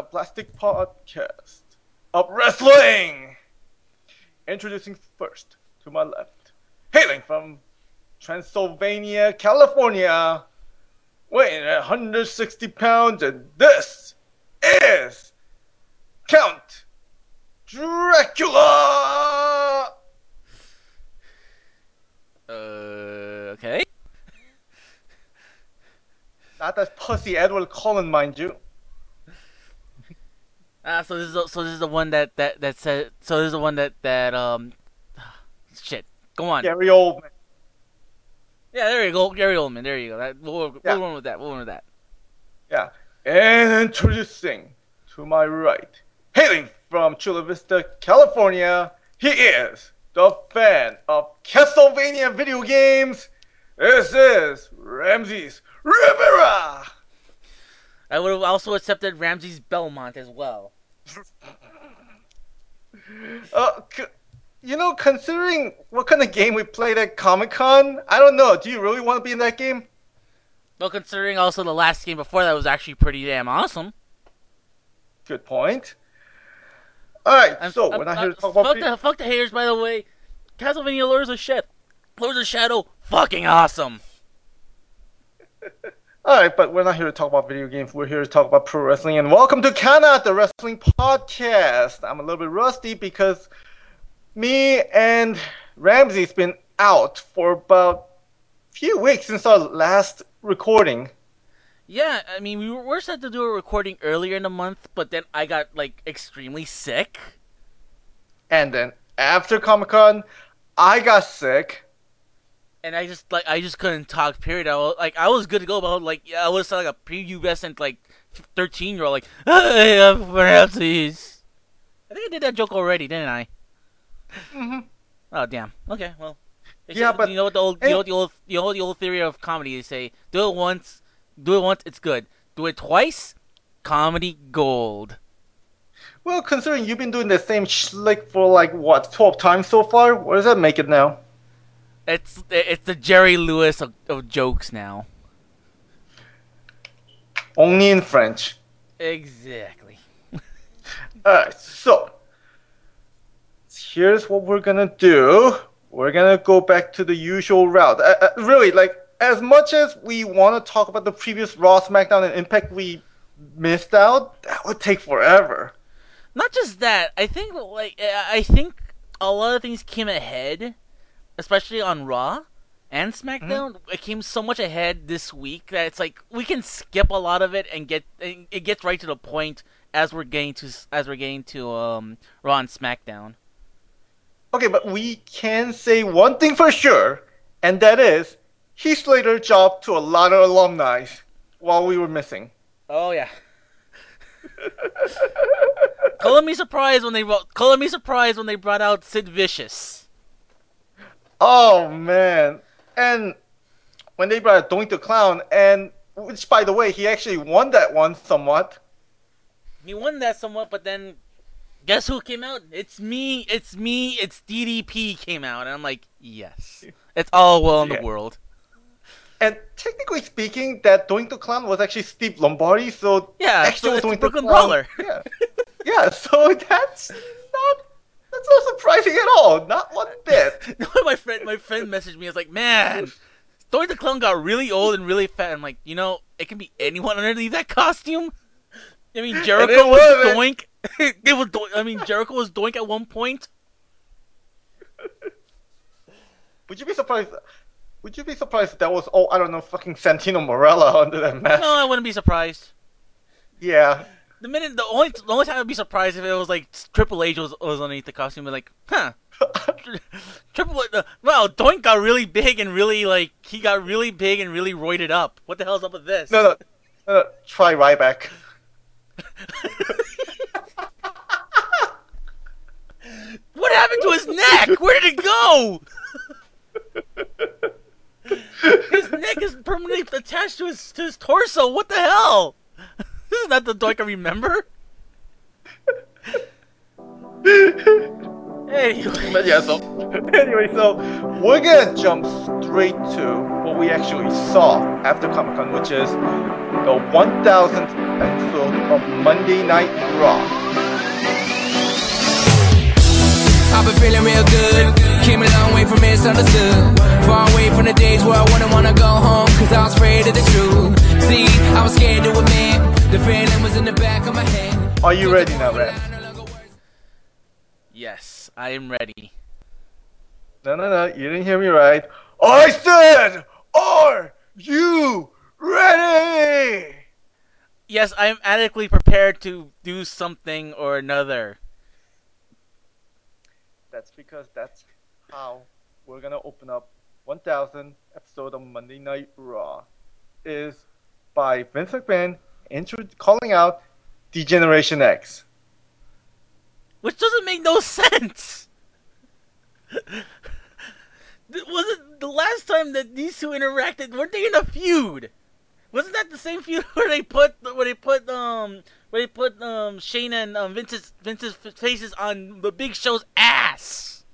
[0.00, 1.60] The Plastic Podcast
[2.14, 3.36] of Wrestling.
[4.48, 6.52] Introducing first, to my left,
[6.94, 7.58] hailing from
[8.18, 10.44] Transylvania, California,
[11.28, 14.14] weighing 160 pounds, and this
[14.62, 15.32] is
[16.28, 16.86] Count
[17.66, 18.56] Dracula!
[22.48, 22.52] Uh,
[23.52, 23.82] okay.
[26.58, 28.56] Not that pussy Edward Cullen, mind you.
[30.84, 33.10] Ah, so this is the, so this is the one that that that said.
[33.20, 34.72] So this is the one that that um,
[35.82, 36.04] shit.
[36.36, 36.62] Go on.
[36.62, 37.28] Gary Oldman.
[38.72, 39.82] Yeah, there you go, Gary Oldman.
[39.82, 40.18] There you go.
[40.18, 40.92] That, we'll, we'll Yeah.
[40.96, 41.38] run with that.
[41.40, 41.84] We'll run with that.
[42.70, 42.90] Yeah.
[43.26, 44.72] And introducing
[45.14, 46.00] to my right,
[46.34, 53.28] hailing from Chula Vista, California, he is the fan of Castlevania video games.
[53.76, 56.84] This is Ramses Rivera.
[58.10, 60.72] I would have also accepted Ramses Belmont as well.
[63.52, 64.04] Uh, c-
[64.62, 68.56] you know, considering what kind of game we played at Comic Con, I don't know.
[68.56, 69.86] Do you really want to be in that game?
[70.78, 73.94] Well, considering also the last game before that was actually pretty damn awesome.
[75.26, 75.94] Good point.
[77.26, 78.64] All right, I'm- so I'm- we're not uh, here to talk about.
[78.66, 79.50] fuck pre- the fuck the haters.
[79.50, 80.04] By the way,
[80.58, 81.66] Castlevania Lords of Shit,
[82.20, 84.00] Lords of Shadow, fucking awesome.
[86.30, 87.92] All right, but we're not here to talk about video games.
[87.92, 89.18] We're here to talk about pro wrestling.
[89.18, 92.08] And welcome to Kana, the wrestling podcast.
[92.08, 93.48] I'm a little bit rusty because
[94.36, 95.36] me and
[95.76, 98.10] Ramses been out for about
[98.70, 101.10] a few weeks since our last recording.
[101.88, 104.88] Yeah, I mean we were, we're set to do a recording earlier in the month,
[104.94, 107.18] but then I got like extremely sick.
[108.50, 110.22] And then after Comic Con,
[110.78, 111.82] I got sick.
[112.82, 114.40] And I just like I just couldn't talk.
[114.40, 114.66] Period.
[114.66, 116.94] I was, like I was good to go, but like yeah, I was like a
[117.06, 117.96] prepubescent like
[118.56, 119.12] thirteen year old.
[119.12, 119.60] Like I
[120.00, 121.42] have Ramses.
[122.10, 123.48] I think I did that joke already, didn't I?
[124.54, 124.84] Mhm.
[125.32, 125.72] Oh damn.
[125.88, 126.36] Okay, well.
[126.88, 128.72] Yeah, but- you know what the old you know what the old you know what
[128.72, 131.02] the old theory of comedy they say do it once,
[131.40, 132.26] do it once, it's good.
[132.56, 133.34] Do it twice,
[133.84, 135.16] comedy gold.
[136.24, 140.14] Well, considering you've been doing the same schlick for like what, 12 times so far,
[140.16, 141.18] what does that make it now?
[142.10, 145.06] It's it's the Jerry Lewis of, of jokes now.
[147.56, 148.56] Only in French.
[148.98, 149.98] Exactly.
[151.26, 152.10] Alright, so
[153.92, 155.54] here's what we're gonna do.
[155.90, 158.00] We're gonna go back to the usual route.
[158.00, 161.78] Uh, uh, really, like as much as we want to talk about the previous Raw,
[161.80, 163.02] SmackDown, and Impact we
[163.56, 165.72] missed out, that would take forever.
[166.34, 168.74] not just that i think like i I think
[169.20, 170.74] a lot of things came ahead
[171.40, 172.40] especially on raw
[172.90, 177.08] and smackdown it came so much ahead this week that it's like we can skip
[177.10, 179.62] a lot of it and get and it gets right to the point
[179.94, 183.34] as we're getting to as we're getting to um raw and smackdown.
[184.52, 187.22] Okay, but we can say one thing for sure,
[187.62, 188.36] and that is
[188.74, 191.06] Heath Slater job to a lot of alumni
[191.58, 192.50] while we were missing.
[192.88, 193.28] oh yeah.
[196.18, 199.99] Color me surprised when they brought color me surprised when they brought out sid vicious
[201.40, 202.60] Oh man!
[202.96, 203.34] And
[204.16, 207.94] when they brought Doink the Clown, and which by the way, he actually won that
[207.94, 208.78] one somewhat.
[209.84, 211.14] He won that somewhat, but then
[211.86, 212.60] guess who came out?
[212.70, 213.40] It's me.
[213.50, 214.10] It's me.
[214.14, 216.84] It's DDP came out, and I'm like, yes,
[217.16, 217.96] it's all well in Yeah.
[218.00, 218.38] the world.
[219.42, 223.96] And technically speaking, that Doink the Clown was actually Steve Lombardi, so Yeah, actual so
[223.96, 224.86] it's Doink the Brooklyn Clown- Brawler.
[224.98, 225.22] Yeah,
[225.86, 226.10] yeah.
[226.24, 227.76] So that's not
[228.32, 229.66] that's not surprising at all.
[229.66, 230.76] Not one bit.
[231.04, 232.26] my friend, my friend messaged me.
[232.26, 233.10] I was like, man,
[233.72, 235.52] Doink the Clown got really old and really fat.
[235.52, 238.32] I'm like, you know, it can be anyone underneath that costume.
[239.16, 240.38] I mean, Jericho was wasn't.
[240.38, 240.64] Doink.
[240.98, 241.46] it was.
[241.48, 241.68] Doink.
[241.76, 243.48] I mean, Jericho was Doink at one point.
[246.68, 247.30] Would you be surprised?
[248.02, 251.20] Would you be surprised if that was oh I don't know fucking Santino Marella under
[251.20, 251.60] that mask?
[251.60, 252.72] No, I wouldn't be surprised.
[253.60, 254.04] Yeah.
[254.40, 257.22] The minute the only the only time I'd be surprised if it was like Triple
[257.22, 259.12] H was, was underneath the costume, but like, huh.
[260.52, 264.40] Triple H, uh, wow, Doink got really big and really like he got really big
[264.40, 265.40] and really roided up.
[265.46, 266.30] What the hell's up with this?
[266.30, 266.56] No, no,
[267.06, 268.28] no, no try Ryback.
[273.54, 274.80] what happened to his neck?
[274.80, 275.82] Where did it go?
[278.90, 281.70] his neck is permanently attached to his to his torso.
[281.72, 282.56] What the hell?
[283.30, 284.66] This is not the Doink I remember.
[288.70, 289.32] anyway.
[289.32, 289.78] But yeah, so
[290.34, 290.96] anyway, so
[291.42, 292.26] we're gonna jump
[292.62, 299.00] straight to what we actually saw after Comic Con, which is the 1000th episode of
[299.22, 299.90] Monday Night
[300.20, 300.38] Raw.
[303.72, 304.96] I've been feeling real good.
[305.24, 306.98] Came a long way from misunderstood.
[307.24, 310.26] Far away from the days where I wouldn't wanna go home, cause I was afraid
[310.26, 311.22] of the truth.
[311.22, 315.02] See, I was scared to admit the feeling was in the back of my head.
[315.02, 316.00] Are you ready now, Rex?
[317.92, 319.32] Yes, I am ready.
[320.64, 322.04] No, no, no, you didn't hear me right.
[322.40, 326.94] I said, are you ready?
[327.88, 331.58] Yes, I am adequately prepared to do something or another.
[333.90, 334.84] That's because that's
[335.32, 335.62] how
[336.06, 336.90] we're gonna open up
[337.24, 339.82] 1000 episode of Monday Night Raw.
[340.44, 340.86] Is
[341.34, 342.38] by Vince McMahon
[342.70, 343.82] intro- calling out
[344.32, 345.44] Generation X.
[347.00, 348.68] Which doesn't make no sense.
[351.52, 354.16] Was it the last time that these two interacted?
[354.16, 355.30] Weren't they in a feud?
[355.92, 359.60] Wasn't that the same feud where they put where they put um where they put
[359.60, 364.24] um Shane and um, Vince's Vince's faces on the Big Show's ass?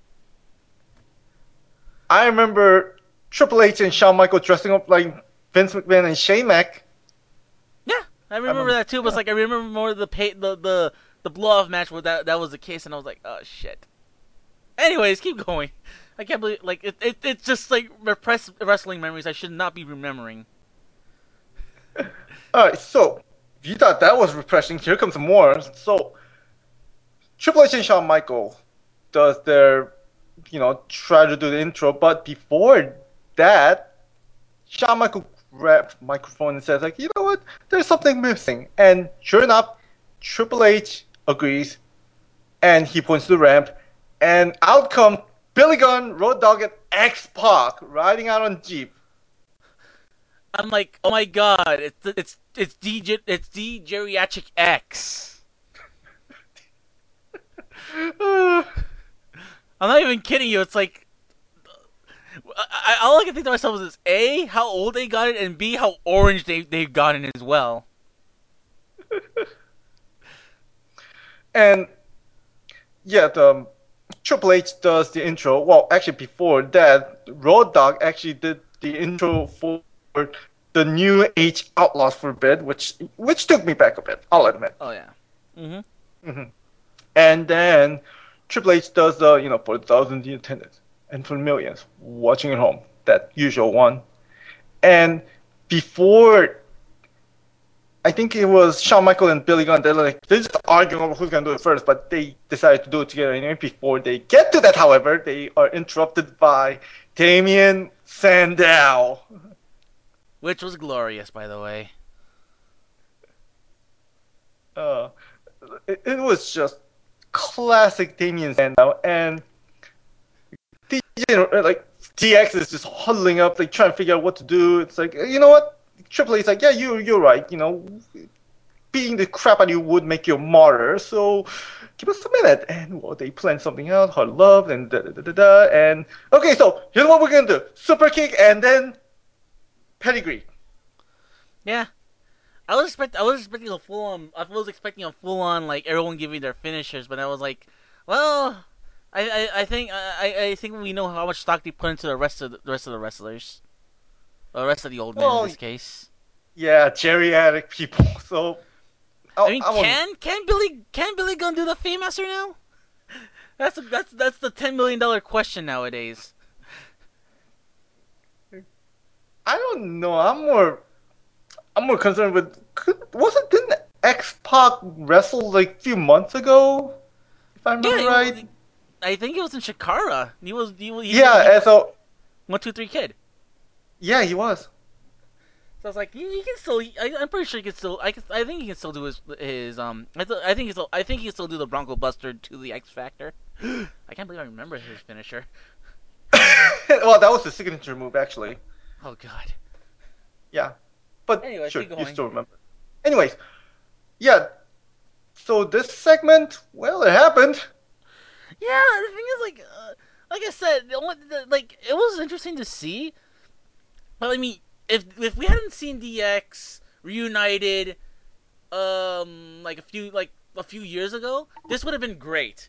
[2.11, 2.97] I remember
[3.31, 6.85] Triple H and Shawn Michaels dressing up like Vince McMahon and Shane Mac.
[8.31, 9.03] Yeah, I remember, remember- that too.
[9.03, 10.93] But it's like I remember more the pay, the the
[11.23, 13.39] the blow off match where that that was the case, and I was like, oh
[13.43, 13.87] shit.
[14.79, 15.71] Anyways, keep going.
[16.19, 19.75] I can't believe like it, it it's just like repressed wrestling memories I should not
[19.75, 20.47] be remembering.
[22.55, 23.23] Alright, so
[23.61, 25.61] if you thought that was refreshing, here comes more.
[25.61, 26.15] So
[27.39, 28.57] Triple H and Shawn Michaels
[29.13, 29.93] does their
[30.51, 32.95] you know, try to do the intro, but before
[33.37, 33.95] that,
[34.69, 35.25] Shawn Michaels
[35.57, 38.69] grabs microphone and says like, you know what, there's something missing.
[38.79, 39.77] And sure enough,
[40.21, 41.79] Triple H agrees
[42.63, 43.71] and he points to the ramp
[44.21, 45.19] and out come
[45.55, 48.93] Billy Gunn, Road Dogg, and X Pac riding out on Jeep.
[50.53, 55.43] I'm like, oh my god, it's it's it's D it's D geriatric X.
[57.99, 58.65] I'm
[59.81, 60.61] not even kidding you.
[60.61, 61.06] It's like,
[62.57, 65.37] I, I, all I can think to myself is a how old they got it,
[65.37, 67.87] and b how orange they they've gotten as well.
[71.57, 71.87] And
[73.07, 73.67] yeah, the um,
[74.23, 75.59] Triple H does the intro.
[75.59, 79.81] Well, actually, before that, Road Dogg actually did the intro for
[80.75, 84.23] the New Age Outlaws for a bit, which which took me back a bit.
[84.31, 84.75] I'll admit.
[84.83, 85.09] Oh yeah.
[85.59, 86.43] Mm-hmm.
[87.15, 88.01] And then
[88.49, 90.81] Triple H does the you know for the thousands in attendance
[91.11, 94.01] and for millions watching at home, that usual one.
[94.83, 95.23] And
[95.69, 96.61] before,
[98.05, 99.83] I think it was Shawn Michael and Billy Gunn.
[99.83, 102.91] They're like they're just arguing over who's gonna do it first, but they decided to
[102.91, 103.55] do it together anyway.
[103.55, 106.79] Before they get to that, however, they are interrupted by
[107.17, 109.21] Damien Sandow.
[110.41, 111.91] Which was glorious, by the way.
[114.77, 115.09] Uh,
[115.89, 116.79] it, it was just
[117.33, 119.43] classic Damien Sandow, and
[121.29, 121.85] Like
[122.17, 124.81] DX is just huddling up, like trying to figure out what to do.
[124.81, 125.81] It's like, you know what?
[126.09, 127.51] Triple H's like, yeah, you you're right.
[127.51, 127.85] You know,
[128.93, 130.99] beating the crap out of you would make you a martyr.
[130.99, 131.45] So
[131.99, 132.65] give us a minute.
[132.69, 135.69] And well, they plan something out, hard love, and da da da da da.
[135.73, 138.97] And okay, so here's what we're gonna do: super kick, and then
[139.99, 140.45] pedigree.
[141.65, 141.87] Yeah.
[142.69, 145.67] I was expect I was expecting a full on I was expecting a full on
[145.67, 147.67] like everyone giving their finishers, but I was like,
[148.07, 148.65] well,
[149.17, 152.07] I I, I think I I think we know how much stock they put into
[152.07, 153.63] the rest of the, the rest of the wrestlers,
[154.53, 156.11] the rest of the old men Well, in this case.
[156.55, 158.07] Yeah, geriatric people.
[158.27, 158.59] So
[159.37, 162.57] I mean, I can can Billy can Billy Gunn do the Fameasser now?
[163.57, 166.35] That's that's that's the ten million dollar question nowadays.
[169.47, 170.15] I don't know.
[170.15, 170.83] I'm more,
[171.77, 172.59] I'm more concerned with.
[172.75, 176.95] Could, wasn't didn't X Pac wrestle like a few months ago?
[177.55, 178.49] If I remember he right.
[179.03, 180.33] Was- I think it was in Chikara.
[180.43, 181.95] He was he was he, yeah, he- and so
[182.47, 183.15] one two three kid.
[184.01, 184.69] yeah, he was.
[185.83, 186.81] So I was like, he, he can still.
[186.81, 188.01] I, I'm pretty sure he can still.
[188.03, 190.07] I, can, I think he can still do his his um.
[190.17, 190.79] I, th- I think he's.
[190.93, 193.33] I think he can still do the Bronco Buster to the X Factor.
[193.63, 195.45] I can't believe I remember his finisher.
[196.89, 198.57] well, that was the signature move, actually.
[199.05, 199.53] Oh God.
[200.51, 200.73] Yeah,
[201.27, 202.51] but Anyways, sure, you still remember.
[203.05, 203.37] Anyways,
[204.19, 204.47] yeah.
[205.35, 207.63] So this segment, well, it happened.
[208.61, 209.93] Yeah, the thing is, like, uh,
[210.31, 213.13] like I said, the only, the, like it was interesting to see,
[214.19, 214.59] but I mean,
[214.89, 217.97] if if we hadn't seen DX reunited,
[218.73, 222.69] um, like a few like a few years ago, this would have been great.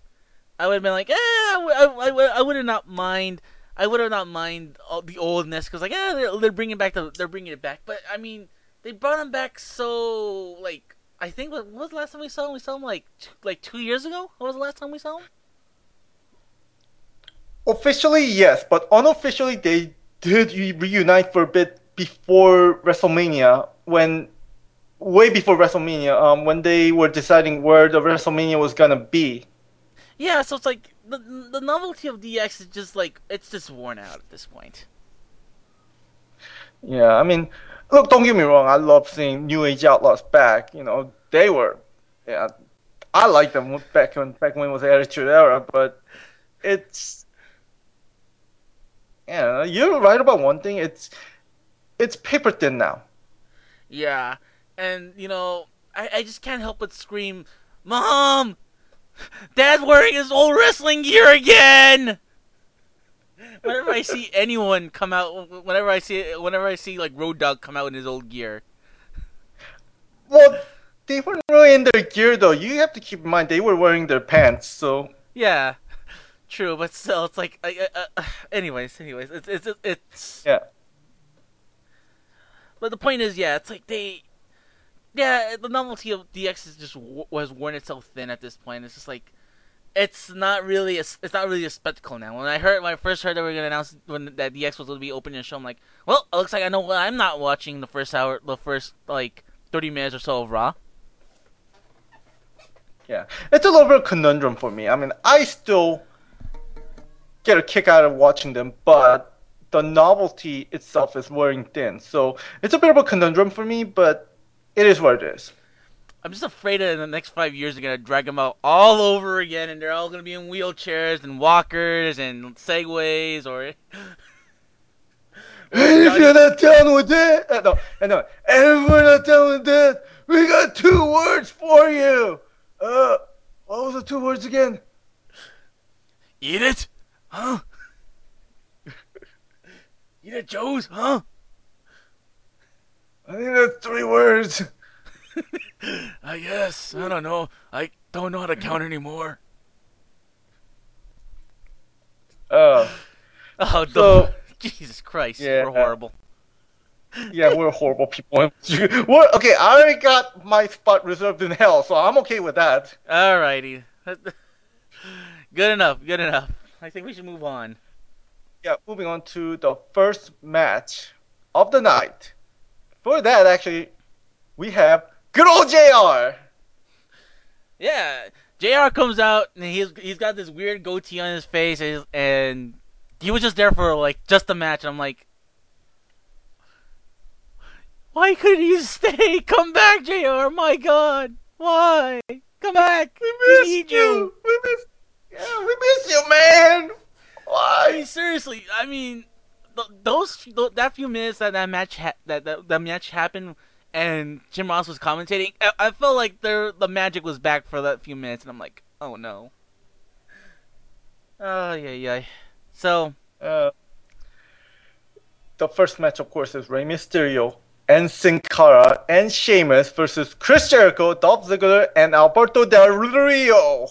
[0.60, 3.41] I would have been like, eh, I, I, I, I would have not mind.
[3.75, 6.94] I would have not mind all the oldness because like, yeah, they're, they're bringing back
[6.94, 7.82] the they're bringing it back.
[7.86, 8.50] But I mean,
[8.82, 12.29] they brought him back so like I think what, what was the last time we
[12.29, 12.53] saw him?
[12.53, 14.32] We saw him like two, like two years ago.
[14.38, 15.25] What was the last time we saw him?
[17.68, 23.68] Officially, yes, but unofficially, they did reunite for a bit before WrestleMania.
[23.86, 24.30] When,
[25.00, 29.46] way before WrestleMania, um, when they were deciding where the WrestleMania was gonna be.
[30.18, 31.20] Yeah, so it's like the
[31.52, 34.86] the novelty of DX is just like it's just worn out at this point.
[36.82, 37.50] Yeah, I mean,
[37.92, 38.68] look, don't get me wrong.
[38.68, 40.74] I love seeing New Age Outlaws back.
[40.74, 41.78] You know, they were,
[42.28, 42.48] yeah,
[43.14, 45.64] I like them back when back when it was Attitude Era.
[45.72, 46.02] But
[46.64, 47.26] it's,
[49.27, 50.77] yeah, you're right about one thing.
[50.77, 51.10] It's,
[52.00, 53.01] it's paper thin now.
[53.89, 54.36] Yeah,
[54.77, 57.46] and you know I I just can't help but scream,
[57.84, 58.57] "Mom,
[59.55, 62.19] Dad's wearing his old wrestling gear again!"
[63.63, 67.62] Whenever I see anyone come out, whenever I see whenever I see like Road Dogg
[67.62, 68.62] come out in his old gear.
[70.29, 70.60] Well,
[71.05, 72.51] they weren't really in their gear though.
[72.51, 74.67] You have to keep in mind they were wearing their pants.
[74.67, 75.75] So Yeah,
[76.50, 77.70] true, but still, it's like, uh,
[78.18, 80.44] uh, anyways, anyways, it's it's it's.
[80.46, 80.60] yeah,
[82.80, 84.24] But the point is, yeah, it's like they,
[85.13, 88.86] yeah, the novelty of DX is just w- has worn itself thin at this point.
[88.86, 89.32] It's just like,
[89.96, 92.38] it's not really a, it's not really a spectacle now.
[92.38, 94.77] When I heard, when I first heard that we are gonna announce when that DX
[94.77, 96.82] was going to be opening a show, I'm like, well, it looks like I know
[96.82, 100.51] what I'm not watching the first hour, the first like 30 minutes or so of
[100.51, 100.74] Raw.
[103.08, 103.25] yeah.
[103.51, 104.88] It's a little bit of a conundrum for me.
[104.88, 106.04] I mean, I still
[107.48, 109.34] get a kick out of watching them, but
[109.72, 112.00] the novelty itself is wearing thin.
[112.00, 114.36] So it's a bit of a conundrum for me, but
[114.75, 115.54] it is what it is.
[116.24, 119.01] I'm just afraid that in the next five years they're gonna drag them out all
[119.01, 123.74] over again, and they're all gonna be in wheelchairs and walkers and segways or.
[125.70, 129.25] And if you're not down with it, uh, no, uh, no, and if we're not
[129.25, 132.39] down with this, we got two words for you.
[132.80, 133.18] Uh,
[133.66, 134.80] what was the two words again?
[136.39, 136.88] Eat it?
[137.29, 137.60] Huh?
[140.24, 140.88] Eat it, Joe's?
[140.88, 141.22] Huh?
[143.27, 144.63] I think that's three words.
[146.24, 146.96] I guess.
[146.96, 147.50] I don't know.
[147.72, 149.39] I don't know how to count anymore.
[152.50, 152.88] Uh,
[153.60, 154.29] Oh, So-
[154.60, 155.39] Jesus Christ.
[155.39, 155.65] Yeah.
[155.65, 156.12] We're horrible.
[157.31, 158.38] yeah, we're horrible people.
[158.69, 162.98] we're, okay, I already got my spot reserved in hell, so I'm okay with that.
[163.10, 163.84] Alrighty.
[165.53, 166.00] good enough.
[166.05, 166.50] Good enough.
[166.81, 167.77] I think we should move on.
[168.63, 171.13] Yeah, moving on to the first match
[171.55, 172.34] of the night.
[173.03, 173.89] For that, actually,
[174.57, 176.38] we have good old JR.
[177.79, 178.29] Yeah,
[178.60, 178.89] Jr.
[178.93, 182.74] comes out and he's he's got this weird goatee on his face, and, and
[183.19, 184.84] he was just there for like just the match.
[184.84, 185.25] And I'm like,
[188.13, 189.39] why couldn't you stay?
[189.46, 190.50] Come back, Jr.
[190.51, 192.22] My God, why?
[192.60, 193.17] Come back.
[193.22, 194.34] We We miss need you.
[194.43, 194.86] We miss.
[195.39, 196.36] Yeah, we miss you, man.
[196.36, 196.91] I mean,
[197.46, 198.03] Why?
[198.06, 198.65] seriously.
[198.74, 199.25] I mean,
[199.75, 203.56] th- those that few minutes that that match ha- that, that that match happened,
[203.94, 205.53] and Jim Ross was commentating.
[205.62, 208.60] I, I felt like there the magic was back for that few minutes, and I'm
[208.60, 209.51] like, oh no.
[211.39, 212.22] Oh yeah, yeah.
[212.74, 213.72] So Uh,
[215.58, 220.70] the first match, of course, is Rey Mysterio and Sin Cara and Sheamus versus Chris
[220.70, 223.88] Jericho, Dolph Ziggler, and Alberto Del Rio.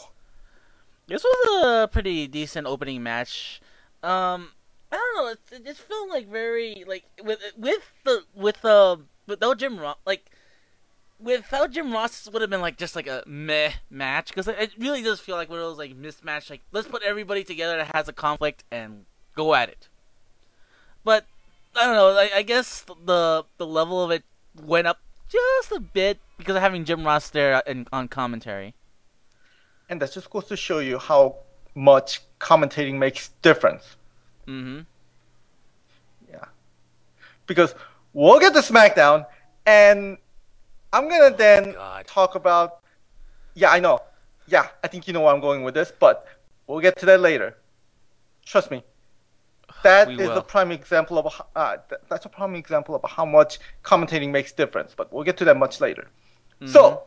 [1.09, 3.61] This was a pretty decent opening match.
[4.03, 4.51] Um,
[4.91, 5.35] I don't know.
[5.57, 10.31] It, just felt like very like with with the with the without Jim Ross like.
[11.19, 14.73] Without Jim Ross, this would have been like just like a meh match because it
[14.77, 17.95] really does feel like one of those like mismatch Like let's put everybody together that
[17.95, 19.89] has a conflict and go at it.
[21.05, 21.25] But
[21.75, 22.11] I don't know.
[22.11, 24.25] I, I guess the the level of it
[24.63, 28.75] went up just a bit because of having Jim Ross there in, on commentary.
[29.89, 31.37] And that just goes to show you how
[31.75, 33.97] much commentating makes difference.
[34.47, 34.81] Mm-hmm.
[36.31, 36.45] Yeah.
[37.47, 37.75] Because
[38.13, 39.27] we'll get to SmackDown,
[39.67, 40.19] and
[40.93, 41.75] I'm gonna then
[42.07, 42.81] talk about.
[43.55, 44.01] Yeah, I know.
[44.47, 46.27] Yeah, I think you know where I'm going with this, but
[46.67, 47.57] we'll get to that later.
[48.45, 48.83] Trust me.
[49.83, 50.39] That We is will.
[50.39, 51.77] a prime example of uh,
[52.09, 54.95] that's a prime example of how much commentating makes difference.
[54.97, 56.09] But we'll get to that much later.
[56.61, 56.73] Mm-hmm.
[56.73, 57.03] So,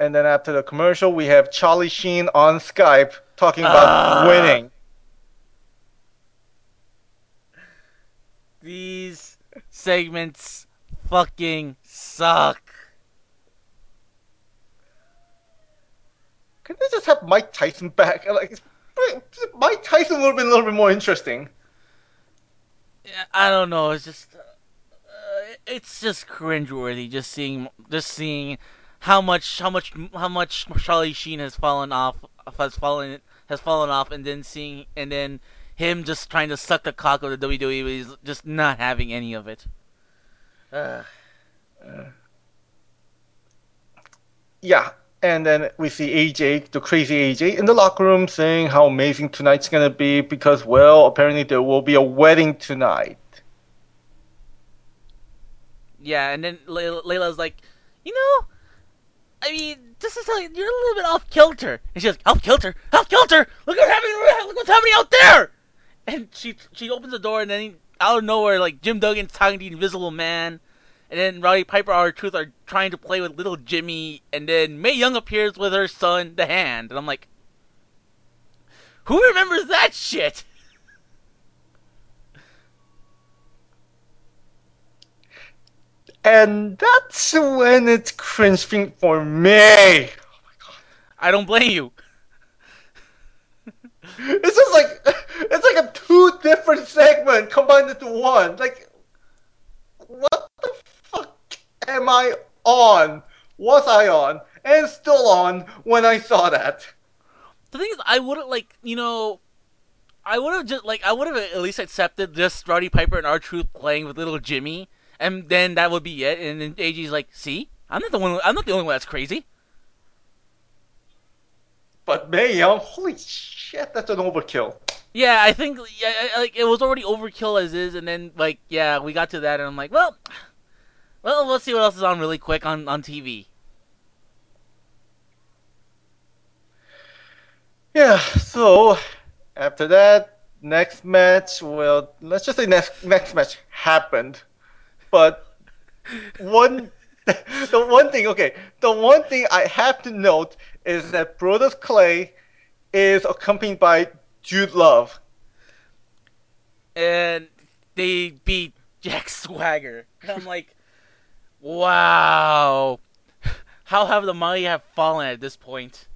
[0.00, 4.26] and then after the commercial, we have Charlie Sheen on Skype talking about Ah.
[4.28, 4.70] winning.
[8.62, 9.38] These
[9.70, 10.66] segments
[11.08, 12.60] fucking suck.
[16.64, 18.26] Could they just have Mike Tyson back?
[18.32, 18.58] Like,
[19.54, 21.50] Mike Tyson would have been a little bit more interesting.
[23.04, 23.90] Yeah, I don't know.
[23.90, 27.08] It's just, uh, uh, it's just cringeworthy.
[27.10, 28.56] Just seeing, just seeing
[29.06, 32.16] how much, how much, how much Charlie Sheen has fallen off,
[32.58, 35.38] has fallen, has fallen off, and then seeing, and then
[35.76, 39.12] him just trying to suck the cock of the WWE, but he's just not having
[39.12, 39.66] any of it.
[40.72, 41.04] Ugh.
[44.60, 44.90] Yeah,
[45.22, 49.28] and then we see AJ, the crazy AJ, in the locker room saying how amazing
[49.28, 53.18] tonight's gonna be because, well, apparently there will be a wedding tonight.
[56.02, 57.62] Yeah, and then Layla's like,
[58.04, 58.46] you know,
[59.46, 62.42] I mean, this is like you're a little bit off kilter, and she's like, off
[62.42, 63.46] kilter, off kilter.
[63.66, 64.12] Look what's happening!
[64.46, 65.52] Look what's happening out there!
[66.06, 69.60] And she she opens the door, and then out of nowhere, like Jim Duggan's talking
[69.60, 70.58] to the Invisible Man,
[71.10, 74.92] and then Roddy Piper, R-Truth, are trying to play with little Jimmy, and then Mae
[74.92, 77.28] Young appears with her son, the Hand, and I'm like,
[79.04, 80.44] who remembers that shit?
[86.26, 90.10] And that's when it's cringing for me.
[91.20, 91.92] I don't blame you.
[94.18, 95.16] It's just like
[95.52, 98.56] it's like a two different segment combined into one.
[98.56, 98.88] Like,
[99.98, 103.22] what the fuck am I on?
[103.58, 104.40] Was I on?
[104.64, 106.86] And still on when I saw that.
[107.72, 109.40] The thing is, I wouldn't like you know,
[110.24, 113.26] I would have just like I would have at least accepted just Roddy Piper and
[113.26, 116.38] R-Truth playing with little Jimmy, and then that would be it.
[116.38, 118.38] And then AJ's like, "See, I'm not the one.
[118.44, 119.44] I'm not the only one that's crazy."
[122.04, 124.76] But Young, holy shit, that's an overkill.
[125.12, 128.98] Yeah, I think yeah, like it was already overkill as is, and then like yeah,
[128.98, 130.16] we got to that, and I'm like, well,
[131.22, 133.46] well, let's see what else is on really quick on on TV.
[137.94, 138.98] Yeah, so
[139.56, 144.42] after that, next match, well, let's just say next next match happened.
[145.10, 145.56] But
[146.38, 146.90] one
[147.26, 152.34] the one thing, okay, the one thing I have to note is that Brodus Clay
[152.92, 154.08] is accompanied by
[154.44, 155.18] Dude Love.
[156.94, 157.48] and
[157.94, 160.06] they beat Jack Swagger.
[160.22, 160.74] And I'm like,
[161.60, 163.00] wow,
[163.84, 166.06] how have the mighty have fallen at this point?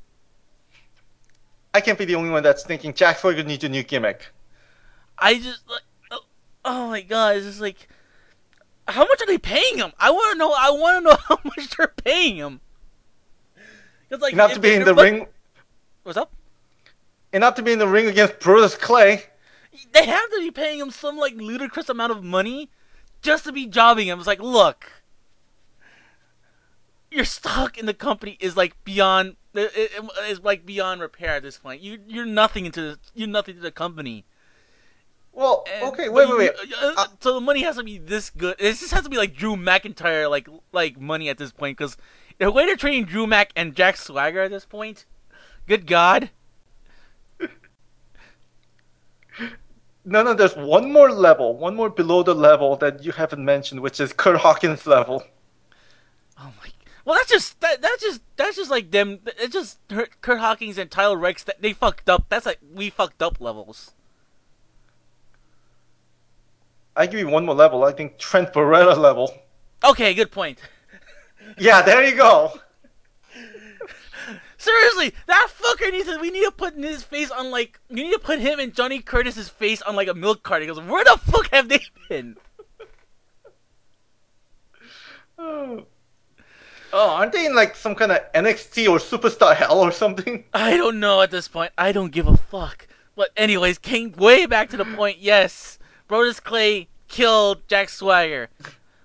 [1.74, 4.28] I can't be the only one that's thinking Jack Swagger needs a new gimmick.
[5.18, 6.20] I just like, oh,
[6.64, 7.88] oh my god, it's just like,
[8.90, 9.92] how much are they paying him?
[9.98, 10.52] I want to know.
[10.56, 12.60] I want to know how much they're paying him.
[14.10, 15.26] It's like Enough to be in the ring
[16.02, 16.32] What's up?
[17.32, 19.24] enough to be in the ring against Brodus Clay.
[19.92, 22.70] They have to be paying him some like ludicrous amount of money
[23.22, 24.18] just to be jobbing him.
[24.18, 24.90] It's like, look,
[27.10, 29.90] your stock in the company is like beyond it, it,
[30.22, 31.80] it's like beyond repair at this point.
[31.80, 34.24] You you're nothing into this, you're nothing to the company.
[35.32, 36.50] Well, And- okay, wait, wait, wait.
[36.82, 38.56] uh, so the money has to be this good.
[38.58, 41.78] It just has to be like Drew McIntyre, like like money at this point.
[41.78, 41.96] Because
[42.38, 45.06] the way they're treating Drew Mac and Jack Swagger at this point,
[45.66, 46.30] good God,
[50.04, 53.80] No, no, there's one more level, one more below the level that you haven't mentioned,
[53.80, 55.22] which is Kurt Hawkins level.
[56.38, 56.70] oh my.
[57.04, 59.20] Well, that's just that, that's just that's just like them.
[59.38, 61.44] It's just Kurt, Kurt Hawkins and Tyler Reks.
[61.44, 62.24] That they fucked up.
[62.28, 63.92] That's like we fucked up levels.
[66.96, 67.84] I give you one more level.
[67.84, 69.32] I think Trent Barreta level.
[69.84, 70.58] Okay, good point.
[71.58, 72.52] Yeah, there you go.
[74.56, 76.18] Seriously, that fucker needs to.
[76.20, 77.80] We need to put his face on like.
[77.88, 80.62] You need to put him and Johnny Curtis's face on like a milk cart.
[80.62, 82.36] He goes, "Where the fuck have they been?"
[86.92, 90.44] Oh, aren't they in like some kind of NXT or Superstar Hell or something?
[90.52, 91.72] I don't know at this point.
[91.78, 92.88] I don't give a fuck.
[93.14, 95.18] But anyways, came way back to the point.
[95.18, 95.78] Yes,
[96.10, 98.48] Brodus Clay killed Jack Swagger.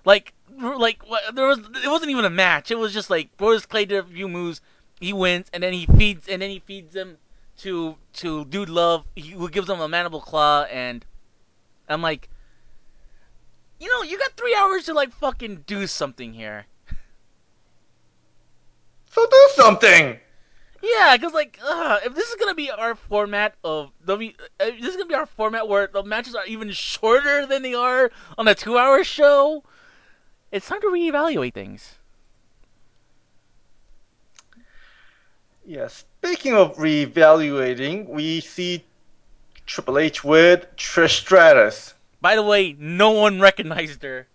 [0.04, 1.00] Like, like
[1.32, 1.60] there was.
[1.60, 2.70] It wasn't even a match.
[2.72, 4.60] It was just like Brodus Clay did a few moves.
[5.00, 7.18] He wins, and then he feeds, and then he feeds them
[7.58, 9.04] to to Dude Love.
[9.14, 11.06] He who gives him a mandible claw, and
[11.88, 12.28] I'm like,
[13.78, 16.66] you know, you got three hours to like fucking do something here.
[19.10, 20.18] So do something.
[20.82, 24.90] Yeah, because like, uh, if this is gonna be our format of W, uh, this
[24.90, 28.46] is gonna be our format where the matches are even shorter than they are on
[28.48, 29.64] a two-hour show.
[30.52, 31.98] It's time to reevaluate things.
[35.64, 38.84] Yeah, speaking of reevaluating, we see
[39.66, 41.94] Triple H with Trish Stratus.
[42.20, 44.28] By the way, no one recognized her.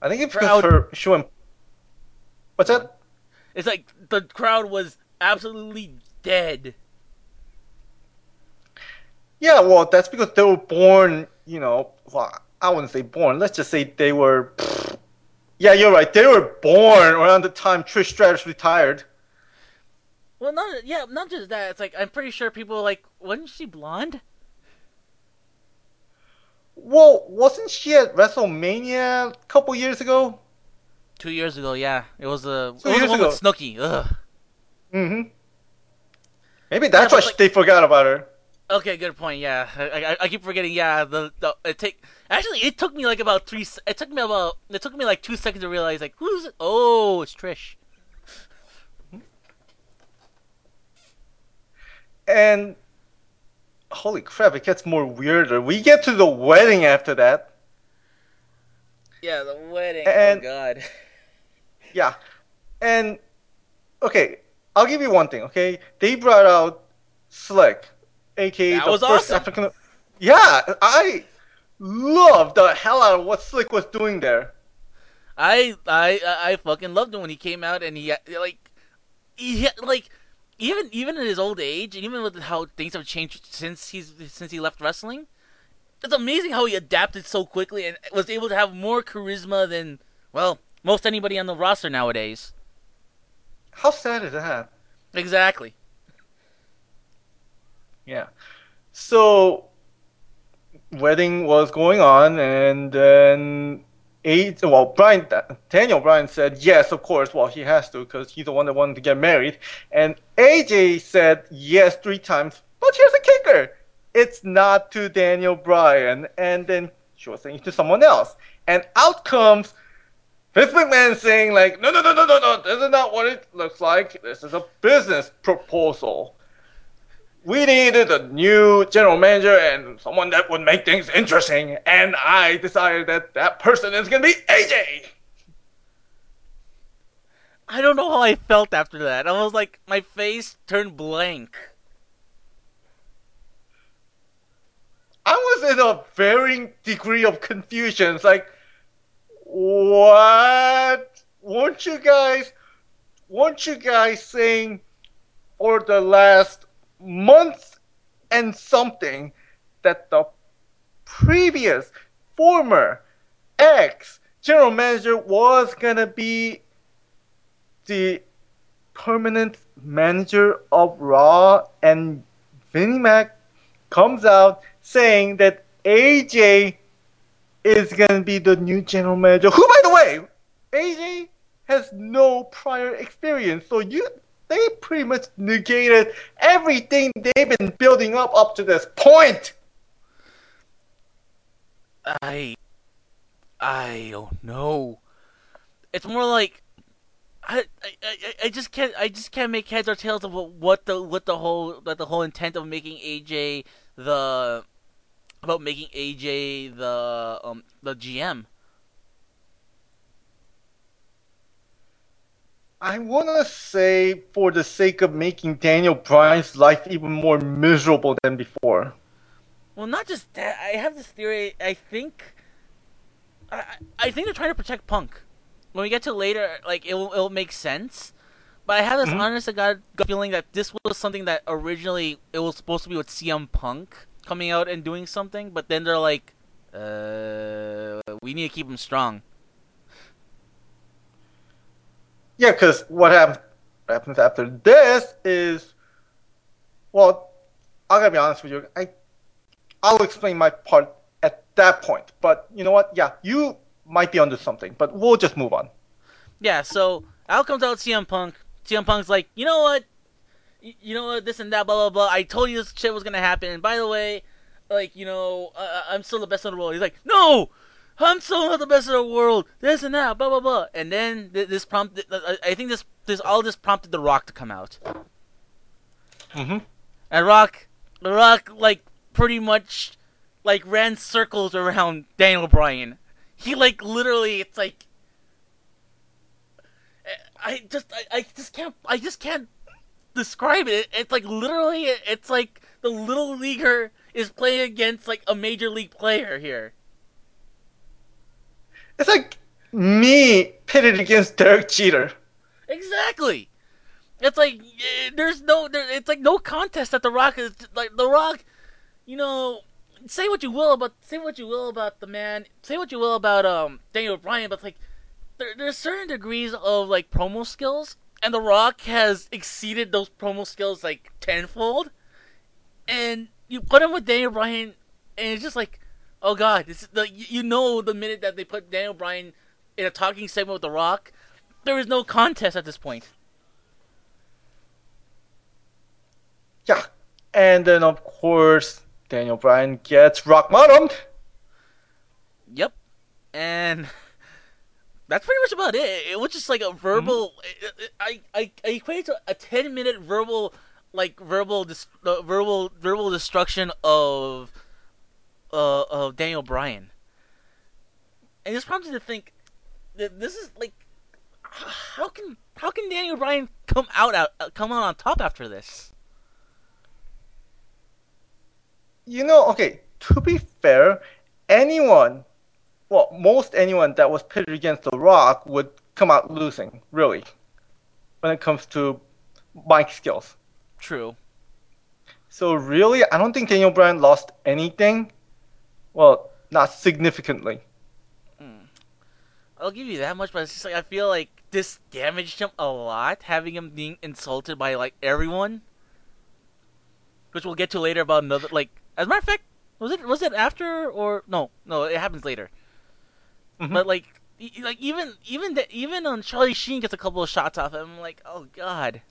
[0.00, 1.24] I think it's because her showing.
[2.56, 2.96] What's that?
[3.54, 6.74] It's like the crowd was absolutely dead.
[9.40, 13.38] Yeah, well, that's because they were born, you know, well, I wouldn't say born.
[13.40, 14.52] Let's just say they were.
[15.58, 16.12] Yeah, you're right.
[16.12, 19.04] They were born around the time Trish Stratus retired.
[20.38, 21.70] Well, not yeah, not just that.
[21.70, 24.20] It's like I'm pretty sure people were like, wasn't she blonde?
[26.74, 30.38] Well, wasn't she at WrestleMania a couple years ago?
[31.22, 33.28] Two years ago, yeah, it was a Two it was the one ago.
[33.28, 33.78] with Snooki.
[33.78, 34.16] Ugh.
[34.92, 35.28] Mm-hmm.
[36.68, 38.26] Maybe that's Yeah, why like- they forgot about her.
[38.68, 39.38] Okay, good point.
[39.38, 40.72] Yeah, I, I, I keep forgetting.
[40.72, 43.64] Yeah, the, the it take actually it took me like about three.
[43.86, 46.54] It took me about it took me like two seconds to realize like who's it?
[46.58, 47.76] Oh, it's Trish.
[52.26, 52.74] And
[53.92, 55.60] holy crap, it gets more weirder.
[55.60, 57.52] We get to the wedding after that.
[59.22, 60.04] Yeah, the wedding.
[60.04, 60.82] And- oh God.
[61.94, 62.14] Yeah.
[62.80, 63.18] And
[64.02, 64.38] okay,
[64.74, 65.78] I'll give you one thing, okay?
[65.98, 66.84] They brought out
[67.28, 67.88] Slick,
[68.36, 69.36] aka That the was first awesome.
[69.36, 69.70] African
[70.18, 71.24] Yeah, I
[71.78, 74.52] love the hell out of what Slick was doing there.
[75.36, 78.70] I I I I fucking loved him when he came out and he like
[79.36, 80.10] he like
[80.58, 84.12] even even in his old age and even with how things have changed since he's
[84.28, 85.26] since he left wrestling.
[86.04, 90.00] It's amazing how he adapted so quickly and was able to have more charisma than
[90.32, 92.52] well most anybody on the roster nowadays.
[93.70, 94.70] How sad is that?
[95.14, 95.74] Exactly.
[98.06, 98.26] Yeah.
[98.92, 99.66] So
[100.92, 103.82] wedding was going on and then
[104.24, 105.26] eight well Brian
[105.70, 108.74] Daniel Bryan said yes of course well he has to because he's the one that
[108.74, 109.58] wanted to get married
[109.90, 113.72] and AJ said yes three times but here's the kicker
[114.12, 119.24] it's not to Daniel Bryan and then she was saying to someone else and out
[119.24, 119.72] comes
[120.54, 123.46] Vince McMahon saying like no no no no no no this is not what it
[123.52, 126.36] looks like this is a business proposal
[127.44, 131.76] we needed a new general manager and someone that would make things interesting.
[131.86, 135.06] And I decided that that person is going to be AJ.
[137.68, 139.26] I don't know how I felt after that.
[139.26, 141.56] I was like my face turned blank.
[145.24, 148.14] I was in a varying degree of confusion.
[148.14, 148.46] It's like,
[149.52, 151.22] what?
[151.42, 152.54] Weren't you guys,
[153.28, 154.80] weren't you guys saying
[155.58, 156.64] for the last
[156.98, 157.78] month
[158.30, 159.30] and something
[159.82, 160.24] that the
[161.04, 161.92] previous
[162.34, 163.02] former
[163.58, 166.62] ex general manager was gonna be
[167.84, 168.22] the
[168.94, 172.22] permanent manager of Raw and
[172.72, 173.36] Vinnie Mac
[173.90, 176.76] comes out saying that AJ
[177.64, 179.50] is gonna be the new general manager.
[179.50, 180.20] Who by the way,
[180.72, 181.28] AJ
[181.64, 184.06] has no prior experience, so you
[184.48, 189.54] they pretty much negated everything they've been building up up to this point.
[192.04, 192.54] I
[193.60, 195.00] I don't know.
[195.92, 196.62] It's more like
[197.44, 200.86] I, I, I- just can't I just can't make heads or tails of what, what
[200.86, 203.64] the what the whole that the whole intent of making AJ
[203.96, 204.64] the
[205.42, 208.46] about making AJ the um the GM.
[212.80, 218.36] I wanna say for the sake of making Daniel Bryan's life even more miserable than
[218.36, 218.94] before.
[219.76, 220.58] Well, not just that.
[220.60, 221.54] I have this theory.
[221.60, 222.34] I think
[223.50, 223.64] I
[223.98, 225.20] I- think they're trying to protect Punk.
[225.72, 228.12] When we get to later, like it'll it'll make sense.
[228.66, 229.18] But I have this Mhm.
[229.20, 232.96] honest to God feeling that this was something that originally it was supposed to be
[232.96, 236.32] with CM Punk coming out and doing something, but then they're like,
[236.74, 239.22] uh, we need to keep him strong.
[242.38, 243.38] Yeah, because what happens
[243.88, 245.74] happens after this is,
[246.92, 247.30] well,
[247.90, 248.66] I gotta be honest with you.
[248.74, 248.88] I,
[249.82, 252.12] I'll explain my part at that point.
[252.20, 252.90] But you know what?
[252.94, 253.56] Yeah, you
[253.86, 254.74] might be onto something.
[254.78, 255.68] But we'll just move on.
[256.40, 258.34] Yeah, so out comes out CM Punk.
[258.64, 259.84] CM Punk's like, you know what?
[260.62, 261.24] You know what?
[261.24, 262.08] This and that, blah blah blah.
[262.08, 263.50] I told you this shit was gonna happen.
[263.50, 264.22] And by the way,
[264.70, 266.72] like you know, uh, I'm still the best in the world.
[266.72, 267.50] He's like, no,
[267.98, 269.46] I'm still not the best in the world.
[269.60, 270.66] This and that, blah blah blah.
[270.72, 272.06] And then th- this prompted.
[272.44, 274.78] I think this this all this prompted The Rock to come out.
[276.32, 276.58] Mm-hmm.
[277.10, 277.66] And Rock,
[278.00, 279.92] The Rock, like pretty much,
[280.44, 282.98] like ran circles around Daniel Bryan.
[283.34, 284.86] He like literally, it's like.
[287.44, 289.48] I just, I, I just can't, I just can't
[290.14, 290.88] describe it.
[290.92, 295.90] It's like literally, it's like the little leaguer is playing against like a major league
[295.90, 296.72] player here.
[298.98, 299.38] It's like
[299.72, 302.12] me pitted against Derek Jeter.
[302.68, 303.48] Exactly.
[304.20, 304.60] It's like
[305.14, 308.44] there's no, there, it's like no contest that the Rock is like the Rock.
[309.04, 309.60] You know,
[310.06, 312.98] say what you will about say what you will about the man, say what you
[312.98, 314.76] will about um Daniel Bryan, but like
[315.38, 320.46] there, there's certain degrees of like promo skills, and the Rock has exceeded those promo
[320.46, 321.90] skills like tenfold.
[322.86, 324.74] And you put him with Daniel Bryan,
[325.18, 325.80] and it's just like,
[326.22, 329.32] oh god, this is the you know the minute that they put Daniel Bryan
[329.76, 331.12] in a talking segment with the Rock,
[331.64, 333.08] there is no contest at this point.
[336.66, 336.82] Yeah.
[337.34, 340.92] And then, of course, Daniel Bryan gets rock bottomed.
[342.54, 342.72] Yep.
[343.32, 343.86] And
[345.12, 346.06] that's pretty much about it.
[346.10, 347.34] It was just like a verbal.
[347.44, 347.84] Mm-hmm.
[348.00, 350.54] I, I I equate to a ten minute verbal,
[350.92, 354.50] like verbal, dis, uh, verbal, verbal destruction of,
[355.52, 356.90] uh, of Daniel Bryan.
[358.46, 359.32] And this prompted me to think
[359.96, 360.72] that this is like,
[361.42, 365.92] how can how can Daniel Bryan come out, out come out on top after this?
[369.04, 371.02] You know, okay, to be fair,
[371.48, 372.24] anyone,
[372.92, 377.24] well, most anyone that was pitted against The Rock would come out losing, really,
[378.20, 379.00] when it comes to
[379.66, 380.36] mic skills.
[380.78, 381.16] True.
[382.28, 385.10] So, really, I don't think Daniel Bryan lost anything.
[385.94, 387.60] Well, not significantly.
[388.38, 388.68] Hmm.
[389.58, 392.50] I'll give you that much, but it's just like I feel like this damaged him
[392.58, 395.62] a lot, having him being insulted by like everyone.
[397.32, 399.44] Which we'll get to later about another like as a matter of fact,
[399.78, 402.50] was it was it after or no, no, it happens later.
[403.60, 403.72] Mhm.
[403.72, 404.04] But like
[404.60, 407.92] like even even the, even on Charlie Sheen gets a couple of shots off him,
[407.92, 409.02] I'm like, oh god.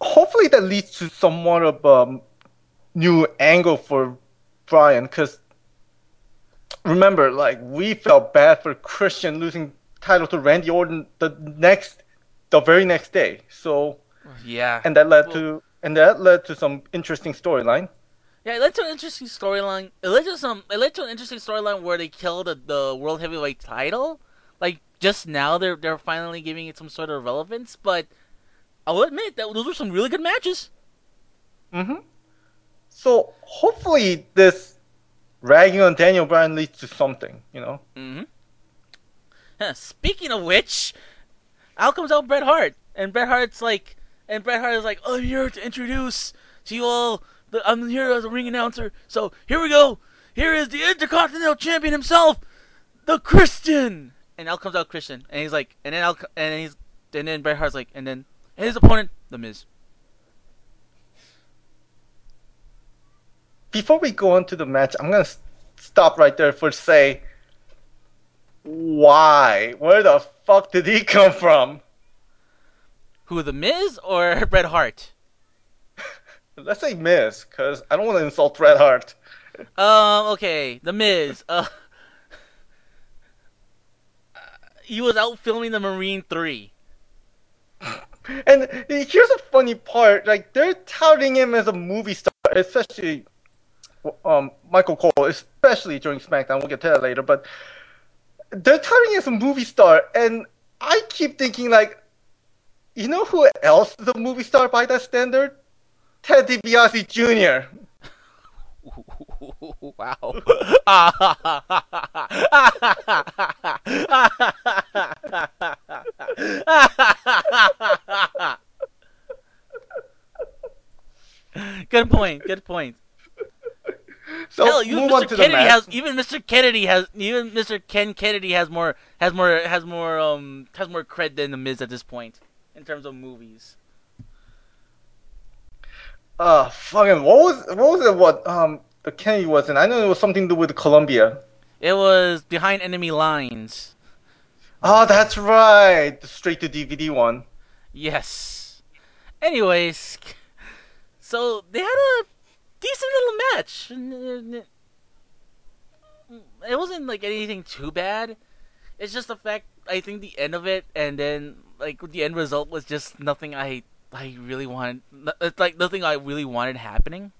[0.00, 2.20] Hopefully, that leads to somewhat of a
[2.94, 4.16] new angle for
[4.66, 5.40] Brian, because
[6.84, 12.02] remember, like, we felt bad for Christian losing title to Randy Orton the next,
[12.48, 13.40] the very next day.
[13.50, 13.98] So,
[14.44, 14.80] Yeah.
[14.84, 17.88] and that led Well- to and that led to some interesting storyline.
[18.44, 19.90] Yeah, it led to an interesting storyline.
[20.02, 20.64] It led to some.
[20.70, 24.20] It led to an interesting storyline where they killed the, the world heavyweight title.
[24.60, 27.76] Like just now, they're they're finally giving it some sort of relevance.
[27.76, 28.06] But
[28.86, 30.70] I'll admit that those were some really good matches.
[31.72, 32.00] Mm-hmm.
[32.88, 34.78] So hopefully this
[35.42, 37.80] ragging on Daniel Bryan leads to something, you know.
[37.96, 38.22] Mm-hmm.
[39.74, 40.94] Speaking of which,
[41.76, 45.22] out comes out Bret Hart, and Bret Hart's like, and Bret Hart is like, "I'm
[45.22, 46.32] here to introduce
[46.64, 47.22] to you all.
[47.50, 48.92] The, I'm here as a ring announcer.
[49.08, 49.98] So here we go.
[50.34, 52.38] Here is the Intercontinental Champion himself,
[53.06, 56.60] the Christian." And out comes out Christian, and he's like, and then out, and then
[56.60, 56.76] he's,
[57.12, 58.24] and then Bret Hart's like, and then
[58.56, 59.66] his opponent, The Miz.
[63.70, 65.38] Before we go on to the match, I'm gonna s-
[65.76, 67.22] stop right there for say,
[68.62, 69.74] why?
[69.78, 71.80] Where the fuck did he come from?
[73.26, 75.12] Who, The Miz or Bret Hart?
[76.64, 79.14] Let's say Miz, cause I don't want to insult Bret Hart.
[79.76, 81.44] Um, okay, The Miz.
[81.54, 81.66] Uh,
[84.82, 86.72] he was out filming the Marine Three.
[88.46, 93.24] And here's a funny part: like they're touting him as a movie star, especially
[94.24, 96.58] um, Michael Cole, especially during SmackDown.
[96.58, 97.46] We'll get to that later, but
[98.50, 100.46] they're touting him as a movie star, and
[100.80, 102.02] I keep thinking like,
[102.94, 105.56] you know who else is a movie star by that standard?
[106.22, 107.68] Ted DiBiase Jr.
[109.98, 110.34] wow.
[121.90, 122.42] good point.
[122.44, 122.96] Good point.
[124.48, 125.36] So Hell, even Mr.
[125.36, 126.46] Kennedy has even Mr.
[126.46, 127.82] Kennedy has even Mr.
[127.86, 131.80] Ken Kennedy has more has more has more um has more cred than the Miz
[131.80, 132.40] at this point
[132.74, 133.76] in terms of movies.
[136.40, 138.16] Uh, fucking what was what was it?
[138.16, 139.76] What um the Kennedy was in?
[139.76, 141.40] I know it was something to do with Colombia.
[141.80, 143.94] It was behind enemy lines.
[144.82, 147.44] Oh, that's right, the straight to DVD one.
[147.92, 148.80] Yes.
[149.42, 150.16] Anyways,
[151.20, 152.24] so they had a
[152.80, 154.64] decent little match.
[156.70, 158.38] It wasn't like anything too bad.
[158.98, 162.34] It's just the fact I think the end of it and then like the end
[162.34, 165.02] result was just nothing I I really wanted.
[165.40, 167.32] It's like nothing I really wanted happening.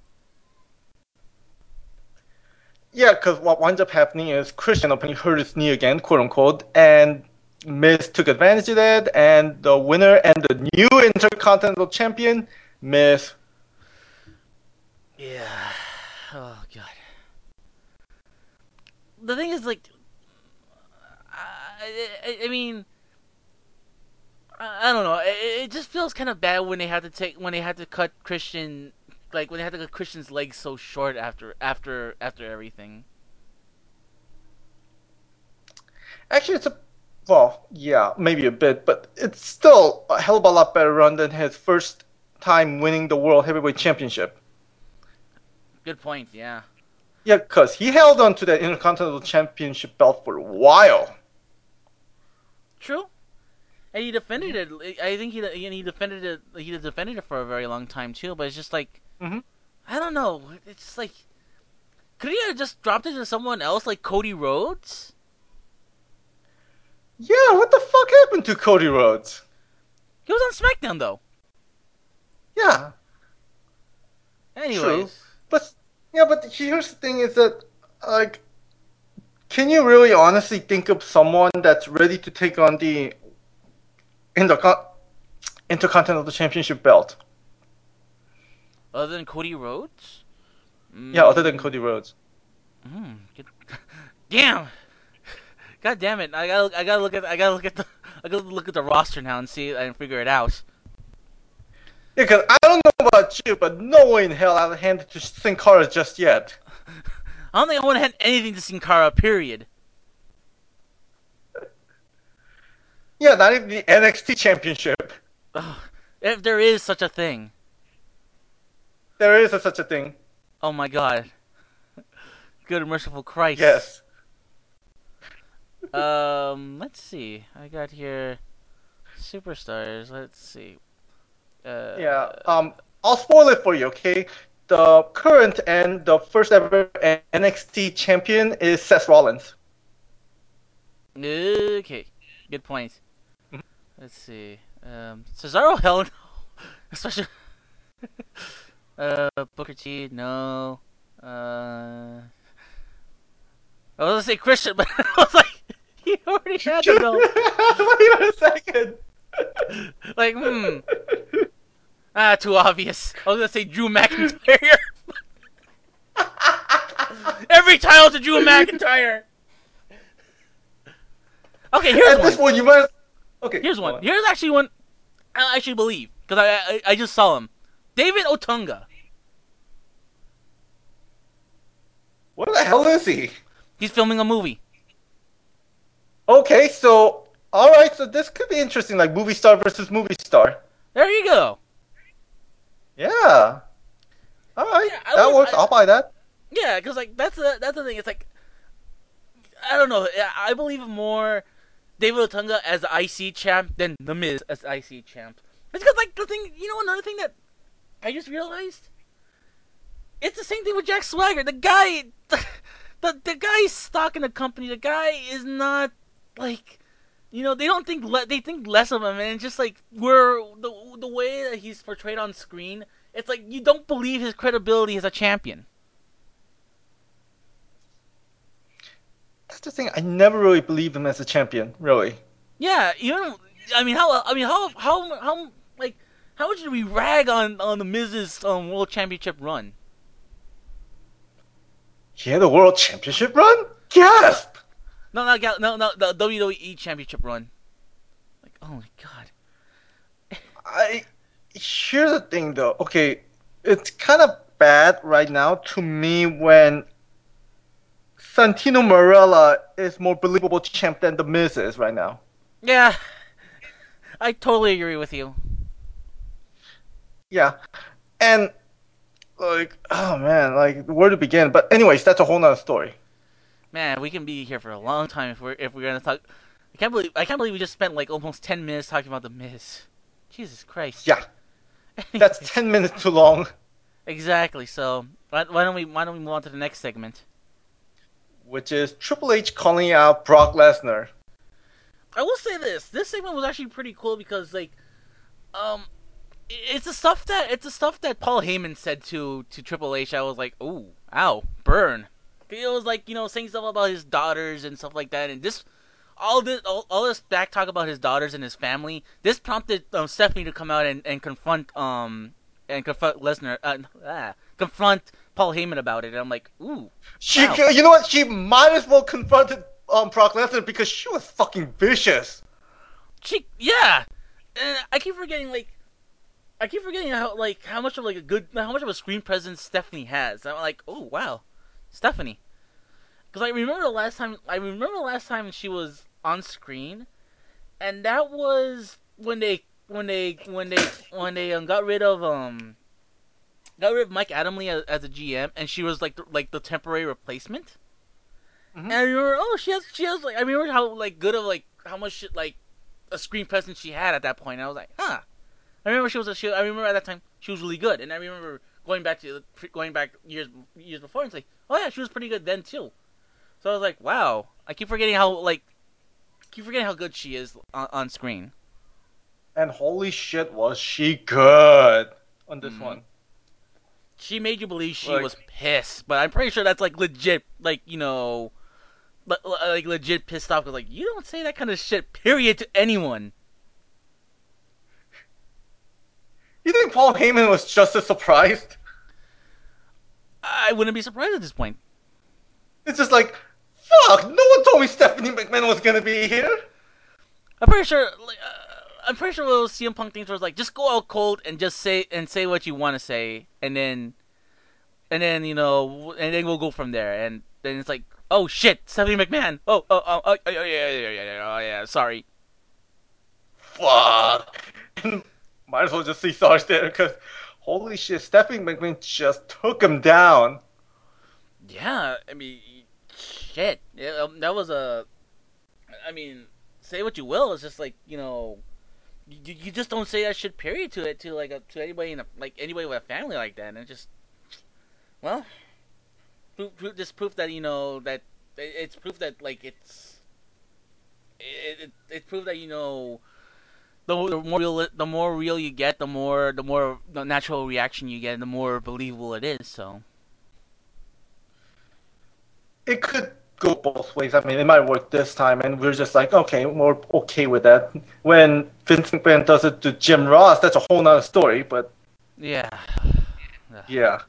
[2.92, 6.64] Yeah, because what winds up happening is Christian openly hurt his knee again, quote unquote,
[6.74, 7.22] and
[7.64, 12.48] Miz took advantage of that, and the winner and the new Intercontinental Champion,
[12.82, 13.32] Miz.
[15.18, 15.72] Yeah.
[16.32, 16.84] Oh god.
[19.22, 19.82] The thing is, like,
[21.30, 22.86] I, I, I mean,
[24.60, 25.18] I, don't know.
[25.24, 27.78] It, it just feels kind of bad when they had to take when they had
[27.78, 28.92] to cut Christian
[29.32, 33.04] like when they had to cut Christian's legs so short after after after everything.
[36.30, 36.76] Actually, it's a
[37.26, 41.16] well, yeah, maybe a bit, but it's still a hell of a lot better run
[41.16, 42.04] than his first
[42.40, 44.38] time winning the World Heavyweight Championship.
[45.84, 46.28] Good point.
[46.32, 46.62] Yeah.
[47.24, 51.14] Yeah, because he held on to that Intercontinental Championship belt for a while.
[52.80, 53.06] True.
[53.92, 55.00] And he defended it.
[55.02, 56.40] I think he he defended it.
[56.56, 58.34] He defended it for a very long time too.
[58.34, 59.42] But it's just like Mhm.
[59.88, 60.52] I don't know.
[60.66, 61.12] It's like
[62.18, 65.14] could he have just dropped it to someone else like Cody Rhodes?
[67.18, 69.42] Yeah, what the fuck happened to Cody Rhodes?
[70.24, 71.20] He was on SmackDown though.
[72.56, 72.92] Yeah,
[74.56, 75.72] Anyways, but
[76.12, 77.64] yeah, but here's the thing: is that
[78.06, 78.40] like,
[79.48, 83.14] can you really honestly think of someone that's ready to take on the
[84.40, 84.84] Intercon-
[85.68, 87.16] Intercontinental Championship belt?
[88.92, 90.24] other than Cody Rhodes.
[90.96, 92.14] Yeah, other than Cody Rhodes.
[92.88, 93.18] Mm.
[94.28, 94.66] Damn.
[95.82, 96.34] God damn it!
[96.34, 97.86] I gotta, I gotta look at, I gotta look at the,
[98.22, 100.62] I gotta look at the roster now and see and figure it out.
[102.16, 105.10] Yeah, because I don't know about you, but no way in hell I'll hand it
[105.12, 106.58] to Sin Cara just yet.
[107.54, 109.10] I don't think I want to hand anything to Sin Cara.
[109.10, 109.66] Period.
[113.20, 115.12] Yeah, not even the NXT Championship.
[116.22, 117.52] If there is such a thing.
[119.18, 120.14] There is a, such a thing.
[120.62, 121.30] Oh my God.
[122.66, 123.60] Good merciful Christ.
[123.60, 124.02] Yes.
[125.92, 127.44] Um, let's see.
[127.54, 128.38] I got here
[129.18, 130.10] superstars.
[130.10, 130.78] Let's see.
[131.64, 132.32] Uh, Yeah.
[132.46, 132.72] Um,
[133.04, 134.26] I'll spoil it for you, okay?
[134.68, 136.86] The current and the first ever
[137.34, 139.54] NXT champion is Seth Rollins.
[141.16, 142.06] Okay.
[142.50, 143.00] Good point.
[144.00, 144.58] Let's see.
[144.82, 146.08] Um, Cesaro, hell no.
[146.90, 147.26] Especially.
[148.98, 150.80] uh, Booker T, no.
[151.22, 152.20] Uh.
[153.98, 155.62] I was gonna say Christian, but I was like,
[156.02, 157.20] he already had the belt.
[158.00, 158.94] Wait a second.
[160.16, 160.78] Like, hmm.
[162.16, 163.12] Ah, too obvious.
[163.26, 164.78] I was gonna say Drew McIntyre.
[167.50, 169.24] Every title to Drew McIntyre.
[171.74, 172.26] Okay, here's At one.
[172.26, 172.86] this point, you might.
[173.42, 173.60] Okay.
[173.62, 173.94] Here's one.
[173.96, 174.02] on.
[174.02, 174.68] Here's actually one
[175.34, 177.48] I actually believe because I, I I just saw him.
[177.96, 178.84] David Otunga.
[182.34, 183.30] What the hell is he?
[183.78, 184.60] He's filming a movie.
[186.28, 190.58] Okay, so all right, so this could be interesting, like movie star versus movie star.
[190.94, 191.58] There you go.
[192.96, 193.60] Yeah.
[194.56, 195.54] All right, Yeah, that would- works.
[195.54, 196.12] I- I'll buy that.
[196.50, 197.96] Yeah, because like that's the that's the thing.
[197.96, 198.26] It's like
[199.70, 200.02] I don't know.
[200.04, 201.44] I- I believe more
[202.00, 205.40] David Otunga as IC champ than The Miz as IC champ.
[205.72, 206.52] It's because like the thing.
[206.56, 207.34] You know, another thing that
[208.02, 208.88] I just realized.
[210.20, 211.44] It's the same thing with Jack Swagger.
[211.44, 212.44] The guy, the
[213.02, 214.68] the, the guy's stuck in the company.
[214.68, 215.92] The guy is not
[216.36, 216.78] like.
[217.32, 219.84] You know, they don't think le- they think less of him, and it's just like
[219.92, 222.84] we're the the way that he's portrayed on screen.
[223.14, 225.66] It's like you don't believe his credibility as a champion.
[229.50, 229.90] That's the thing.
[229.96, 231.74] I never really believed him as a champion.
[231.78, 232.14] Really.
[232.58, 233.34] Yeah, even
[233.74, 235.96] I mean, how I mean, how how how like
[236.36, 239.72] how much did we rag on on the Miz's um, World Championship run?
[242.14, 243.64] He had a world championship run.
[243.88, 244.56] Gasp!
[245.12, 247.50] No, Gal- no, no, the WWE Championship run.
[248.42, 250.38] Like, oh my god.
[250.66, 251.04] I
[251.54, 252.76] here's the thing though.
[252.78, 253.22] Okay,
[253.64, 256.84] it's kind of bad right now to me when
[258.34, 262.20] Santino Marella is more believable champ than the Miz is right now.
[262.62, 262.94] Yeah,
[264.20, 265.34] I totally agree with you.
[267.28, 267.54] Yeah,
[268.20, 268.52] and
[269.38, 271.50] like, oh man, like where to begin?
[271.50, 272.94] But anyways, that's a whole nother story.
[273.72, 276.20] Man, we can be here for a long time if we're if we're gonna talk.
[276.72, 279.22] I can't believe I can't believe we just spent like almost ten minutes talking about
[279.22, 279.82] the Miz.
[280.28, 281.06] Jesus Christ.
[281.06, 281.24] Yeah,
[282.12, 283.48] that's ten minutes too long.
[284.06, 284.66] Exactly.
[284.66, 287.24] So why, why don't we why don't we move on to the next segment?
[288.50, 291.08] Which is Triple H calling out Brock Lesnar.
[292.16, 294.72] I will say this: this segment was actually pretty cool because, like,
[295.54, 295.84] um,
[296.48, 300.12] it's the stuff that it's the stuff that Paul Heyman said to to Triple H.
[300.12, 302.08] I was like, "Ooh, ow, burn."
[302.50, 305.64] Was like you know saying stuff about his daughters and stuff like that, and this
[306.18, 309.04] all this all, all this back talk about his daughters and his family.
[309.22, 312.34] This prompted um, Stephanie to come out and, and confront um
[312.68, 316.08] and confront Lesnar, uh, ah, confront Paul Heyman about it.
[316.08, 317.54] And I'm like, ooh, She, Wow.
[317.70, 318.04] you know what?
[318.04, 322.42] She might as well confronted um Brock Lesnar because she was fucking vicious.
[323.24, 324.04] She, yeah,
[324.54, 325.68] and I keep forgetting like,
[326.60, 328.92] I keep forgetting how like how much of like a good how much of a
[328.92, 330.44] screen presence Stephanie has.
[330.44, 331.40] I'm like, oh wow,
[331.88, 332.38] Stephanie,
[333.32, 337.06] because I remember the last time I remember the last time she was on screen,
[337.80, 342.22] and that was when they when they when they when they um, got rid of
[342.22, 342.76] um
[343.80, 346.50] got rid of Mike Adamle as, as a GM, and she was like the, like
[346.50, 347.76] the temporary replacement.
[348.76, 348.84] Mhm.
[348.84, 351.44] And I remember, oh, she has she has like I remember how like good of
[351.44, 352.56] like how much shit, like
[353.10, 354.60] a screen presence she had at that point.
[354.60, 355.20] And I was like, huh.
[355.84, 356.52] I remember she was a, she.
[356.52, 359.42] I remember at that time she was really good, and I remember going back to
[359.72, 362.92] going back years years before and say, oh yeah, she was pretty good then too.
[363.62, 364.48] So I was like, wow.
[364.66, 365.62] I keep forgetting how like
[366.50, 368.52] keep forgetting how good she is on, on screen.
[369.56, 372.08] And holy shit, was she good
[372.48, 372.80] on this Mhm.
[372.80, 373.02] one?
[374.20, 377.80] She made you believe she was pissed, but I'm pretty sure that's like legit, like
[377.86, 378.52] you know,
[379.26, 380.64] li- like legit pissed off.
[380.64, 383.32] Cause like you don't say that kind of shit, period, to anyone.
[386.64, 388.76] You think Paul Heyman was just as surprised?
[390.42, 391.78] I wouldn't be surprised at this point.
[392.86, 393.34] It's just like,
[393.72, 396.50] fuck, no one told me Stephanie McMahon was gonna be here.
[397.62, 398.10] I'm pretty sure.
[398.26, 398.69] Like, uh,
[399.06, 401.78] I'm pretty sure those CM Punk things was like just go out cold and just
[401.78, 404.14] say and say what you want to say, and then,
[405.10, 407.24] and then you know, and then we'll go from there.
[407.24, 409.60] And then it's like, oh shit, Stephanie McMahon.
[409.66, 411.84] Oh, oh, oh, oh, oh yeah, yeah, yeah, yeah, yeah, oh, yeah.
[411.84, 412.24] Sorry.
[413.56, 414.72] Fuck.
[415.68, 417.12] Might as well just see Sarge there because
[417.60, 420.60] holy shit, Stephanie McMahon just took him down.
[421.68, 422.60] Yeah, I mean,
[423.16, 423.80] shit.
[423.94, 425.06] Yeah, um, that was a.
[426.06, 426.46] I mean,
[426.80, 427.52] say what you will.
[427.52, 428.58] It's just like you know,
[429.30, 430.56] you, you just don't say that shit.
[430.56, 433.36] Period to it to like a, to anybody in a, like anybody with a family
[433.36, 434.08] like that, and it just
[435.22, 435.44] well,
[436.56, 438.22] proof, proof, just proof that you know that
[438.56, 440.16] it's proof that like it's
[441.38, 443.20] it, it it's proof that you know.
[444.06, 447.66] The, the more real, the more real you get, the more, the more the natural
[447.66, 449.68] reaction you get, the more believable it is.
[449.68, 450.02] So,
[452.86, 454.34] It could go both ways.
[454.34, 457.62] I mean, it might work this time, and we're just like, okay, we're okay with
[457.62, 457.92] that.
[458.22, 461.92] When Vince McMahon does it to Jim Ross, that's a whole nother story, but
[462.36, 462.68] yeah.
[463.86, 464.22] yeah,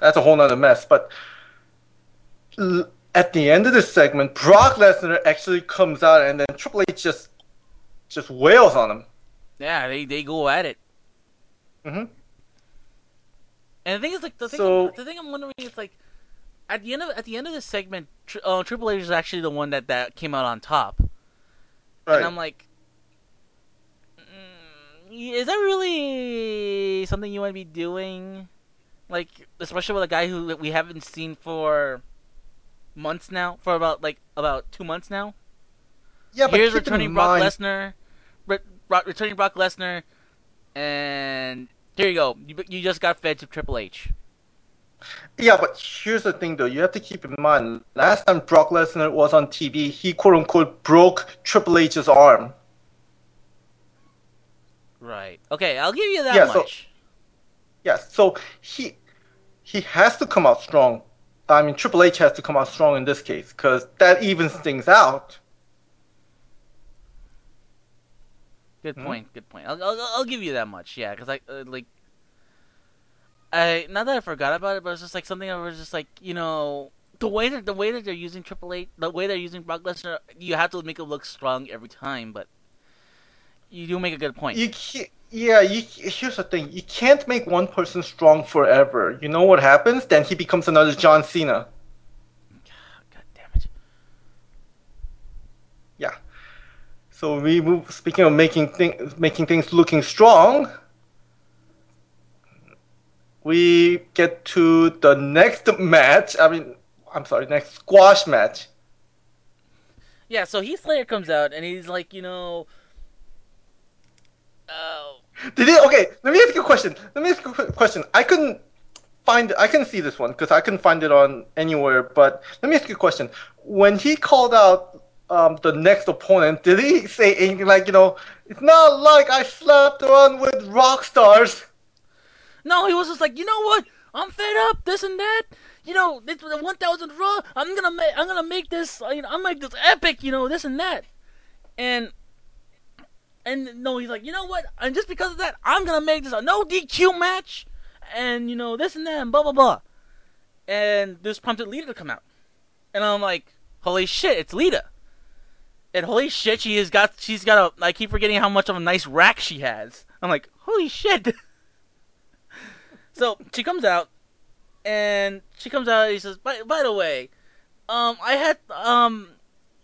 [0.00, 0.84] that's a whole nother mess.
[0.84, 1.10] But
[2.58, 6.82] l- at the end of this segment, Brock Lesnar actually comes out, and then Triple
[6.88, 7.28] H just
[8.08, 9.04] just wails on him.
[9.58, 10.78] Yeah, they they go at it.
[11.84, 12.04] hmm
[13.84, 15.92] And the thing is, like the thing, So- the thing I'm wondering is like,
[16.68, 19.10] at the end of at the end of this segment, Tri- uh, Triple H is
[19.10, 21.00] actually the one that that came out on top,
[22.06, 22.16] Right.
[22.16, 22.66] and I'm like,
[24.18, 28.48] mm, is that really something you want to be doing?
[29.08, 29.28] Like,
[29.60, 32.02] especially with a guy who we haven't seen for
[32.94, 35.34] months now, for about like about two months now.
[36.32, 37.92] yeah, but Here's returning Brock mind- Lesnar,
[38.46, 38.58] re-
[39.06, 40.02] returning Brock Lesnar,
[40.74, 42.36] and here you go.
[42.46, 44.08] You, you just got fed to Triple H.
[45.38, 46.64] Yeah, but here's the thing, though.
[46.66, 47.82] You have to keep in mind.
[47.94, 52.54] Last time Brock Lesnar was on TV, he quote unquote broke Triple H's arm.
[55.00, 55.38] Right.
[55.50, 56.88] Okay, I'll give you that Yeah, so- much.
[57.84, 58.96] Yes, so he
[59.62, 61.02] he has to come out strong.
[61.48, 64.52] I mean, Triple H has to come out strong in this case because that evens
[64.54, 65.38] things out.
[68.82, 69.04] Good Hmm?
[69.04, 69.32] point.
[69.34, 69.66] Good point.
[69.68, 70.96] I'll, I'll I'll give you that much.
[70.96, 71.86] Yeah, because I uh, like.
[73.52, 75.92] I not that I forgot about it, but it's just like something I was just
[75.92, 79.26] like you know the way that the way that they're using Triple H, the way
[79.26, 82.32] they're using Brock Lesnar, you have to make it look strong every time.
[82.32, 82.46] But
[83.70, 84.58] you do make a good point.
[84.58, 86.70] You can't, yeah, you, here's the thing.
[86.70, 89.18] You can't make one person strong forever.
[89.20, 90.04] You know what happens?
[90.06, 91.66] Then he becomes another John Cena.
[93.12, 93.66] God damn it.
[95.98, 96.14] Yeah.
[97.10, 97.90] So we move.
[97.90, 100.70] Speaking of making things, making things looking strong,
[103.46, 106.36] we get to the next match.
[106.40, 106.74] I mean,
[107.14, 108.66] I'm sorry, next squash match.
[110.28, 112.66] Yeah, so Heath Slater comes out and he's like, you know,
[114.68, 115.20] oh,
[115.54, 115.80] Did it?
[115.86, 116.96] Okay, let me ask you a question.
[117.14, 118.02] Let me ask you a question.
[118.12, 118.60] I couldn't
[119.24, 122.02] find I can see this one because I couldn't find it on anywhere.
[122.02, 123.30] But let me ask you a question:
[123.62, 128.16] When he called out um, the next opponent, did he say anything like, you know,
[128.46, 131.64] it's not like I slept around with rock stars?
[132.66, 133.84] No, he was just like, you know what?
[134.12, 134.84] I'm fed up.
[134.84, 135.42] This and that.
[135.84, 137.40] You know, this the 1,000 Raw.
[137.54, 138.10] I'm gonna make.
[138.16, 139.00] I'm gonna make this.
[139.00, 140.24] Uh, you know, I'm make this epic.
[140.24, 141.04] You know, this and that.
[141.78, 142.10] And
[143.44, 144.64] and no, he's like, you know what?
[144.78, 147.66] And just because of that, I'm gonna make this a no DQ match.
[148.16, 149.80] And you know, this and that, and blah blah blah.
[150.66, 152.24] And this prompted Lita to come out.
[152.92, 154.86] And I'm like, holy shit, it's Lita.
[155.94, 157.14] And holy shit, she has got.
[157.18, 157.84] She's got a.
[157.84, 160.04] I keep forgetting how much of a nice rack she has.
[160.20, 161.32] I'm like, holy shit.
[163.16, 164.10] So she comes out,
[164.84, 166.02] and she comes out.
[166.02, 167.30] And he says, "By by the way,
[167.88, 169.28] um, I had um,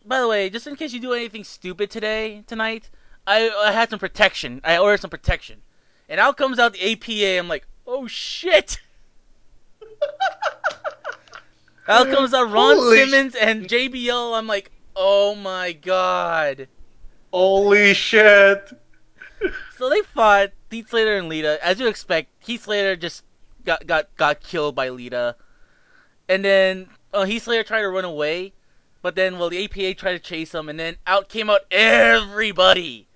[0.05, 2.91] by the way, just in case you do anything stupid today tonight,
[3.27, 4.61] I I had some protection.
[4.63, 5.63] I ordered some protection,
[6.11, 7.39] and out comes out the APA.
[7.39, 8.81] I'm like, oh shit."
[11.89, 14.37] out comes out Ron Holy Simmons and JBL.
[14.37, 16.69] I'm like, oh my god.
[17.33, 18.79] Holy shit!
[19.79, 21.59] So they fought Heath Slater and Lita.
[21.65, 23.23] As you expect, Heath Slater just
[23.65, 25.37] got got got killed by Lita,
[26.29, 28.53] and then uh, Heath Slater tried to run away,
[29.03, 33.07] but then well the APA tried to chase him, and then out came out everybody.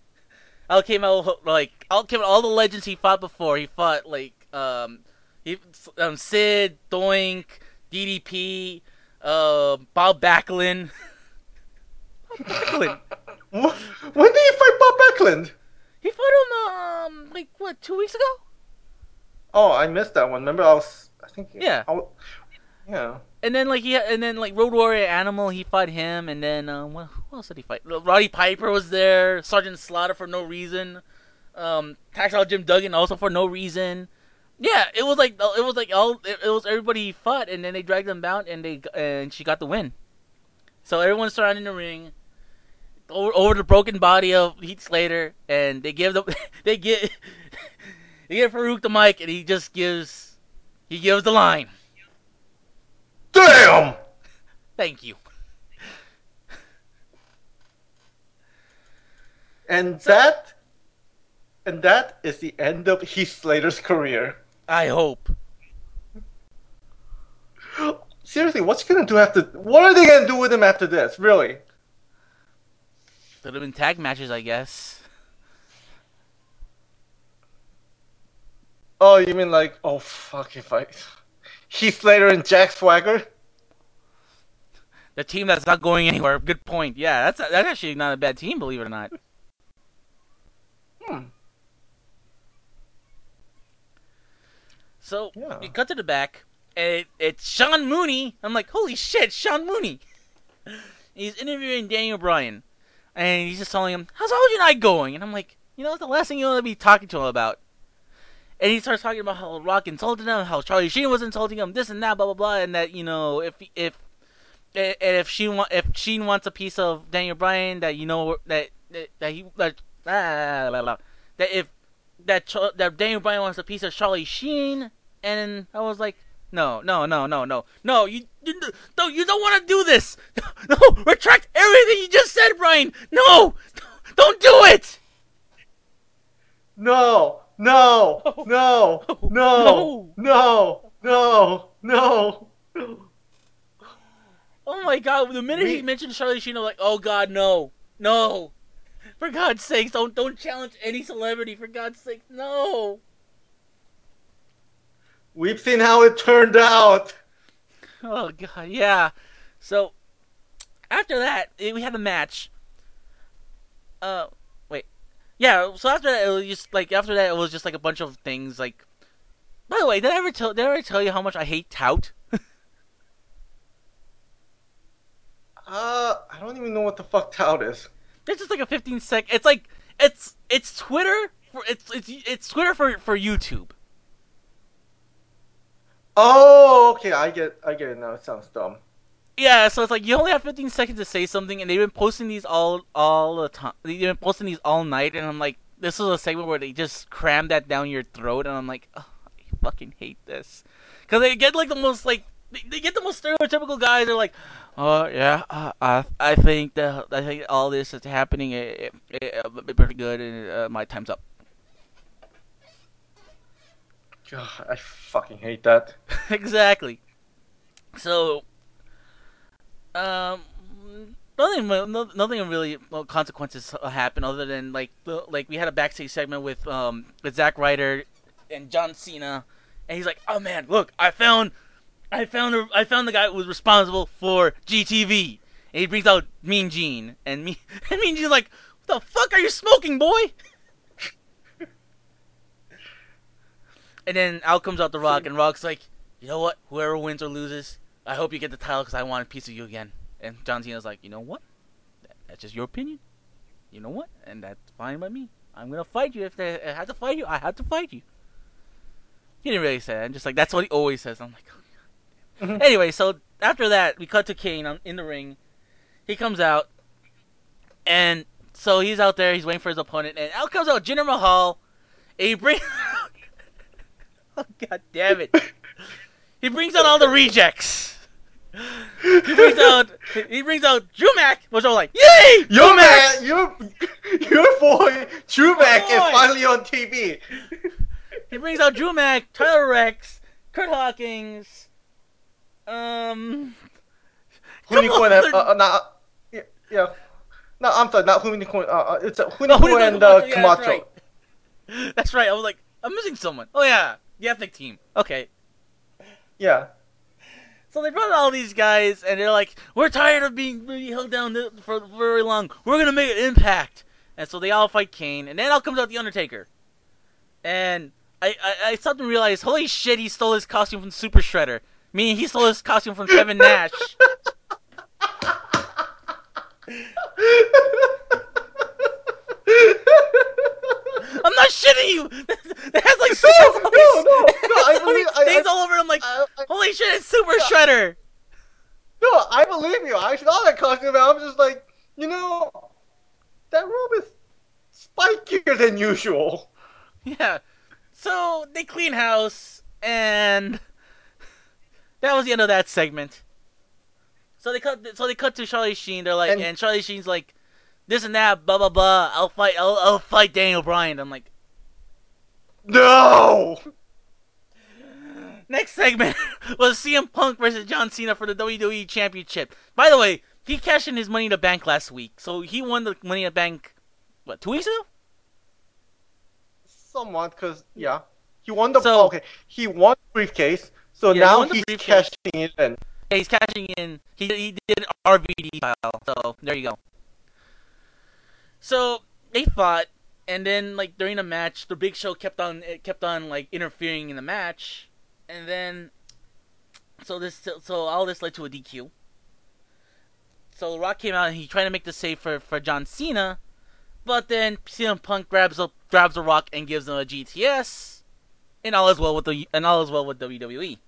[0.68, 3.57] Out came out like out came out all the legends he fought before.
[3.57, 5.00] He fought like um
[5.44, 5.59] he
[5.98, 7.44] um Sid, Doink,
[7.92, 8.82] DDP,
[9.22, 10.90] uh, Bob Backlund.
[12.38, 12.98] Bob Backlund.
[13.52, 15.50] Wh- When did he fight Bob Backlund?
[16.07, 18.24] He fought him um like what two weeks ago?
[19.52, 20.42] Oh, I missed that one.
[20.42, 21.11] Remember, I was.
[21.24, 21.48] I think.
[21.52, 21.82] Yeah.
[21.88, 22.07] I wa-
[22.88, 23.18] yeah.
[23.42, 26.68] And then like he and then like Road Warrior Animal, he fought him, and then
[26.68, 27.80] um, what, who else did he fight?
[27.84, 31.02] Roddy Piper was there, Sergeant Slaughter for no reason,
[31.57, 34.07] um, Hacksaw Jim Duggan also for no reason.
[34.61, 37.64] Yeah, it was like it was like all it, it was everybody he fought, and
[37.64, 39.92] then they dragged them out, and they and she got the win.
[40.84, 42.12] So everyone's surrounding the ring,
[43.11, 46.24] over, over the broken body of Heath Slater, and they give them
[46.64, 47.11] they get
[48.28, 50.36] they give Faarooq the mic, and he just gives
[50.88, 51.68] he gives the line.
[53.32, 53.94] Damn!
[54.76, 55.16] Thank you.
[59.68, 60.52] And that.
[61.64, 64.36] And that is the end of Heath Slater's career.
[64.68, 65.30] I hope.
[68.24, 69.42] Seriously, what's he gonna do after?
[69.42, 71.18] What are they gonna do with him after this?
[71.18, 71.59] Really?
[73.47, 75.01] Could have been tag matches, I guess.
[79.01, 79.78] Oh, you mean like?
[79.84, 80.57] Oh fuck!
[80.57, 80.88] If I
[81.68, 83.22] Heath Slater and Jack Swagger.
[85.14, 86.40] The team that's not going anywhere.
[86.40, 86.97] Good point.
[86.97, 89.12] Yeah, that's that's actually not a bad team, believe it or not.
[91.03, 91.26] Hmm.
[94.99, 95.59] So Yeah.
[95.61, 98.34] we cut to the back, and it, it's Sean Mooney.
[98.42, 100.01] I'm like, holy shit, Sean Mooney.
[101.14, 102.64] he's interviewing Daniel Bryan,
[103.17, 105.97] and he's just telling him, "How's all your night going?" And I'm like, you know,
[105.97, 107.59] the last thing you want to be talking to him about.
[108.61, 111.73] And he starts talking about how Rock insulted him, how Charlie Sheen was insulting him,
[111.73, 113.99] this and that, blah blah blah, and that you know, if if
[114.75, 118.37] and if Sheen wa- if Sheen wants a piece of Daniel Bryan, that you know
[118.47, 120.97] that that, that he that ah, blah, blah,
[121.39, 121.67] that if
[122.25, 124.91] that that Daniel Bryan wants a piece of Charlie Sheen,
[125.23, 126.17] and I was like,
[126.53, 128.61] no, no, no, no, no, no, you you
[128.97, 130.16] don't you don't want to do this.
[130.68, 130.76] No,
[131.07, 132.92] retract everything you just said, Brian.
[133.11, 133.55] No,
[134.16, 134.99] don't do it.
[136.76, 137.40] No!
[137.59, 138.22] No!
[138.47, 139.03] No!
[139.22, 140.12] No!
[140.16, 140.92] No!
[141.03, 141.68] No!
[141.82, 142.49] No!
[144.66, 145.32] Oh my god!
[145.32, 148.53] The minute he mentioned Charlie Sheen, I'm like, oh god, no, no.
[149.18, 151.55] For God's sakes, don't don't challenge any celebrity.
[151.55, 152.99] For God's sake, no.
[155.37, 157.14] We've seen how it turned out.
[158.03, 159.11] Oh god, yeah.
[159.61, 159.93] So
[160.91, 162.51] after that, eh, we had a match.
[164.01, 164.28] Uh,
[164.70, 164.87] wait,
[165.37, 165.74] yeah.
[165.76, 168.01] So after that, it was just like after that, it was just like a bunch
[168.01, 168.59] of things.
[168.59, 168.82] Like,
[169.68, 170.55] by the way, did I ever tell?
[170.55, 172.12] Did I ever tell you how much I hate tout?
[175.68, 177.89] Uh, I don't even know what the fuck tout is.
[178.28, 179.26] It's just like a 15 sec.
[179.34, 179.64] It's like
[179.99, 183.70] it's it's Twitter for it's it's it's Twitter for for YouTube.
[186.17, 188.12] Oh, okay, I get, I get it now.
[188.12, 188.77] It sounds dumb.
[189.37, 191.91] Yeah, so it's like you only have 15 seconds to say something, and they've been
[191.91, 193.75] posting these all all the time.
[193.83, 196.73] They've been posting these all night, and I'm like, this is a segment where they
[196.73, 200.64] just cram that down your throat, and I'm like, oh, I fucking hate this,
[201.03, 204.07] because they get like the most like they, get the most stereotypical guys.
[204.07, 204.33] They're like,
[204.79, 208.53] oh yeah, uh, I I think that I think all this is happening.
[208.53, 211.21] It, it, it, pretty good, and uh, my time's up.
[214.31, 215.95] God, I fucking hate that.
[216.31, 217.01] exactly.
[217.97, 218.43] So,
[219.95, 220.41] um,
[221.39, 226.11] nothing, no- nothing really consequences happen other than like, the, like we had a backstage
[226.11, 228.05] segment with um with Zack Ryder
[228.51, 229.45] and John Cena,
[229.89, 231.53] and he's like, "Oh man, look, I found,
[232.11, 235.39] I found, I found the guy who was responsible for GTV."
[235.72, 237.59] And he brings out Mean Gene, and me,
[237.91, 238.51] and Mean Gene's like,
[238.87, 240.33] "What the fuck are you smoking, boy?"
[244.07, 245.80] and then out comes out the Rock, and Rock's like,
[246.20, 246.59] "You know what?
[246.70, 249.48] Whoever wins or loses, I hope you get the title because I want a piece
[249.48, 251.42] of you again." And John Cena's like, "You know what?
[252.28, 252.98] That's just your opinion.
[253.70, 254.09] You know what?
[254.24, 255.28] And that's fine by me.
[255.54, 257.26] I'm gonna fight you if they, I have to fight you.
[257.26, 258.02] I had to fight you."
[259.42, 260.04] He didn't really say that.
[260.04, 261.20] I'm just like that's what he always says.
[261.20, 261.61] I'm like, oh,
[262.40, 262.48] God.
[262.48, 262.62] Mm-hmm.
[262.62, 265.36] anyway, so after that, we cut to Kane on, in the ring.
[266.07, 266.68] He comes out,
[267.86, 269.34] and so he's out there.
[269.34, 271.59] He's waiting for his opponent, and out comes out Jinder Mahal.
[272.18, 272.61] And he brings.
[274.37, 275.34] Oh God damn it!
[276.41, 277.99] He brings out all the rejects.
[279.03, 279.91] He brings out.
[280.28, 282.45] He brings out Drew Mac, which I'm like, yay!
[282.45, 283.55] Jumac, your
[284.30, 286.11] your boy Trumac is boy.
[286.12, 287.20] finally on TV.
[288.30, 290.20] He brings out Jumac, Tyler Reks,
[290.53, 291.68] Kurt Hawkins.
[292.66, 293.55] Um,
[294.70, 295.99] on, and uh, uh, not,
[296.32, 296.87] yeah, yeah.
[297.61, 298.57] No, I'm sorry, not Hunico.
[298.57, 300.68] Uh, uh, it's uh, No, who did and uh, yeah, that's Camacho.
[300.68, 300.84] right.
[301.97, 302.28] That's right.
[302.28, 303.49] I was like, I'm missing someone.
[303.55, 304.79] Oh yeah, the ethnic team.
[304.97, 305.29] Okay.
[306.39, 306.67] Yeah.
[307.71, 311.11] So they brought all these guys, and they're like, "We're tired of being really held
[311.11, 312.51] down for very long.
[312.64, 313.85] We're gonna make an impact."
[314.17, 316.49] And so they all fight Kane, and then out comes out the Undertaker.
[317.45, 317.93] And
[318.23, 321.61] I, I, I suddenly realized, holy shit, he stole his costume from Super Shredder.
[321.93, 323.71] Meaning he stole his costume from Kevin Nash.
[331.25, 332.11] I'm not shitting you.
[332.74, 335.51] It has like No, no, no, no, it I so many believe- I- stains I-
[335.51, 335.74] all over.
[335.74, 337.97] I'm like, I- I- holy shit, it's Super Shredder.
[339.03, 339.95] No, I believe you.
[339.97, 341.64] I saw that costume and I'm just like,
[341.97, 342.51] you know,
[343.51, 344.05] that robe is
[344.74, 346.51] spikier than usual.
[347.05, 347.39] Yeah.
[347.93, 350.59] So they clean house, and
[352.01, 353.22] that was the end of that segment.
[354.39, 354.84] So they cut.
[354.97, 356.03] So they cut to Charlie Sheen.
[356.03, 357.32] They're like, and, And- Charlie Sheen's like,
[357.87, 359.11] this and that, blah blah blah.
[359.14, 359.55] I'll fight.
[359.59, 360.99] I'll, I'll fight Daniel Bryan.
[360.99, 361.30] I'm like,
[362.64, 363.59] No!
[365.49, 366.16] next segment
[366.59, 369.55] was CM Punk versus John Cena for the WWE Championship.
[369.76, 372.62] By the way, he cashed in his Money in the Bank last week, so he
[372.62, 373.74] won the Money in the Bank.
[374.24, 374.87] What two weeks ago?
[376.64, 378.01] Somewhat, because, yeah.
[378.43, 379.20] He won the So- okay.
[379.47, 382.76] He won the briefcase, so Yeah, now the he's cashing it in.
[383.11, 384.01] Yeah, he's cashing in.
[384.16, 386.01] He he did RVD style.
[386.07, 386.78] So there you go.
[388.67, 389.87] So they fought,
[390.27, 394.11] and then like during the match, the Big Show kept on kept on like interfering
[394.11, 394.89] in the match,
[395.29, 395.93] and then
[397.05, 398.91] so this so all this led to a DQ.
[400.57, 402.87] So The Rock came out and he tried to make the save for for John
[402.87, 403.39] Cena,
[404.05, 408.03] but then CM Punk grabs up grabs The Rock and gives him a GTS,
[408.64, 410.19] and all is well with the and all is well with.
[410.19, 410.79] WWE.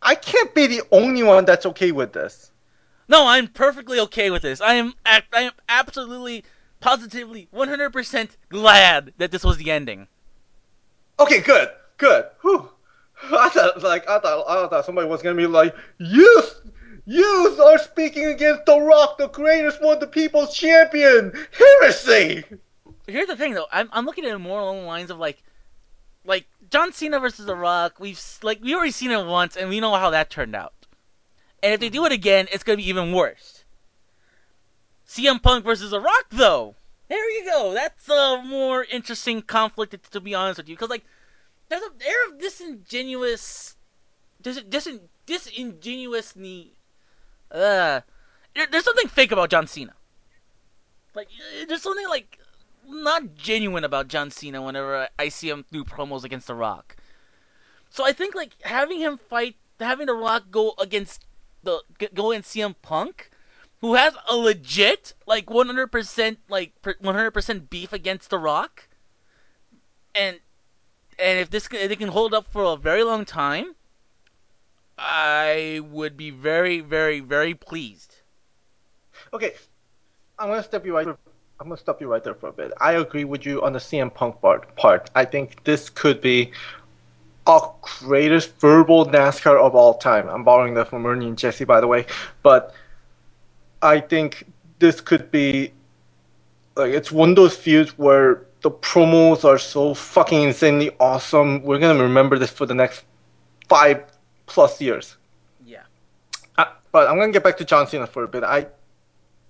[0.00, 2.51] I can't be the only one that's okay with this.
[3.12, 4.62] No, I'm perfectly okay with this.
[4.62, 6.44] I am I am absolutely
[6.80, 10.08] positively 100% glad that this was the ending.
[11.20, 12.24] Okay, good, good.
[12.40, 12.70] Whew.
[13.30, 16.42] I thought, like, I thought, I thought somebody was gonna be like, "You,
[17.04, 22.44] you are speaking against The Rock, the greatest one, the people's champion." Heresy.
[23.06, 23.66] Here's the thing though.
[23.70, 25.42] I'm I'm looking at it more along the lines of like
[26.24, 28.00] like John Cena versus The Rock.
[28.00, 30.72] We've like we already seen it once and we know how that turned out.
[31.62, 33.64] And if they do it again, it's going to be even worse.
[35.06, 36.74] CM Punk versus The Rock though.
[37.08, 37.74] There you go.
[37.74, 41.04] That's a more interesting conflict to be honest with you cuz like
[41.68, 43.76] there's a air of disingenuous
[44.40, 44.88] dis, dis,
[45.26, 46.72] disingenuously
[47.50, 48.00] uh
[48.54, 49.92] there, there's something fake about John Cena.
[51.14, 52.38] Like uh, there's something like
[52.88, 56.96] not genuine about John Cena whenever I, I see him do promos against The Rock.
[57.90, 61.26] So I think like having him fight, having The Rock go against
[61.62, 61.82] the
[62.14, 63.30] go against CM Punk,
[63.80, 68.88] who has a legit like 100% like per- 100% beef against The Rock,
[70.14, 70.40] and
[71.18, 73.74] and if this if they can hold up for a very long time,
[74.98, 78.16] I would be very very very pleased.
[79.32, 79.54] Okay,
[80.38, 81.06] I'm gonna stop you right.
[81.06, 82.72] I'm gonna stop you right there for a bit.
[82.80, 84.74] I agree with you on the CM Punk part.
[84.76, 85.10] Part.
[85.14, 86.52] I think this could be
[87.46, 90.28] our greatest verbal NASCAR of all time.
[90.28, 92.06] I'm borrowing that from Ernie and Jesse, by the way.
[92.42, 92.74] But
[93.80, 94.46] I think
[94.78, 95.72] this could be
[96.76, 101.62] like it's one of those feuds where the promos are so fucking insanely awesome.
[101.62, 103.04] We're gonna remember this for the next
[103.68, 104.04] five
[104.46, 105.16] plus years.
[105.64, 105.82] Yeah.
[106.56, 108.44] Uh, but I'm gonna get back to John Cena for a bit.
[108.44, 108.68] I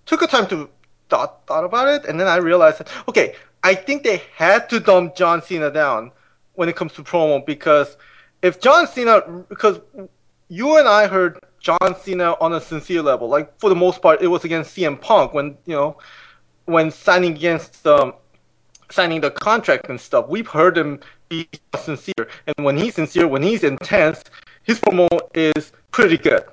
[0.06, 0.70] took a time to
[1.10, 4.80] thought thought about it, and then I realized that okay, I think they had to
[4.80, 6.10] dumb John Cena down
[6.54, 7.96] when it comes to promo because
[8.42, 9.80] if John Cena, because
[10.48, 14.20] you and I heard John Cena on a sincere level, like for the most part,
[14.20, 15.96] it was against CM Punk when you know
[16.66, 18.14] when signing against um,
[18.90, 20.28] signing the contract and stuff.
[20.28, 21.48] We've heard him be
[21.78, 24.24] sincere, and when he's sincere, when he's intense,
[24.64, 26.44] his promo is pretty good.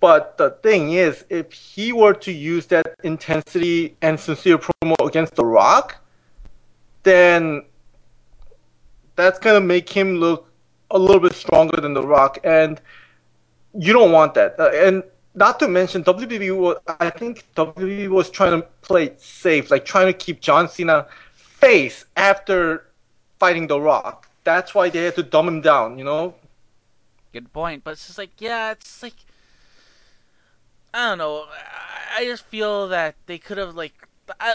[0.00, 5.34] But the thing is, if he were to use that intensity and sincere promo against
[5.34, 5.96] The Rock,
[7.02, 7.64] then
[9.18, 10.50] that's gonna make him look
[10.90, 12.80] a little bit stronger than The Rock, and
[13.74, 14.58] you don't want that.
[14.58, 15.02] Uh, and
[15.34, 20.06] not to mention, WWE was, I think WWE was trying to play safe, like trying
[20.06, 22.86] to keep John Cena face after
[23.38, 24.28] fighting The Rock.
[24.44, 26.34] That's why they had to dumb him down, you know?
[27.32, 27.84] Good point.
[27.84, 29.14] But it's just like, yeah, it's like,
[30.94, 31.44] I don't know.
[31.50, 34.08] I, I just feel that they could have like,
[34.40, 34.54] I,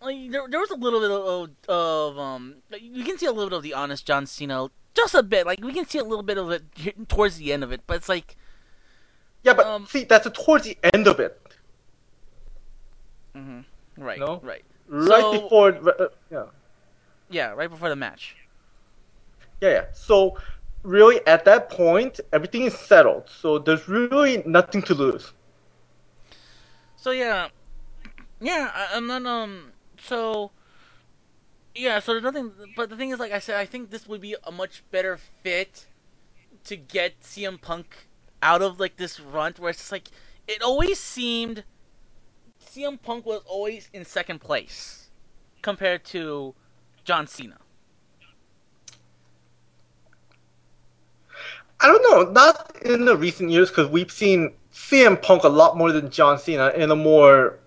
[0.00, 3.50] like there, there was a little bit of, of um, you can see a little
[3.50, 5.46] bit of the honest John Cena, just a bit.
[5.46, 7.96] Like we can see a little bit of it towards the end of it, but
[7.96, 8.36] it's like,
[9.44, 11.40] Yeah, but Um, see, that's towards the end of it,
[13.34, 13.64] mhm,
[13.96, 14.40] right, No?
[14.42, 15.68] right, right So- before.
[15.88, 16.44] Uh, yeah.
[17.30, 18.36] yeah, right before the match.
[19.60, 19.84] Yeah, yeah.
[19.92, 20.38] So
[20.82, 23.28] really, at that point, everything is settled.
[23.28, 25.32] So there's really nothing to lose.
[26.96, 27.48] So yeah,
[28.40, 30.50] yeah, I'm not um, so
[31.74, 32.52] yeah, so there's nothing.
[32.76, 35.16] But the thing is, like I said, I think this would be a much better
[35.16, 35.86] fit
[36.64, 38.08] to get CM Punk
[38.42, 40.08] out of like this runt where it's just like
[40.46, 41.64] it always seemed
[42.64, 45.10] CM Punk was always in second place
[45.62, 46.54] compared to
[47.04, 47.58] John Cena.
[51.80, 55.76] I don't know, not in the recent years because we've seen CM Punk a lot
[55.76, 57.58] more than John Cena in a more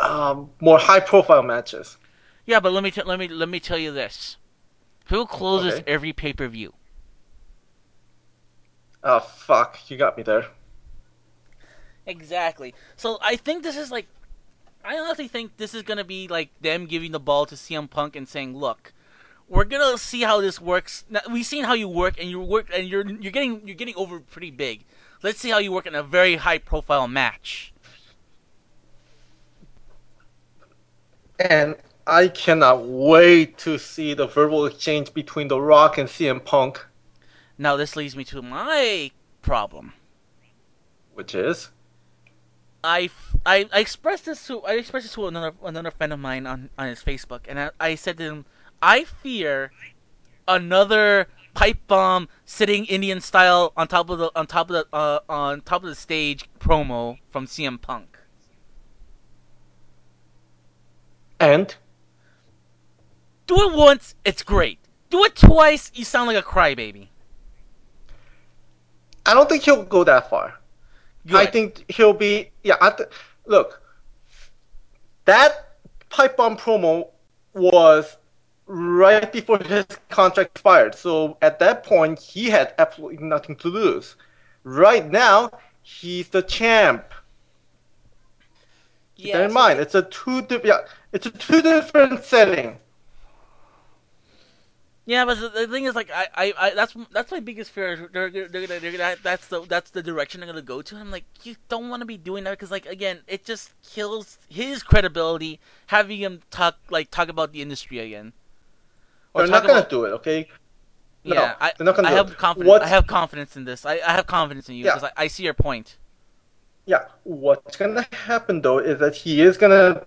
[0.00, 1.96] um, more high profile matches.
[2.44, 4.36] Yeah, but let me t- let me let me tell you this:
[5.06, 5.84] who closes Okay.
[5.86, 6.74] every pay per view?
[9.02, 10.46] Oh fuck, you got me there.
[12.06, 12.74] Exactly.
[12.96, 14.06] So I think this is like,
[14.84, 18.14] I honestly think this is gonna be like them giving the ball to CM Punk
[18.14, 18.92] and saying, "Look,
[19.48, 21.04] we're gonna see how this works.
[21.10, 23.96] Now, we've seen how you work, and you work, and you're you're getting you're getting
[23.96, 24.84] over pretty big.
[25.22, 27.72] Let's see how you work in a very high profile match."
[31.38, 31.76] And
[32.06, 36.86] I cannot wait to see the verbal exchange between The Rock and CM Punk,
[37.58, 39.10] Now this leads me to my
[39.42, 39.92] problem.
[41.14, 41.70] which is
[42.84, 43.10] I,
[43.44, 46.70] I, I expressed this to I expressed this to another another friend of mine on,
[46.78, 48.46] on his Facebook, and I, I said to him,
[48.80, 49.72] I fear
[50.46, 55.20] another pipe bomb sitting Indian style on top of the on top of the uh,
[55.28, 58.15] on top of the stage promo from CM Punk.
[61.40, 61.74] And
[63.46, 64.78] Do it once, it's great.
[65.10, 67.08] Do it twice, you sound like a crybaby.
[69.24, 70.54] I don't think he'll go that far.
[71.26, 71.36] Good.
[71.36, 72.76] I think he'll be yeah.
[72.80, 73.08] I th-
[73.46, 73.82] look,
[75.24, 75.74] that
[76.10, 77.08] pipe bomb promo
[77.52, 78.16] was
[78.66, 80.94] right before his contract expired.
[80.94, 84.16] So at that point, he had absolutely nothing to lose.
[84.62, 85.50] Right now,
[85.82, 87.12] he's the champ.
[89.16, 89.80] Yeah, Keep that in mind.
[89.80, 90.80] It's a two di- yeah,
[91.16, 92.78] it's a two different setting.
[95.08, 98.08] Yeah, but the, the thing is, like, I, I, I that's that's my biggest fear.
[98.12, 100.96] They're, they're, they're gonna, that's the, that's the direction they're gonna go to.
[100.96, 104.38] I'm like, you don't want to be doing that because, like, again, it just kills
[104.48, 108.32] his credibility having him talk, like, talk about the industry again.
[109.32, 110.48] Or They're not gonna about- do it, okay?
[111.24, 112.38] No, yeah, I, they're not gonna I have it.
[112.38, 112.68] confidence.
[112.68, 113.86] What- I have confidence in this.
[113.86, 114.94] I, I have confidence in you Yeah.
[114.94, 115.98] because I, I see your point.
[116.84, 120.04] Yeah, what's gonna happen though is that he is gonna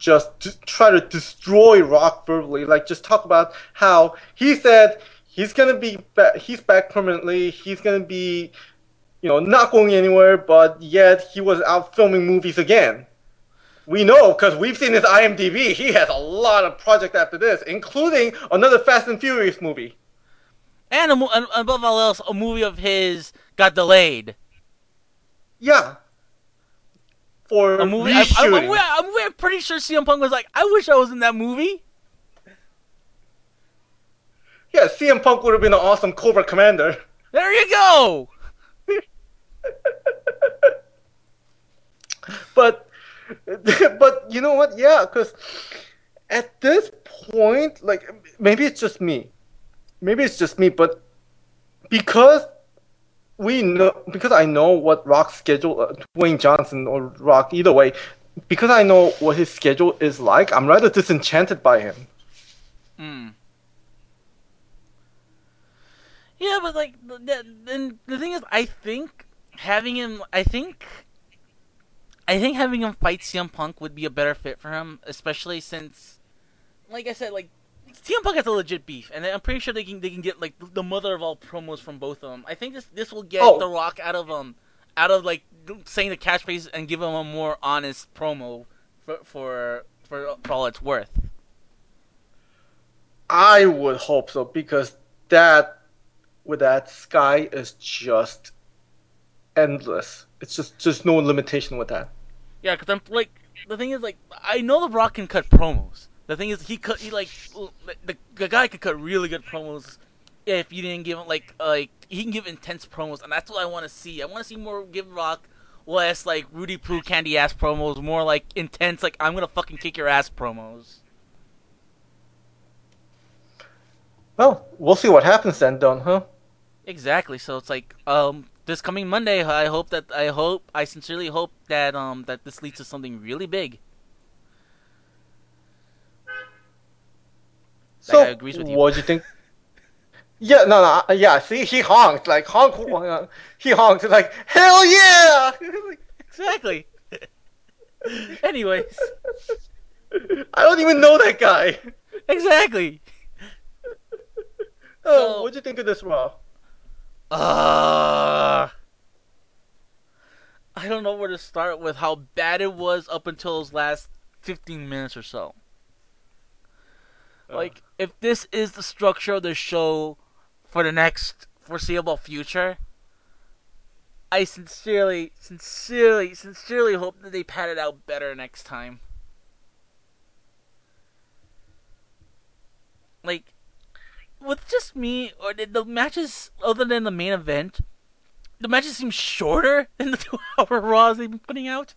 [0.00, 2.64] just d- try to destroy Rock verbally.
[2.64, 7.50] Like, just talk about how he said he's gonna be ba- he's back permanently.
[7.50, 8.50] He's gonna be,
[9.20, 10.36] you know, not going anywhere.
[10.36, 13.06] But yet he was out filming movies again.
[13.86, 15.72] We know because we've seen his IMDb.
[15.72, 19.96] He has a lot of projects after this, including another Fast and Furious movie.
[20.90, 24.34] And, a, and above all else, a movie of his got delayed.
[25.58, 25.96] Yeah.
[27.50, 28.12] For A movie.
[28.12, 28.46] I, I, reshooting.
[28.46, 31.10] a movie- a movie I'm pretty sure CM Punk was like, I wish I was
[31.10, 31.82] in that movie.
[34.72, 36.96] yeah, CM Punk would have been an awesome Cobra Commander.
[37.32, 38.28] There you go.
[42.54, 42.88] but
[43.98, 44.78] but you know what?
[44.78, 45.34] Yeah, because
[46.30, 49.28] at this point, like maybe it's just me,
[50.00, 51.02] maybe it's just me, but
[51.88, 52.42] because
[53.40, 57.94] we know, because I know what Rock's schedule, uh, Dwayne Johnson or Rock, either way,
[58.48, 62.06] because I know what his schedule is like, I'm rather disenchanted by him.
[62.98, 63.28] Hmm.
[66.38, 69.24] Yeah, but like, then the thing is, I think
[69.56, 70.84] having him, I think,
[72.28, 75.60] I think having him fight CM Punk would be a better fit for him, especially
[75.60, 76.18] since,
[76.90, 77.48] like I said, like
[77.92, 80.40] CM Punk has a legit beef, and I'm pretty sure they can they can get
[80.40, 82.44] like the mother of all promos from both of them.
[82.46, 83.58] I think this this will get Oh.
[83.58, 84.54] The Rock out of um
[84.96, 85.42] out of like
[85.84, 88.66] saying the catchphrase and give him a more honest promo
[89.04, 91.10] for for for, for all it's worth.
[93.28, 94.96] I would hope so because
[95.28, 95.82] that
[96.44, 98.52] with that sky is just
[99.56, 100.26] endless.
[100.40, 102.10] It's just just no limitation with that.
[102.62, 103.30] Yeah, because I'm like
[103.68, 106.08] the thing is like I know the Rock can cut promos.
[106.30, 107.28] The thing is he cut he like
[108.06, 109.98] the, the guy could cut really good promos
[110.46, 113.60] if you didn't give him like like he can give intense promos and that's what
[113.60, 114.22] I want to see.
[114.22, 115.48] I want to see more give Rock
[115.88, 119.96] less like Rudy Poo candy ass promos, more like intense like I'm gonna fucking kick
[119.96, 120.98] your ass promos.
[124.36, 126.22] Well, we'll see what happens then, Don, huh?
[126.86, 127.38] Exactly.
[127.38, 129.42] So it's like um this coming Monday.
[129.42, 133.20] I hope that I hope I sincerely hope that um that this leads to something
[133.20, 133.80] really big.
[138.00, 138.76] So, guy agrees with you.
[138.76, 139.22] what do you think?
[140.42, 141.38] Yeah, no, no, uh, yeah.
[141.38, 142.74] See, he honked like honk.
[142.94, 143.26] uh,
[143.58, 145.50] he honked like hell yeah.
[146.28, 146.86] Exactly.
[148.42, 148.98] Anyways,
[150.54, 151.78] I don't even know that guy.
[152.26, 153.02] exactly.
[155.04, 156.32] Oh, So- what do you think of this Raw?
[157.30, 158.68] Uh,
[160.74, 164.08] I don't know where to start with how bad it was up until those last
[164.40, 165.54] 15 minutes or so.
[167.50, 167.56] Uh.
[167.56, 170.16] Like, if this is the structure of the show
[170.64, 172.78] for the next foreseeable future,
[174.32, 179.00] I sincerely, sincerely, sincerely hope that they pad it out better next time.
[183.24, 183.52] Like,
[184.40, 187.80] with just me, or did the matches, other than the main event,
[188.60, 191.94] the matches seem shorter than the two-hour Raws they've been putting out.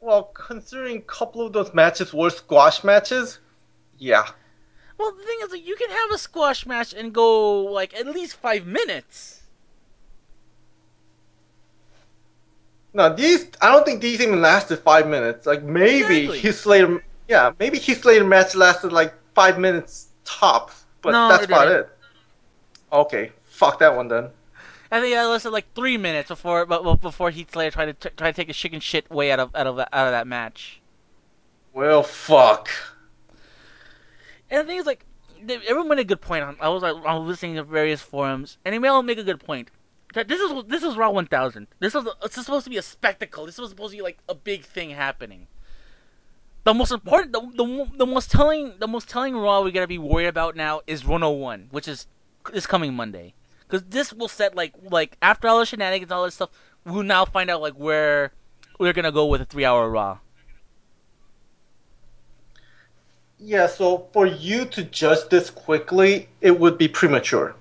[0.00, 3.38] Well, considering a couple of those matches were squash matches,
[3.98, 4.26] yeah.
[4.98, 8.06] Well, the thing is, like, you can have a squash match and go like at
[8.06, 9.42] least five minutes.
[12.96, 15.44] No, these I don't think these even lasted five minutes.
[15.44, 16.52] Like maybe Exactly.
[16.52, 21.68] Slater, yeah, maybe Heath Slater match lasted like five minutes tops, but No, that's about
[21.68, 21.90] it.
[22.90, 24.30] Okay, fuck that one then.
[24.90, 28.30] I think I lasted like three minutes before, before Heath Slater tried to t- try
[28.30, 30.80] to take a chicken shit way out of out of that- out of that match.
[31.72, 32.68] Well, fuck.
[34.50, 35.04] And the thing is, like,
[35.48, 36.44] everyone made a good point.
[36.44, 39.24] On, I was like, I was listening to various forums, and they all make a
[39.24, 39.70] good point.
[40.14, 41.66] That this is this is Raw 1000.
[41.80, 43.44] This is this is supposed to be a spectacle.
[43.44, 45.48] This was supposed to be like a big thing happening.
[46.64, 49.98] The most important, the, the, the most telling, the most telling Raw we gotta be
[49.98, 52.08] worried about now is 101, which is
[52.52, 53.34] this coming Monday,
[53.66, 56.50] because this will set like like after all the shenanigans, and all this stuff,
[56.84, 58.32] we'll now find out like where
[58.78, 60.18] we're gonna go with a three-hour Raw.
[63.38, 67.54] Yeah, so for you to judge this quickly, it would be premature.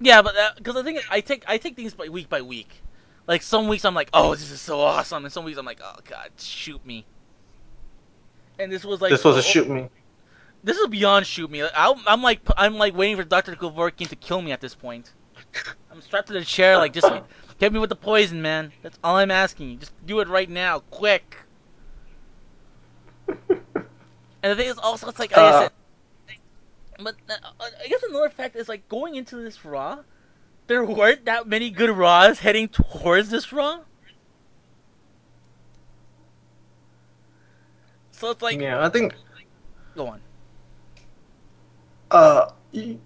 [0.00, 2.42] Yeah, but uh, because the thing is, I take I take things by week by
[2.42, 2.82] week.
[3.26, 5.80] Like some weeks I'm like, oh, this is so awesome, and some weeks I'm like,
[5.82, 7.04] oh god, shoot me.
[8.58, 9.88] And this was like this was oh, a shoot me.
[10.64, 11.62] This is beyond shoot me.
[11.62, 15.12] I, I'm like I'm like waiting for Doctor Kevorkian to kill me at this point.
[15.90, 17.10] I'm strapped to the chair, like just
[17.58, 18.72] get me with the poison, man.
[18.82, 19.76] That's all I'm asking you.
[19.76, 21.36] Just do it right now, quick.
[23.28, 25.60] And the thing is, also, it's like like I Uh.
[25.62, 25.70] said.
[26.98, 30.00] But uh, I guess another fact is like going into this Raw,
[30.66, 33.80] there weren't that many good Raws heading towards this Raw.
[38.10, 39.14] So it's like, yeah, I think.
[39.96, 40.20] go on.
[42.10, 42.98] Uh, y-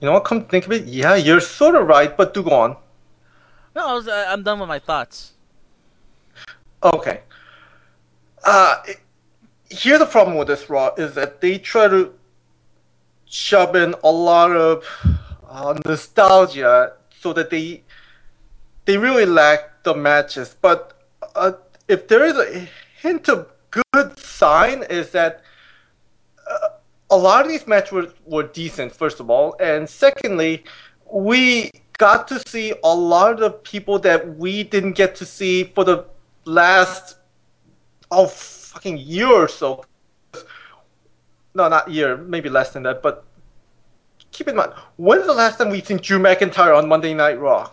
[0.00, 0.24] you know what?
[0.24, 2.76] Come think of it, yeah, you're sort of right, but do go on.
[3.76, 5.32] No, I was, uh, I'm done with my thoughts.
[6.82, 7.20] Okay.
[8.44, 9.00] Uh, it-
[9.68, 12.12] here's the problem with this Raw is that they try to
[13.26, 14.84] shove in a lot of
[15.48, 17.82] uh, nostalgia so that they
[18.86, 20.56] they really lack the matches.
[20.60, 20.94] But
[21.36, 21.52] uh,
[21.86, 22.68] if there is a
[23.00, 25.42] hint of good sign is that
[27.10, 30.64] a lot of these matches were, were decent, first of all, and secondly,
[31.10, 35.64] we got to see a lot of the people that we didn't get to see
[35.64, 36.06] for the
[36.44, 37.16] last
[38.10, 39.84] oh fucking year or so.
[41.54, 43.02] No, not year, maybe less than that.
[43.02, 43.24] But
[44.30, 47.70] keep in mind, when's the last time we've seen Drew McIntyre on Monday Night Raw?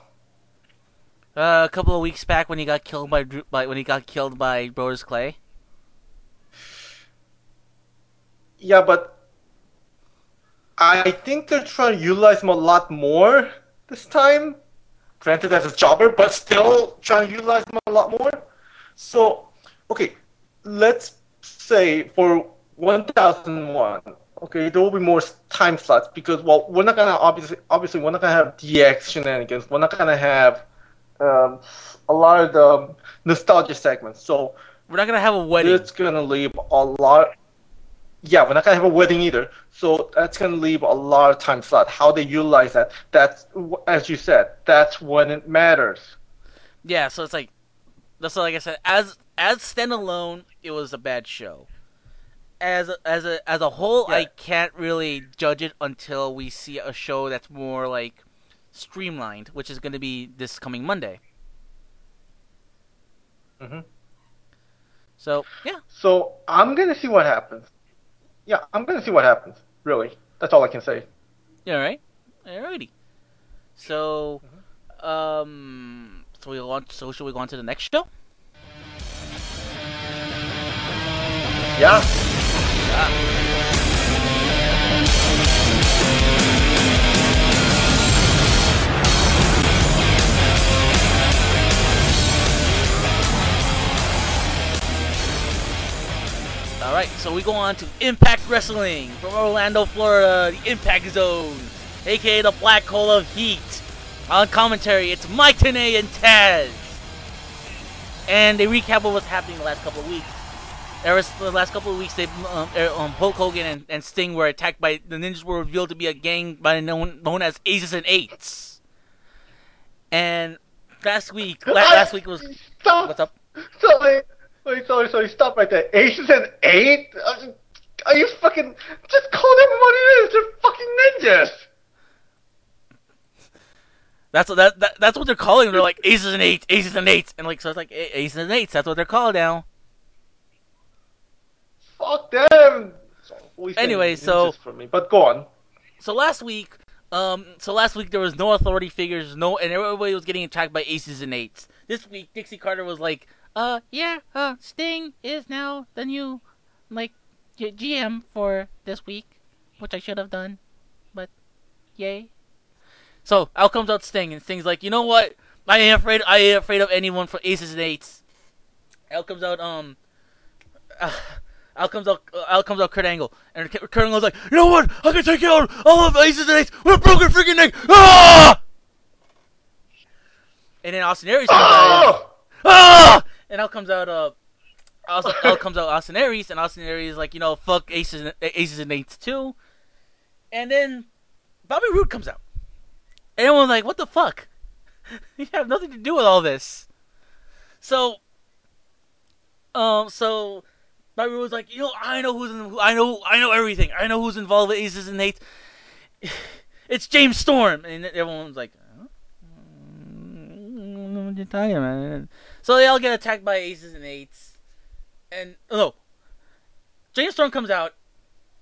[1.36, 3.84] Uh, a couple of weeks back when he got killed by, Drew- by when he
[3.84, 5.38] got killed by Brodus Clay.
[8.58, 9.17] Yeah, but
[10.78, 13.50] I think they're trying to utilize him a lot more
[13.88, 14.56] this time.
[15.20, 18.32] Granted, as a jobber, but still trying to utilize him a lot more.
[18.96, 19.50] So,
[19.90, 20.14] okay,
[20.64, 24.02] let's say for 1001,
[24.44, 28.12] okay, there will be more time slots because, well, we're not gonna obviously, obviously, we're
[28.12, 29.70] not gonna have DX shenanigans.
[29.70, 30.66] We're not gonna have
[31.20, 31.60] um,
[32.08, 34.22] a lot of the nostalgia segments.
[34.22, 34.54] So
[34.88, 35.74] We're not gonna have a wedding.
[35.74, 37.30] it's gonna leave a lot.
[38.24, 41.40] Yeah, we're not gonna have a wedding either, so that's gonna leave a lot of
[41.40, 41.88] time slot.
[41.88, 43.46] How they utilize that, that's
[43.88, 46.18] as you said, that's when it matters.
[46.84, 47.50] Yeah, so it's like
[48.20, 51.68] that's like I said, as as standalone, it was a bad show.
[52.60, 56.80] As a, as a as a whole, I can't really judge it until we see
[56.80, 58.24] a show that's more like
[58.72, 61.20] streamlined, which is going to be this coming Monday.
[63.62, 63.84] Mhm.
[65.18, 67.68] So yeah, So I'm gonna see what happens.
[68.48, 69.58] Yeah, I'm gonna see what happens.
[69.84, 71.04] Really, that's all I can say.
[71.68, 72.00] All right,
[72.46, 72.90] right, alrighty.
[73.76, 75.06] So, Mm-hmm.
[75.06, 78.08] um, so we want so should we go on to the next show?
[81.80, 82.02] Yeah.
[82.88, 83.37] Yeah.
[96.88, 101.54] All right, so we go on to Impact Wrestling from Orlando, Florida, the Impact Zone,
[102.06, 103.82] aka the Black Hole of Heat.
[104.30, 106.70] On commentary, it's Mike Tenay and Taz,
[108.30, 110.28] and they recap what was happening the last couple of weeks.
[111.04, 112.24] Ever the last couple of weeks, they
[112.54, 115.90] um, er, um, Hulk Hogan and, and Sting were attacked by the Ninjas were revealed
[115.90, 118.80] to be a gang by known known as Aces and Eights.
[120.10, 120.58] And
[121.04, 122.48] last week, la- last week was
[122.80, 123.10] Stop.
[123.10, 123.36] what's up?
[123.82, 124.22] Sorry.
[124.68, 125.30] Wait, sorry, sorry.
[125.30, 125.90] Stop right there.
[125.94, 127.08] Aces and eight.
[127.26, 127.48] Uh,
[128.06, 128.76] Are you fucking?
[129.10, 130.34] Just call them what it is.
[130.34, 131.50] They're fucking ninjas.
[134.34, 135.68] That's what that, that that's what they're calling.
[135.68, 135.74] them.
[135.74, 138.52] They're like aces and eights, aces and eights, and like so it's like aces and
[138.52, 138.74] eights.
[138.74, 139.66] That's what they're called now.
[141.98, 142.92] Fuck them.
[143.78, 145.46] Anyway, so- for me, but go on.
[146.00, 146.76] So last week,
[147.12, 150.72] um, so last week there was no authority figures, no, and everybody was getting attacked
[150.72, 151.68] by aces and eights.
[151.88, 153.28] This week, Dixie Carter was like,
[153.58, 156.42] "Uh, yeah, uh, Sting is now the new,
[156.92, 157.12] like,
[157.58, 159.42] G- GM for this week,
[159.80, 160.60] which I should have done,
[161.10, 161.30] but,
[161.96, 162.30] yay."
[163.24, 165.34] So out comes out Sting, and Sting's like, "You know what?
[165.68, 166.22] I ain't afraid.
[166.28, 168.22] I ain't afraid of anyone for aces and eights.
[169.12, 169.98] Out comes out um.
[171.02, 171.12] Uh,
[171.76, 174.58] out comes out, uh, out comes out Kurt Angle, and Kurt Kurt Angle's like, you
[174.58, 174.92] know what?
[175.04, 177.74] I can take out all of aces and eights with a broken freaking neck.
[177.90, 178.62] Ah!
[180.84, 182.06] And then Austin Aries comes out.
[182.06, 182.34] Oh!
[182.64, 183.24] Ah!
[183.50, 184.32] And out comes out uh,
[185.08, 188.34] Austin, out comes out Austin Aries, and Austin Aries like, you know, fuck aces, and,
[188.42, 189.56] aces and eights too.
[190.52, 191.06] And then
[191.68, 192.42] Bobby Roode comes out.
[193.38, 194.48] And everyone's like, what the fuck?
[195.38, 196.88] you have nothing to do with all this.
[197.80, 198.18] So,
[199.76, 200.64] um, so
[201.16, 203.92] Bobby Roode was like, you know, I know who's in, I know, I know everything.
[203.98, 205.40] I know who's involved with aces and eights.
[206.90, 209.08] It's James Storm, and everyone's like, huh?
[209.42, 212.30] What you talking about?
[212.68, 214.58] So they all get attacked by aces and eights,
[215.32, 215.94] and oh, no,
[217.14, 217.94] James Storm comes out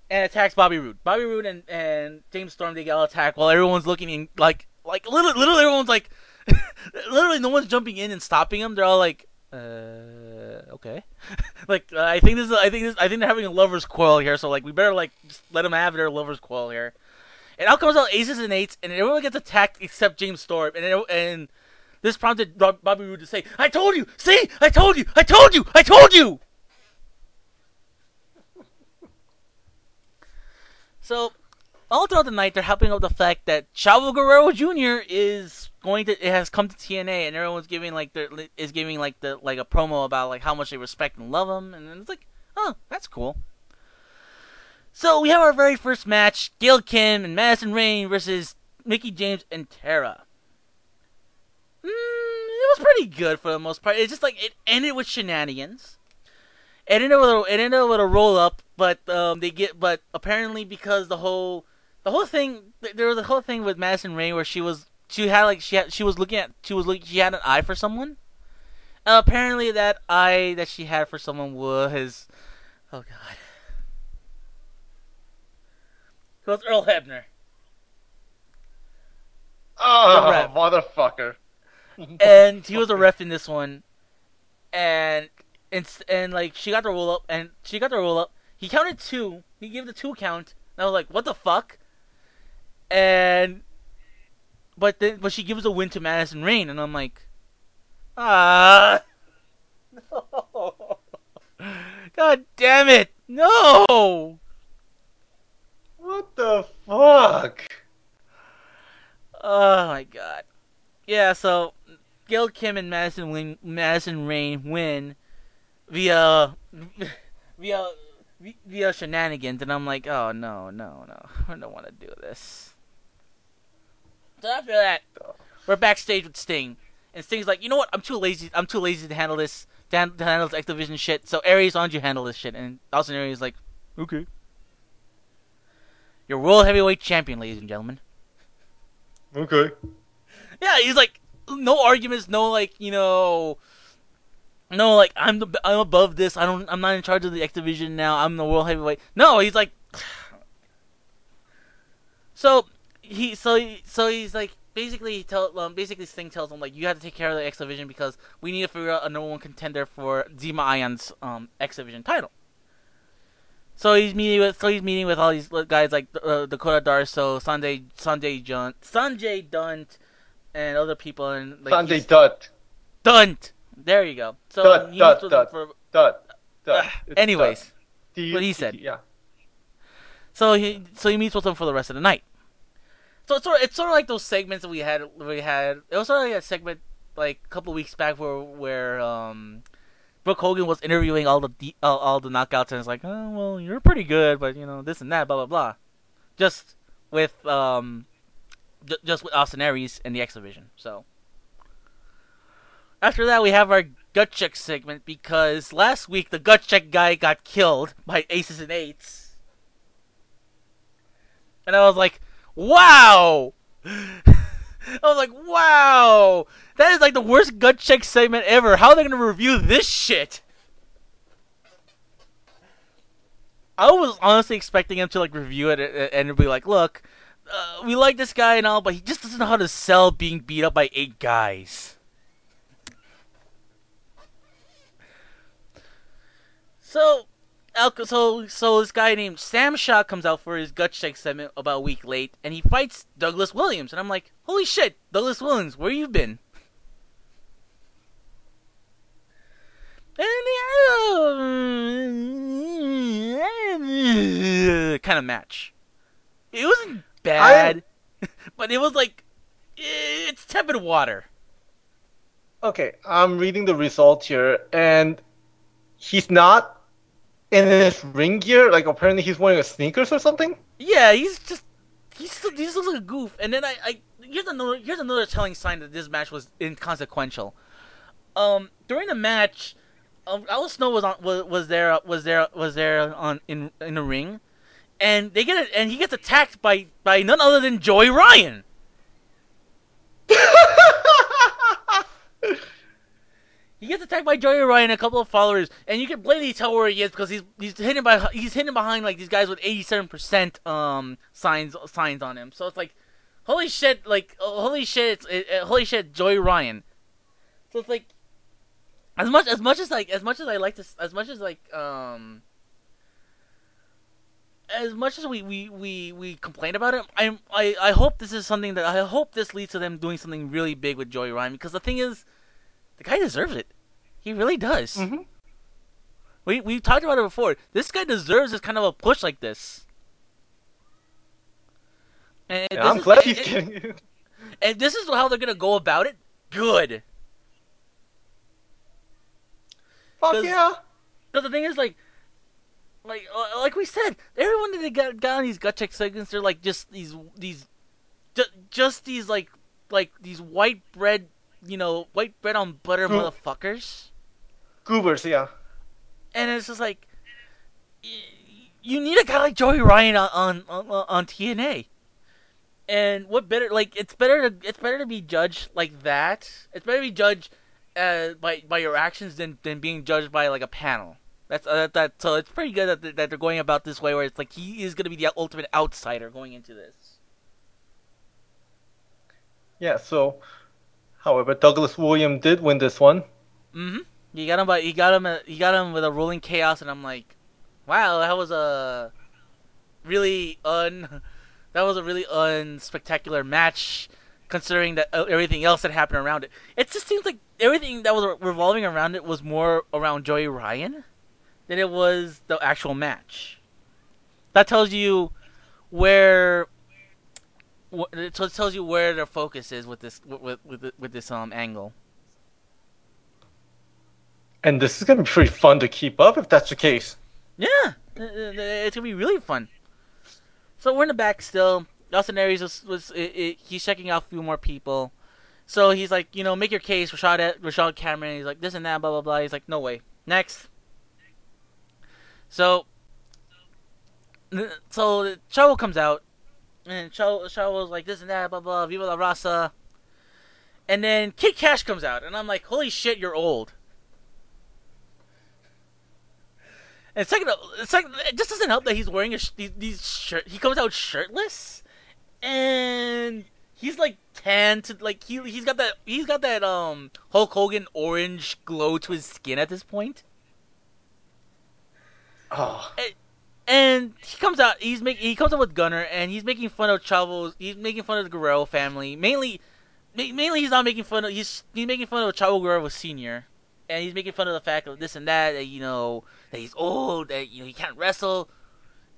[0.08, 1.02] and attacks Bobby Roode.
[1.02, 4.68] Bobby Roode and, and James Storm they get all attacked while everyone's looking in like
[4.84, 6.08] like literally, literally everyone's like
[7.10, 8.76] literally no one's jumping in and stopping them.
[8.76, 11.02] They're all like, uh, okay.
[11.66, 13.86] like uh, I think this is I think this I think they're having a lovers
[13.86, 14.36] quarrel here.
[14.36, 16.94] So like we better like just let them have their lovers quarrel here.
[17.58, 20.70] And out comes out aces and eights, and everyone gets attacked except James Storm.
[20.76, 21.48] And it, and
[22.06, 24.06] this prompted Bobby Roode to say, "I told you.
[24.16, 25.06] See, I told you.
[25.16, 25.66] I told you.
[25.74, 26.38] I told you."
[31.00, 31.32] So,
[31.88, 35.04] all throughout the night, they're helping out the fact that Chavo Guerrero Jr.
[35.08, 39.00] is going to it has come to TNA, and everyone's giving like their is giving
[39.00, 41.88] like the like a promo about like how much they respect and love him, and
[42.00, 42.26] it's like,
[42.56, 43.36] oh, that's cool.
[44.92, 48.54] So we have our very first match: Gail Kim and Madison Rayne versus
[48.84, 50.25] Mickie James and Tara.
[51.86, 53.96] Mm, it was pretty good for the most part.
[53.96, 55.98] It's just like it ended with shenanigans.
[56.86, 60.02] It ended with a, it ended with a roll up, but um, they get but
[60.12, 61.64] apparently because the whole
[62.02, 65.28] the whole thing there was a whole thing with Madison Rayne where she was she
[65.28, 67.62] had like she had she was looking at she was looking she had an eye
[67.62, 68.16] for someone,
[69.04, 72.26] apparently, that eye that she had for someone was,
[72.92, 73.36] oh god,
[76.44, 77.22] it was Earl Hebner.
[79.78, 81.36] Oh, motherfucker.
[82.20, 83.82] And he was a ref in this one,
[84.72, 85.28] and
[85.72, 88.32] and and like she got the roll up, and she got the roll up.
[88.56, 89.42] He counted two.
[89.60, 90.54] He gave the two count.
[90.76, 91.78] And I was like, what the fuck?
[92.90, 93.62] And
[94.76, 97.26] but then but she gives a win to Madison Rayne, and I'm like,
[98.16, 99.02] ah,
[99.92, 100.98] no.
[102.16, 104.38] God damn it, no.
[105.96, 107.62] What the fuck?
[109.42, 110.44] Oh my god.
[111.06, 111.74] Yeah, so
[112.28, 115.16] Gail Kim and Madison win, Madison Rayne win
[115.88, 116.56] via
[117.58, 117.86] via
[118.66, 122.74] via shenanigans, and I'm like, oh no, no, no, I don't want to do this.
[124.42, 125.02] So after that,
[125.66, 126.76] we're backstage with Sting,
[127.14, 127.88] and Sting's like, you know what?
[127.92, 128.50] I'm too lazy.
[128.52, 129.66] I'm too lazy to handle this.
[129.90, 131.28] To, han- to handle this X Division shit.
[131.28, 132.56] So Aries, why don't you handle this shit?
[132.56, 133.54] And Austin Aries is like,
[133.96, 134.26] okay.
[136.28, 138.00] You're world heavyweight champion, ladies and gentlemen.
[139.34, 139.70] Okay.
[140.62, 143.58] Yeah, he's like no arguments, no like you know,
[144.70, 146.36] no like I'm the I'm above this.
[146.36, 148.18] I don't I'm not in charge of the X division now.
[148.18, 149.00] I'm the world heavyweight.
[149.14, 149.70] No, he's like.
[152.38, 152.66] So
[153.00, 156.76] he so he, so he's like basically he tell um, basically Sting tells him like
[156.76, 159.06] you have to take care of the X division because we need to figure out
[159.06, 162.30] a number one contender for Zema Ion's um X division title.
[163.74, 167.42] So he's meeting with so he's meeting with all these guys like uh, Dakota Darsow,
[167.42, 169.98] Sanjay Sanjay Jun, Sanjay Dunt,
[170.56, 172.48] and other people and like Sunday Dutt.
[173.02, 173.52] Dunt.
[173.76, 174.36] There you go.
[174.48, 176.26] So Dunt, he with them for Dutt.
[176.64, 176.86] Dutt.
[177.16, 177.72] Anyways.
[178.14, 178.32] Dutt.
[178.32, 178.74] What he said.
[178.76, 178.98] Yeah.
[180.32, 182.22] So he so he meets with them for the rest of the night.
[183.28, 185.82] So it's sort of, it's sort of like those segments that we had we had.
[185.90, 186.80] It was sort of like a segment
[187.16, 189.62] like a couple weeks back where where um
[190.24, 193.30] Brooke Hogan was interviewing all the de- all, all the knockouts and it's like, oh
[193.30, 195.74] well, you're pretty good, but you know this and that, blah blah blah.
[196.36, 196.76] Just
[197.10, 198.06] with um
[199.04, 200.70] just with Austin Aries and the X Division.
[200.76, 201.04] So
[203.02, 207.14] after that, we have our gut check segment because last week the gut check guy
[207.14, 209.36] got killed by aces and eights.
[211.66, 212.20] And I was like,
[212.54, 213.52] wow!
[213.84, 216.46] I was like, wow!
[216.76, 218.76] That is like the worst gut check segment ever.
[218.76, 220.42] How are they to review this shit?
[223.78, 227.02] I was honestly expecting him to like review it and- and be like, look,
[227.52, 230.10] uh, we like this guy and all, but he just doesn't know how to sell
[230.10, 231.96] being beat up by eight guys.
[236.80, 237.26] So,
[238.04, 241.78] so so this guy named Sam Shaw comes out for his gut check segment about
[241.78, 245.76] a week late, and he fights Douglas Williams, and I'm like, holy shit, Douglas Williams,
[245.76, 246.38] where you been?
[255.02, 255.74] kind of match.
[256.52, 257.84] It wasn't bad,
[258.56, 259.24] but it was like
[259.76, 261.26] it's tepid water.
[262.62, 265.20] Okay, I'm reading the result here, and
[265.96, 266.80] he's not
[267.50, 268.70] in his ring gear.
[268.70, 270.56] Like apparently he's wearing a sneakers or something.
[270.78, 271.64] Yeah, he's just
[272.16, 273.36] he's still, he just like a goof.
[273.40, 277.54] And then I, I here's another here's another telling sign that this match was inconsequential.
[278.34, 279.76] Um, during the match,
[280.26, 283.94] um, Al Snow was on was, was there was there was there on in in
[283.94, 284.40] the ring,
[285.00, 288.64] and they get it, and he gets attacked by by none other than Joey Ryan.
[293.78, 296.54] He gets attacked by Joey Ryan and a couple of followers, and you can blatantly
[296.54, 299.48] tell where he is because he's he's hidden by he's hidden behind like these guys
[299.48, 302.52] with eighty seven percent um signs signs on him.
[302.52, 302.94] So it's like,
[303.44, 304.06] holy shit!
[304.06, 305.12] Like oh, holy shit!
[305.18, 306.14] It's it, it- holy shit!
[306.14, 306.84] Joey Ryan.
[307.70, 308.06] So it's like,
[309.18, 311.38] as much as much as like as much as I like this as much as
[311.38, 312.42] like um
[314.68, 318.32] as much as we we we, we complain about it, I I I hope this
[318.32, 321.30] is something that I hope this leads to them doing something really big with Joey
[321.32, 322.24] Ryan because the thing is,
[322.98, 323.68] the guy deserves it.
[324.20, 324.96] He really does.
[324.96, 325.26] Mhm.
[326.44, 327.56] We we talked about it before.
[327.72, 329.84] This guy deserves this kind of a push like this.
[332.48, 334.02] And Yeah, this I'm is- glad and- he's getting it.
[334.62, 336.16] and this is how they're gonna go about it.
[336.50, 337.02] Good.
[340.20, 340.74] Fuck yeah.
[341.30, 341.96] Because the thing is, like,
[343.06, 346.40] like, uh, like we said, everyone that got got on these gut check segments, they're
[346.40, 347.66] like just these these,
[348.34, 349.50] ju- just these like
[349.90, 351.28] like these white bread,
[351.64, 354.10] you know, white bread on butter motherfuckers.
[354.84, 355.48] Goobers, yeah.
[356.34, 357.06] And it's just like,
[358.82, 361.86] you need a guy like Joey Ryan on on on, on TNA.
[362.88, 363.68] And what better?
[363.70, 366.66] Like, it's better to it's better to be judged like that.
[366.72, 367.50] It's better to be judged
[367.96, 371.16] uh, by by your actions than than being judged by like a panel.
[371.48, 374.14] That's uh, that, that so it's pretty good that, that they're going about this way
[374.14, 377.18] where it's like he is going to be the ultimate outsider going into this.
[379.78, 379.96] Yeah.
[379.96, 380.36] So,
[381.18, 383.22] however, Douglas William did win this one.
[383.74, 383.98] Mm-hmm.
[384.34, 386.82] He got him by he got him uh, he got him with a rolling chaos,
[386.82, 387.36] and I'm like,
[387.86, 389.12] wow, that was a
[390.04, 391.22] really un
[391.72, 394.08] that was a really unspectacular match
[394.48, 396.50] considering that uh, everything else that happened around it.
[396.76, 401.04] It just seems like everything that was revolving around it was more around Joey Ryan
[401.66, 403.58] than it was the actual match.
[404.52, 405.32] That tells you
[405.90, 406.66] where.
[408.12, 411.92] It tells you where their focus is with this with with with this um angle.
[414.64, 417.16] And this is gonna be pretty fun to keep up if that's the case.
[417.56, 417.68] Yeah,
[418.18, 419.68] uh, uh, it's gonna be really fun.
[420.78, 421.86] So we're in the back still.
[422.12, 425.12] Austin Aries was, was i i he's checking out a few more people.
[425.66, 428.36] So he's like, you know, make your case, Rashad Rashad Cameron.
[428.36, 429.40] He's like this and that, blah blah blah.
[429.40, 430.00] He's like, no way.
[430.26, 430.68] Next.
[432.48, 432.86] So,
[434.90, 436.22] so Chavo comes out,
[436.86, 439.72] and Chavo Chavo's like this and that, blah blah, Viva la Raza.
[440.88, 443.72] And then Kid Kash comes out, and I'm like, holy shit, you're old.
[447.16, 450.06] And second, it's like it just doesn't help that he's wearing a sh- these, these
[450.06, 450.46] shirt.
[450.48, 451.82] He comes out shirtless,
[452.42, 457.52] and he's like tan to like he he's got that he's got that um Hulk
[457.52, 460.24] Hogan orange glow to his skin at this point.
[462.50, 462.94] Oh,
[463.68, 464.80] And he comes out.
[464.80, 467.54] He's make he comes out with Gunner, and he's making fun of Chavo's.
[467.58, 469.16] He's making fun of the Guerrero family.
[469.16, 469.60] Mainly,
[470.16, 471.32] ma- mainly he's not making fun of.
[471.32, 473.46] He's he's making fun of Chavo Guerrero Senior,
[473.88, 475.52] and he's making fun of the fact of this and that.
[475.52, 477.28] That you know that he's old.
[477.28, 478.48] That you know he can't wrestle.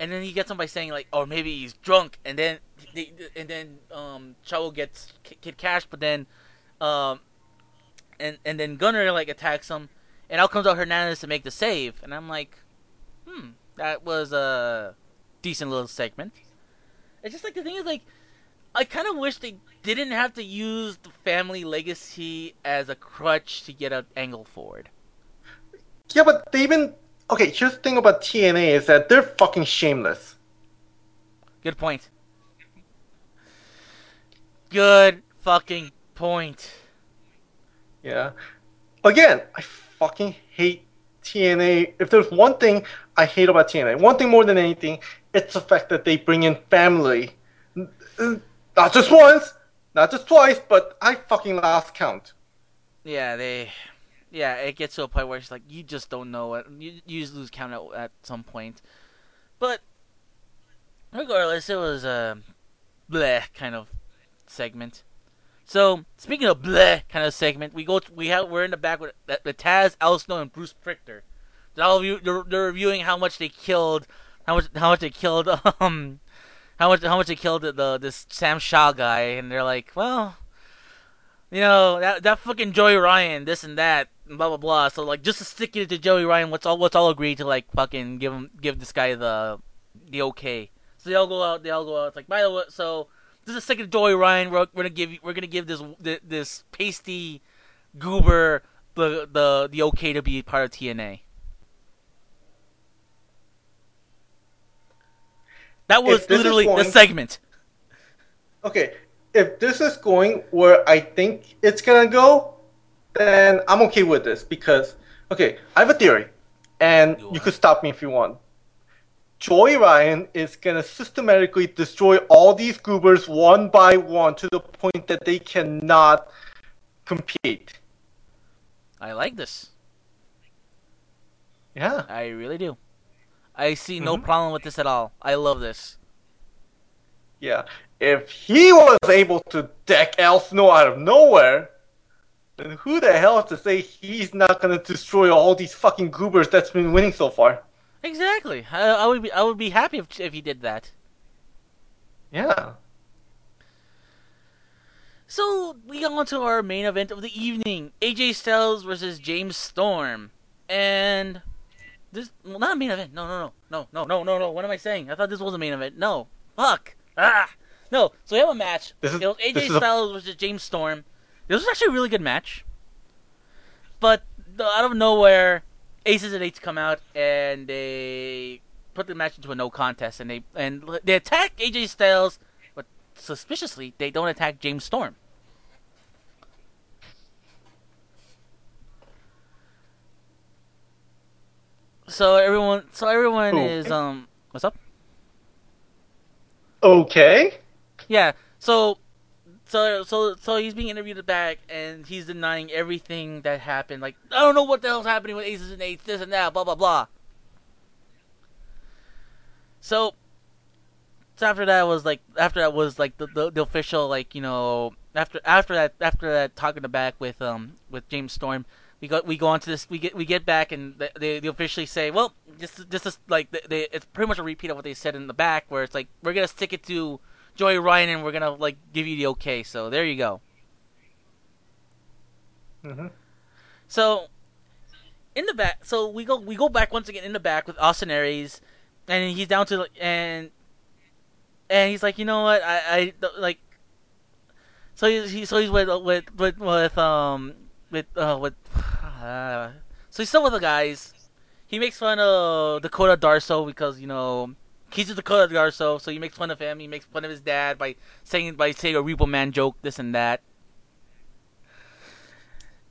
[0.00, 2.18] And then he gets him by saying like, or maybe he's drunk.
[2.24, 2.58] And then
[2.94, 6.26] they, and then um Chavo gets Kid Kash, but then
[6.80, 7.20] um
[8.20, 9.88] and and then Gunner like attacks him,
[10.30, 12.00] and out comes out Hernandez to make the save.
[12.02, 12.58] And I'm like,
[13.28, 14.94] hmm, that was a
[15.42, 16.32] decent little segment.
[17.22, 18.02] It's just like the thing is like,
[18.74, 23.64] I kind of wish they didn't have to use the family legacy as a crutch
[23.64, 24.88] to get an angle forward.
[26.14, 26.94] yeah, but they even
[27.30, 27.50] okay.
[27.50, 30.36] Here's the thing about TNA is that they're fucking shameless.
[31.62, 32.08] Good point.
[34.70, 36.72] Good fucking point.
[38.02, 38.30] Yeah.
[39.04, 40.84] Again, I fucking hate
[41.22, 41.94] TNA.
[41.98, 42.84] If there's one thing
[43.18, 45.00] I hate about TNA, one thing more than anything,
[45.34, 47.34] it's the fact that they bring in family.
[47.74, 49.54] Not just once,
[49.92, 52.32] not just twice, but I fucking lost count.
[53.02, 53.72] Yeah, they.
[54.30, 56.66] Yeah, it gets to a point where it's like you just don't know it.
[56.78, 58.80] You, you just lose count at, at some point.
[59.58, 59.80] But
[61.12, 62.38] regardless, it was a
[63.10, 63.88] bleh kind of
[64.46, 65.02] segment.
[65.64, 68.00] So speaking of bleh kind of segment, we go.
[68.14, 71.22] we have we're in the back with, with Taz, Al Snow, and Bruce Prichard.
[71.78, 74.06] They're they're, they're reviewing how much they killed,
[74.46, 75.48] how much how much they killed,
[75.80, 76.20] um,
[76.78, 79.92] how much how much they killed the, the this Sam Shaw guy, and they're like,
[79.94, 80.36] well,
[81.50, 84.88] you know that that fucking Joey Ryan, this and that, and blah blah blah.
[84.88, 87.44] So like, just to stick it to Joey Ryan, let's all let's all agree to
[87.44, 89.58] like fucking give him give this guy the
[90.10, 90.70] the okay.
[90.98, 91.62] So they all go out.
[91.62, 92.08] They all go out.
[92.08, 93.08] It's like by the way, so
[93.44, 94.50] this is to Joey Ryan.
[94.50, 97.40] We're, we're gonna give we're gonna give this this pasty
[97.98, 98.62] goober
[98.94, 101.20] the the the okay to be part of TNA.
[105.88, 107.38] That was If this is literally the segment.
[108.64, 108.94] Okay,
[109.34, 112.54] if this is going where I think it's gonna go,
[113.14, 114.96] then I'm okay with this because
[115.30, 116.26] okay, I have a theory,
[116.80, 118.38] and Go you could stop me if you want.
[119.38, 125.06] Joey Ryan is gonna systematically destroy all these goobers one by one to the point
[125.06, 126.28] that they cannot
[127.04, 127.78] compete.
[129.00, 129.70] I like this.
[131.74, 132.02] Yeah.
[132.08, 132.76] I really do.
[133.58, 134.22] I see no Mhm.
[134.24, 135.12] problem with this at all.
[135.20, 135.98] I love this.
[137.40, 137.64] Yeah.
[138.00, 141.70] If he was able to deck Al Snow out of nowhere,
[142.56, 146.48] then who the hell is to say he's not gonna destroy all these fucking goobers
[146.48, 147.64] that's been winning so far?
[148.02, 148.66] Exactly.
[148.70, 150.92] I, I would be I would be happy if if he did that.
[152.30, 152.74] Yeah.
[155.26, 159.56] So we go on to our main event of the evening: AJ Styles versus James
[159.56, 160.30] Storm,
[160.68, 161.42] and
[162.12, 163.12] this well not a main event.
[163.14, 164.50] No, no, no, no, no, no, no, no.
[164.50, 165.10] What am I saying?
[165.10, 165.98] I thought this was a main event.
[165.98, 166.94] No, fuck.
[167.16, 167.50] Ah,
[167.90, 168.12] no.
[168.24, 168.94] So we have a match.
[169.00, 171.04] This is- it was AJ is a- Styles versus James Storm.
[171.48, 172.64] This was actually a really good match,
[174.00, 174.22] but
[174.60, 175.62] out of nowhere,
[176.06, 178.60] Aces and Eights come out and they
[178.94, 182.38] put the match into a no contest, and they and they attack AJ Styles,
[182.74, 185.16] but suspiciously they don't attack James Storm.
[192.08, 194.76] So everyone, so everyone is um, what's up?
[196.82, 197.58] Okay.
[198.08, 198.32] Yeah.
[198.58, 198.98] So,
[199.66, 204.02] so, so, so he's being interviewed back, and he's denying everything that happened.
[204.02, 206.52] Like, I don't know what the hell's happening with aces and eights, this and that,
[206.52, 207.06] blah blah blah.
[209.80, 210.14] So,
[211.36, 214.40] so after that was like, after that was like the, the the official like you
[214.40, 218.64] know after after that after that talking back with um with James Storm.
[219.00, 221.46] We go we go on to this we get we get back and they they,
[221.46, 224.76] officially say well just just is like they, they it's pretty much a repeat of
[224.76, 227.20] what they said in the back where it's like we're gonna stick it to
[227.54, 229.62] Joey Ryan and we're gonna like give you the okay.
[229.62, 230.40] So there you go.
[232.84, 233.08] Mm-hmm.
[233.88, 234.26] So
[235.34, 237.78] in the back, so we go we go back once again in the back with
[237.78, 238.60] Austin Aries,
[239.08, 240.50] and he's down to and
[241.68, 243.58] and he's like, you know what, I I like.
[244.94, 247.54] So he's he, so he's with with with with um
[247.90, 248.54] with uh with
[249.22, 249.70] uh,
[250.10, 251.12] so he's still with the guys.
[251.66, 254.54] He makes fun of Dakota Darsow because you know
[254.92, 256.78] he's just Dakota Darsow, so he makes fun of him.
[256.78, 259.98] He makes fun of his dad by saying by saying a Repo Man joke, this
[259.98, 260.40] and that.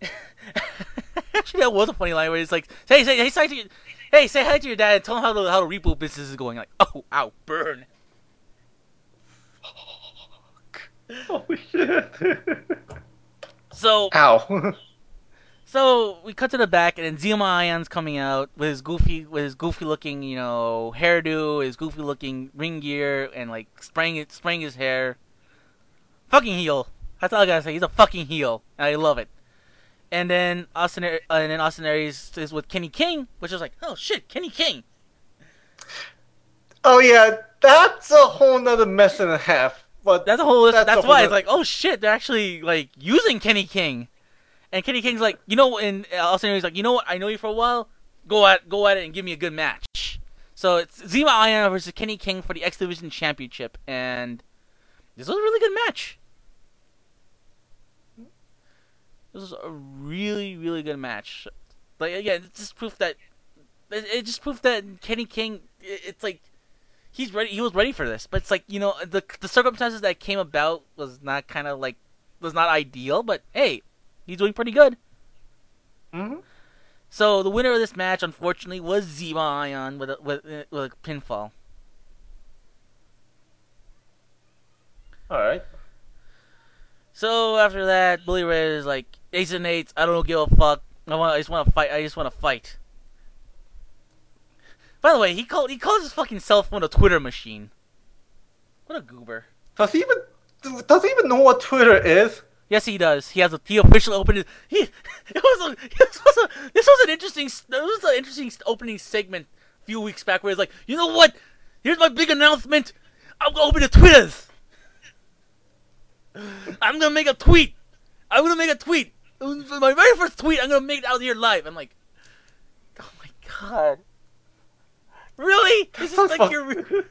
[1.34, 3.66] Actually, that was a funny line where it's like, "Hey, say, hey, say, to your,
[4.12, 6.30] hey, say hi to your dad and tell him how the how the Repo business
[6.30, 7.86] is going." Like, oh, ow, burn.
[11.30, 12.14] Oh shit.
[13.72, 14.74] So, Ow.
[15.70, 19.26] so we cut to the back, and then Zema Ion's coming out with his goofy,
[19.26, 24.16] with his goofy looking, you know, hairdo, his goofy looking ring gear, and like spraying
[24.16, 25.18] it, spraying his hair.
[26.30, 26.88] Fucking heel.
[27.20, 27.74] That's all I gotta say.
[27.74, 29.28] He's a fucking heel, and I love it.
[30.10, 33.74] And then Austin, uh, and then Austin Aries is with Kenny King, which is like,
[33.84, 34.84] oh shit, Kenny King.
[36.86, 39.84] oh yeah, that's a whole nother mess and a half.
[40.08, 40.72] But That's a whole.
[40.72, 44.08] That's, That's a why whole it's like, oh shit, they're actually like using Kenny King,
[44.72, 47.18] and Kenny King's like, you know, and uh, Austin Aries like, you know what, I
[47.18, 47.90] know you for a while.
[48.28, 50.20] Go at, go at it, and give me a good match.
[50.54, 54.44] So it's Zema Ion versus Kenny King for the X Division Championship, and
[55.16, 56.20] this was a really good match.
[59.34, 61.48] This was a really, really good match.
[62.00, 63.16] Like again, it's just proof that
[63.92, 65.62] it, just proved that Kenny King.
[65.80, 66.42] It, it's like
[67.12, 67.50] he's ready.
[67.50, 70.40] He was ready for this, but it's like you know the the circumstances that came
[70.40, 71.96] about was not kind of like
[72.40, 73.24] was not ideal.
[73.24, 73.82] But hey,
[74.28, 74.98] he's doing pretty good.
[76.14, 76.44] Mhm.
[77.10, 80.92] So the winner of this match, unfortunately, was Zema Ion with a, with uh, with
[80.92, 81.52] a pinfall.
[85.30, 85.64] all right.
[87.14, 89.94] So after that, Bully Ray is like Ace and Eights.
[89.98, 90.84] I don't give a fuck.
[91.08, 91.34] I want.
[91.34, 91.92] I just want to fight.
[91.92, 92.78] I just want to fight.
[95.02, 97.72] By the way, he called he calls his fucking cell phone a Twitter machine.
[98.86, 99.46] What a goober.
[99.78, 100.18] Does he even
[100.88, 102.42] does he even know what Twitter is?
[102.70, 103.30] Yes, he does.
[103.32, 104.48] He has a he officially opened it.
[104.68, 104.78] He
[105.30, 108.98] it was a this was a this was an interesting this was an interesting opening
[108.98, 109.48] segment
[109.84, 111.36] a few weeks back where he's like, you know what?
[111.84, 112.94] Here's my big announcement.
[113.40, 114.48] I'm gonna open the Twitters.
[116.82, 117.76] I'm gonna make a tweet.
[118.30, 119.14] I'm gonna make a tweet.
[119.40, 120.60] My very first tweet.
[120.62, 121.66] I'm gonna make it out here live.
[121.66, 121.96] I'm like,
[123.00, 123.30] oh my
[123.60, 124.00] god.
[125.38, 125.90] Really?
[125.98, 127.06] This is like your.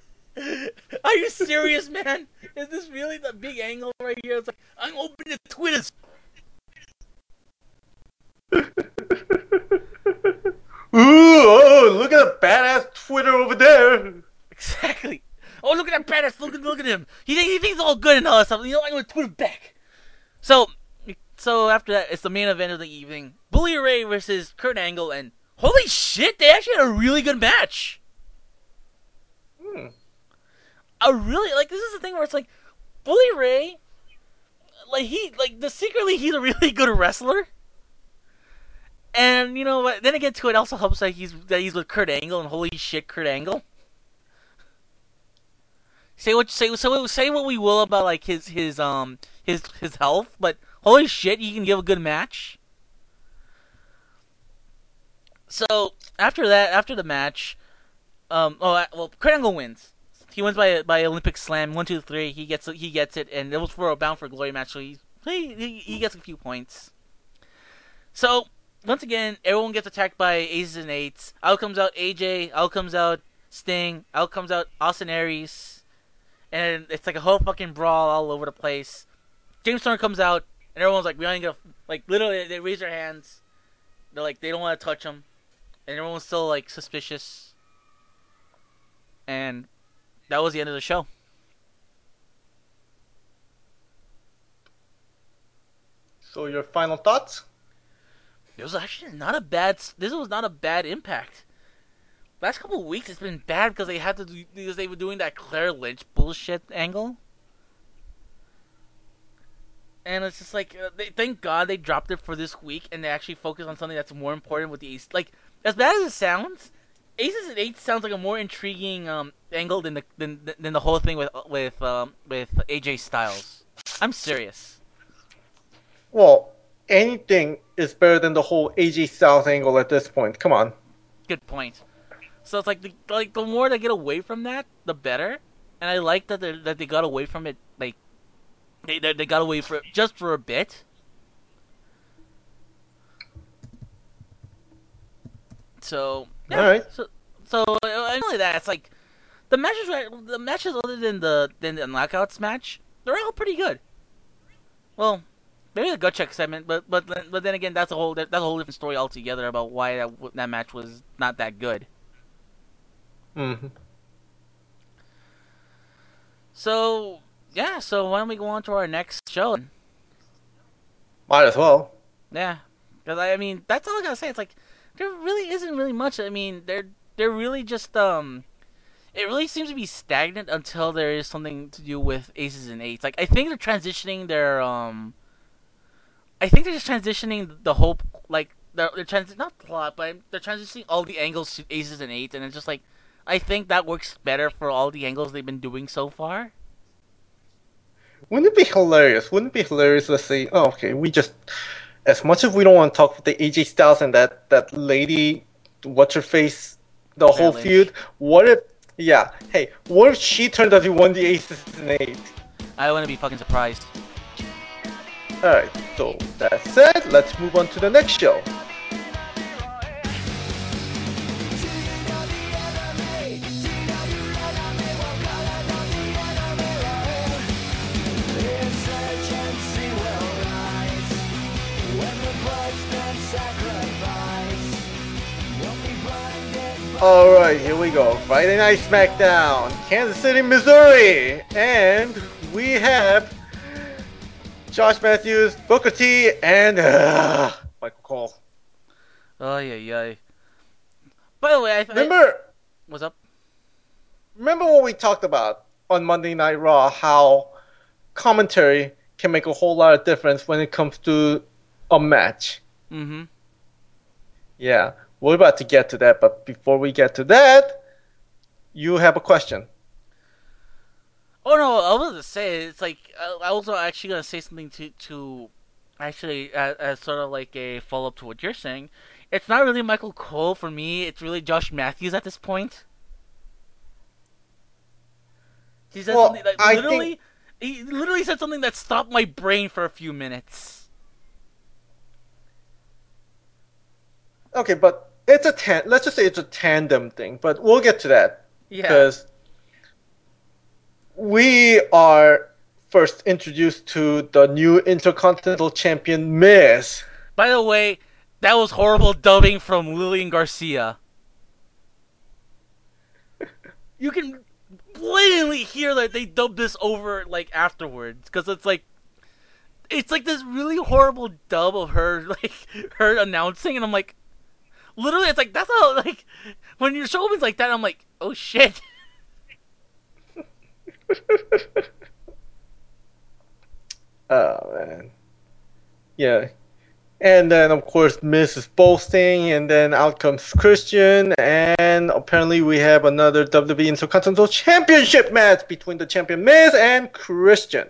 [1.05, 2.27] Are you serious, man?
[2.57, 4.37] Is this really the big angle right here?
[4.39, 5.93] It's like I'm opening the Twitters.
[8.55, 8.63] Ooh,
[10.95, 14.15] oh, look at the badass Twitter over there.
[14.51, 15.23] Exactly.
[15.63, 16.39] Oh, look at that badass!
[16.39, 17.07] Look at look at him.
[17.25, 18.65] He think, he thinks all good and all that stuff.
[18.65, 19.75] You know, I'm gonna him back.
[20.41, 20.69] So,
[21.37, 25.11] so after that, it's the main event of the evening: Bully Ray versus Kurt Angle,
[25.11, 28.01] and holy shit, they actually had a really good match.
[29.61, 29.89] Hmm.
[31.01, 31.69] I really like.
[31.69, 32.49] This is the thing where it's like,
[33.05, 33.77] Bully Ray,
[34.91, 37.49] like he like the secretly he's a really good wrestler.
[39.15, 40.03] And you know what?
[40.03, 42.71] Then again, too, it also helps that he's that he's with Kurt Angle, and holy
[42.77, 43.63] shit, Kurt Angle.
[46.17, 49.97] Say what say so say what we will about like his his um his his
[49.97, 52.59] health, but holy shit, he can give a good match.
[55.49, 57.57] So after that, after the match,
[58.31, 59.93] um oh well, Kurt Angle wins.
[60.37, 62.31] He wins by by Olympic Slam, one two three.
[62.31, 64.81] He gets he gets it, and it was for a Bound for Glory match, so
[64.81, 66.91] he he he, gets a few points.
[68.13, 68.49] So
[68.85, 71.33] once again, everyone gets attacked by aces and eights.
[71.43, 72.53] Out comes out AJ.
[72.53, 74.05] Out comes out Sting.
[74.13, 75.85] Out comes out Austin Aries.
[76.53, 79.07] And it's like a whole fucking brawl all over the place.
[79.65, 80.45] James Storm comes out,
[80.75, 81.57] and everyone's like, "We ain't gonna
[81.89, 83.41] like." Literally, they raise their hands.
[84.13, 85.25] They're like, they don't want to touch him,
[85.87, 87.55] and everyone's still like suspicious.
[89.27, 89.67] And
[90.29, 91.07] that was the end of the show.
[96.21, 97.45] So your final thoughts?
[98.57, 99.79] It was actually not a bad.
[99.97, 101.45] This was not a bad impact.
[102.41, 104.97] last couple of weeks it's been bad because they had to do because they were
[104.97, 107.17] doing that Claire Lynch bullshit angle.
[110.05, 113.03] And it's just like, uh, they, thank God they dropped it for this week, and
[113.03, 115.13] they actually focused on something that's more important with the East.
[115.13, 115.33] Like,
[115.65, 116.71] as bad as it sounds,
[117.19, 120.81] Aces and Eights sounds like a more intriguing um, angle than the than, than the
[120.81, 123.65] whole thing with with um, with AJ Styles.
[124.01, 124.81] I'm serious.
[126.13, 126.53] Well,
[126.89, 130.39] anything is better than the whole AJ Styles angle at this point.
[130.39, 130.73] Come on.
[131.29, 131.83] Good point.
[132.43, 135.39] So it's like the like the more they get away from that, the better.
[135.81, 137.57] And I like that they that they got away from it.
[137.79, 137.97] Like
[138.85, 140.85] they they, they got away for just for a bit.
[145.81, 146.85] So yeah, All right.
[146.93, 147.07] So
[147.45, 148.91] so uh, not only that, it's like
[149.49, 149.89] the matches
[150.27, 153.81] the matches other than the than the knockouts match, they're all pretty good.
[154.97, 155.23] Well,
[155.75, 158.33] maybe the gut check segment, but but then- but then again, that's a whole that's
[158.33, 161.87] a whole different story altogether about why that that match was not that good.
[163.35, 163.55] hmm
[166.53, 167.21] So
[167.53, 169.59] yeah, so why don't we go on to our next show?
[171.29, 171.93] Might as well.
[172.33, 172.59] Yeah,
[173.05, 174.29] because I mean that's all I gotta say.
[174.29, 174.55] It's like
[174.97, 176.19] there really isn't really much.
[176.21, 176.87] I mean they're
[177.17, 178.45] they're really just um,
[179.15, 182.83] it really seems to be stagnant until there is something to do with aces and
[182.83, 183.05] eights.
[183.05, 185.15] Like I think they're transitioning their um,
[186.41, 187.99] I think they're just transitioning the whole
[188.29, 192.13] like they're, they're trans not plot, but they're transitioning all the angles to aces and
[192.13, 192.83] eights, and it's just like
[193.27, 196.53] I think that works better for all the angles they've been doing so far.
[198.31, 199.31] Wouldn't it be hilarious?
[199.31, 200.09] Wouldn't it be hilarious?
[200.09, 201.33] Let's say, oh, okay, we just,
[202.07, 204.73] as much as we don't want to talk with the AJ Styles and that that
[204.73, 205.45] lady,
[205.83, 206.79] what's her face,
[207.17, 207.93] the whole feud.
[208.19, 208.61] What if,
[208.97, 212.19] yeah, hey, what if she turned out to won the Aces and Eight?
[212.79, 213.85] I wouldn't be fucking surprised.
[215.43, 218.43] All right, so that said, let's move on to the next show.
[237.09, 238.17] All right, here we go.
[238.27, 242.21] Friday Night SmackDown, Kansas City, Missouri, and
[242.53, 243.33] we have
[244.73, 248.35] Josh Matthews, Booker T, and uh, Michael Cole.
[249.39, 250.15] Oh yeah, yeah.
[251.41, 252.41] By the way, I, I Remember,
[252.89, 253.15] what's up?
[254.35, 256.91] remember what we talked about on Monday Night Raw?
[256.91, 257.51] How
[258.15, 261.41] commentary can make a whole lot of difference when it comes to
[261.89, 262.63] a match.
[262.91, 263.23] Mm-hmm.
[264.59, 264.91] Yeah,
[265.21, 267.83] we're about to get to that, but before we get to that,
[268.73, 269.67] you have a question.
[271.45, 272.99] Oh no, I was gonna say it's like
[273.43, 275.49] I was actually gonna say something to to
[275.99, 278.91] actually as, as sort of like a follow up to what you're saying.
[279.31, 281.05] It's not really Michael Cole for me.
[281.05, 282.85] It's really Josh Matthews at this point.
[285.93, 287.21] He said Well, something like literally.
[287.61, 290.76] He literally said something that stopped my brain for a few minutes.
[294.57, 295.83] Okay, but it's a tan.
[295.87, 298.43] Let's just say it's a tandem thing, but we'll get to that.
[298.69, 298.83] Yeah.
[298.83, 299.27] because
[301.15, 302.49] we are
[302.89, 307.05] first introduced to the new Intercontinental Champion Miz.
[307.37, 307.99] By the way,
[308.41, 310.99] that was horrible dubbing from Lillian Garcia.
[313.99, 314.45] You can
[314.93, 318.85] blatantly hear that they dubbed this over like afterwards because it's like
[319.89, 322.53] it's like this really horrible dub of her like
[322.99, 324.15] her announcing and I'm like
[324.97, 326.25] literally it's like that's how like
[326.79, 328.81] when your show opens like that I'm like oh shit.
[334.29, 335.11] Oh man,
[336.17, 336.49] yeah.
[337.21, 343.05] And then of course is boasting, and then out comes Christian, and apparently we have
[343.05, 347.89] another WWE Intercontinental Championship match between the champion Miz and Christian.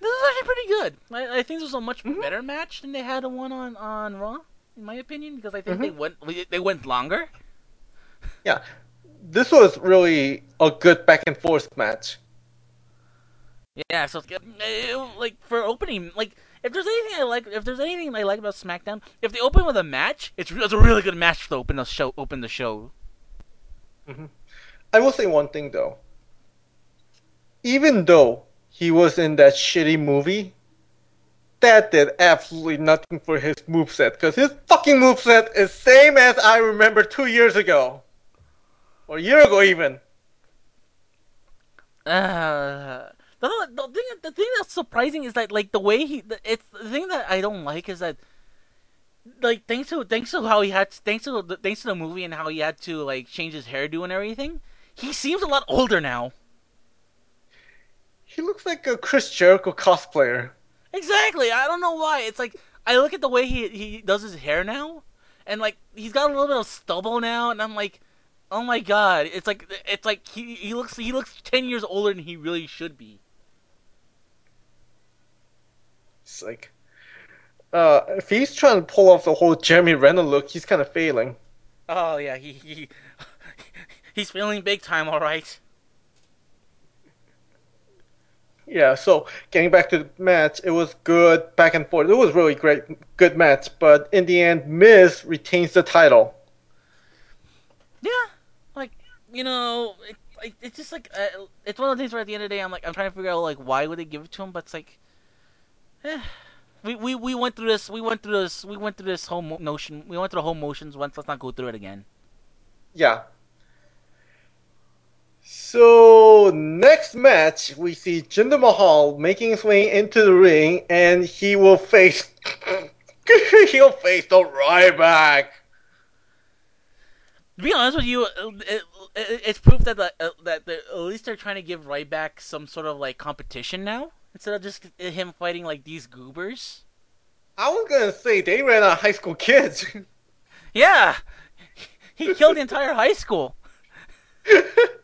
[0.00, 0.96] this is actually pretty good.
[1.12, 2.20] I, I think this was a much mm-hmm.
[2.20, 4.38] better match than they had the one on on Raw
[4.76, 6.16] in my opinion because I think they went
[6.50, 7.28] they went longer
[8.44, 8.62] Yeah,
[9.22, 12.18] this was really a good back and forth match.
[13.90, 14.42] Yeah, so it's good.
[14.60, 16.32] Eh, like for opening, like
[16.62, 19.64] if there's anything I like, if there's anything I like about SmackDown, if they open
[19.64, 22.12] with a match, it's, it's a really good match to open the show.
[22.18, 22.90] Open the show.
[24.92, 25.96] I will say one thing though.
[27.62, 30.54] Even though he was in that shitty movie,
[31.62, 36.58] that did absolutely nothing for his moveset, because his fucking moveset is same as I
[36.58, 38.02] remember two years ago.
[39.08, 39.98] Or a year ago even.
[42.06, 43.08] Uh,
[43.40, 46.64] the, the thing, the thing that's surprising is that like the way he, the, it's
[46.72, 48.16] the thing that I don't like is that
[49.40, 52.24] like thanks to thanks to how he had thanks to the, thanks to the movie
[52.24, 54.60] and how he had to like change his hairdo and everything,
[54.94, 56.32] he seems a lot older now.
[58.24, 60.50] He looks like a Chris Jericho cosplayer.
[60.92, 61.50] Exactly.
[61.50, 62.20] I don't know why.
[62.20, 62.56] It's like
[62.86, 65.02] I look at the way he he does his hair now,
[65.46, 68.00] and like he's got a little bit of stubble now, and I'm like,
[68.50, 69.26] oh my god.
[69.32, 72.66] It's like it's like he he looks he looks ten years older than he really
[72.66, 73.20] should be.
[76.22, 76.70] It's like,
[77.72, 80.90] uh, if he's trying to pull off the whole Jeremy Renner look, he's kind of
[80.92, 81.36] failing.
[81.88, 82.88] Oh yeah, he he
[84.14, 85.08] he's feeling big time.
[85.08, 85.58] All right.
[88.66, 92.08] Yeah, so getting back to the match, it was good back and forth.
[92.08, 92.84] It was really great,
[93.16, 93.68] good match.
[93.78, 96.34] But in the end, Miz retains the title.
[98.00, 98.10] Yeah,
[98.74, 98.92] like
[99.32, 102.26] you know, it, it, it's just like uh, it's one of the things where at
[102.26, 103.98] the end of the day, I'm like I'm trying to figure out like why would
[103.98, 104.98] they give it to him, but it's like,
[106.04, 106.20] eh.
[106.84, 107.88] We, we, we went through this.
[107.88, 108.64] We went through this.
[108.64, 110.04] We went through this whole mo- notion.
[110.08, 111.16] We went through the whole motions once.
[111.16, 112.04] Let's not go through it again.
[112.94, 113.22] Yeah.
[115.42, 121.56] So next match, we see Jinder Mahal making his way into the ring, and he
[121.56, 122.30] will face
[123.70, 125.46] he'll face the Ryback.
[127.58, 128.82] To be honest with you, it,
[129.16, 132.40] it, it's proof that the, uh, that the, at least they're trying to give Ryback
[132.40, 136.84] some sort of like competition now instead of just him fighting like these goobers.
[137.58, 139.84] I was gonna say they ran out of high school kids.
[140.74, 141.16] Yeah,
[142.14, 143.56] he killed the entire high school.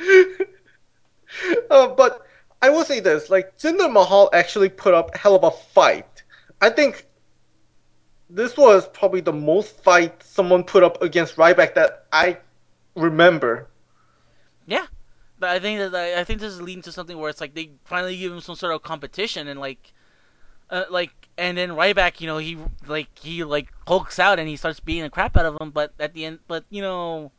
[1.70, 2.26] uh, but
[2.62, 6.22] I will say this: like Jinder Mahal actually put up hell of a fight.
[6.60, 7.06] I think
[8.28, 12.38] this was probably the most fight someone put up against Ryback that I
[12.94, 13.68] remember.
[14.66, 14.86] Yeah,
[15.38, 17.70] but I think that I think this is leading to something where it's like they
[17.84, 19.92] finally give him some sort of competition and like,
[20.68, 24.56] uh, like, and then Ryback, you know, he like he like hulks out and he
[24.56, 25.70] starts beating the crap out of him.
[25.70, 27.32] But at the end, but you know,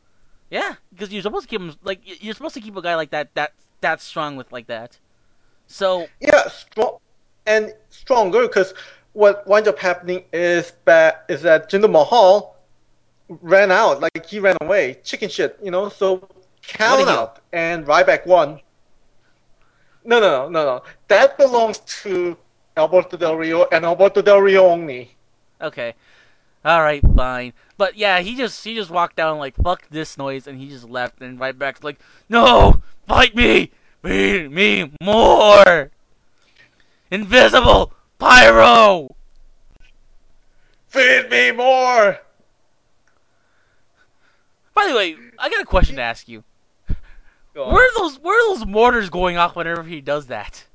[0.52, 3.10] yeah, because you're supposed to keep him like you're supposed to keep a guy like
[3.10, 4.98] that that that strong with like that.
[5.66, 6.98] So Yeah, strong
[7.46, 8.74] and stronger because
[9.14, 12.56] what winds up happening is that is that Jinder Mahal
[13.28, 15.88] ran out, like he ran away, chicken shit, you know.
[15.88, 16.28] So
[16.62, 18.60] count out, and Ryback won.
[20.04, 20.82] No, no, no, no, no.
[21.08, 22.36] That belongs to
[22.76, 25.16] Alberto Del Rio and Alberto Del Rio only.
[25.62, 25.94] okay,
[26.64, 27.52] all right, fine.
[27.76, 30.88] But yeah, he just he just walked down like fuck this noise and he just
[30.88, 31.98] left and Ryback's like
[32.28, 33.70] no fight me
[34.02, 35.90] beat me more
[37.10, 39.14] invisible pyro.
[40.86, 42.18] Feed me more.
[44.74, 46.44] By the way, I got a question to ask you.
[47.54, 50.66] Where are those where are those mortars going off whenever he does that?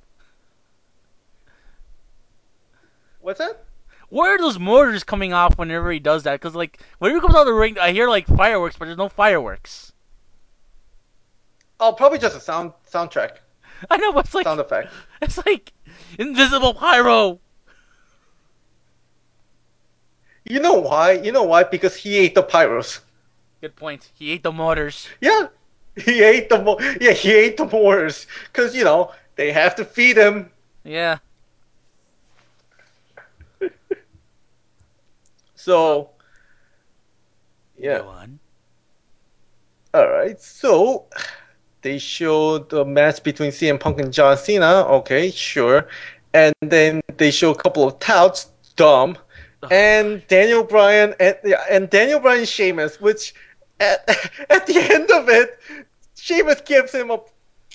[3.22, 3.66] What's that?
[4.10, 6.40] Where are those mortars coming off whenever he does that?
[6.40, 8.98] Because like whenever he comes out of the ring, I hear like fireworks, but there's
[8.98, 9.92] no fireworks.
[11.80, 13.38] Oh, probably just a sound soundtrack,
[13.90, 14.92] I know, but it's like sound effect.
[15.22, 15.74] it's like
[16.18, 17.40] invisible pyro.
[20.46, 21.12] You know why?
[21.12, 21.64] You know why?
[21.64, 23.02] Because he ate the pyros.
[23.60, 24.10] Good point.
[24.14, 25.08] He ate the mortars.
[25.20, 25.48] Yeah,
[25.98, 29.86] he ate the mo- yeah he ate the mortars because you know they have to
[29.86, 30.50] feed him.
[30.86, 31.18] Yeah.
[35.68, 36.11] So
[37.77, 38.39] yeah, Go on.
[39.94, 40.41] all right.
[40.41, 41.07] So
[41.81, 44.85] they showed the match between CM Punk and John Cena.
[44.99, 45.89] Okay, sure,
[46.34, 48.52] and then they show a couple of touts.
[48.77, 49.18] Dumb.
[49.69, 51.35] And Daniel Bryan and
[51.69, 53.34] and Daniel Bryan Sheamus, which
[53.81, 54.07] at,
[54.49, 55.60] at the end of it,
[56.15, 57.19] Sheamus gives him a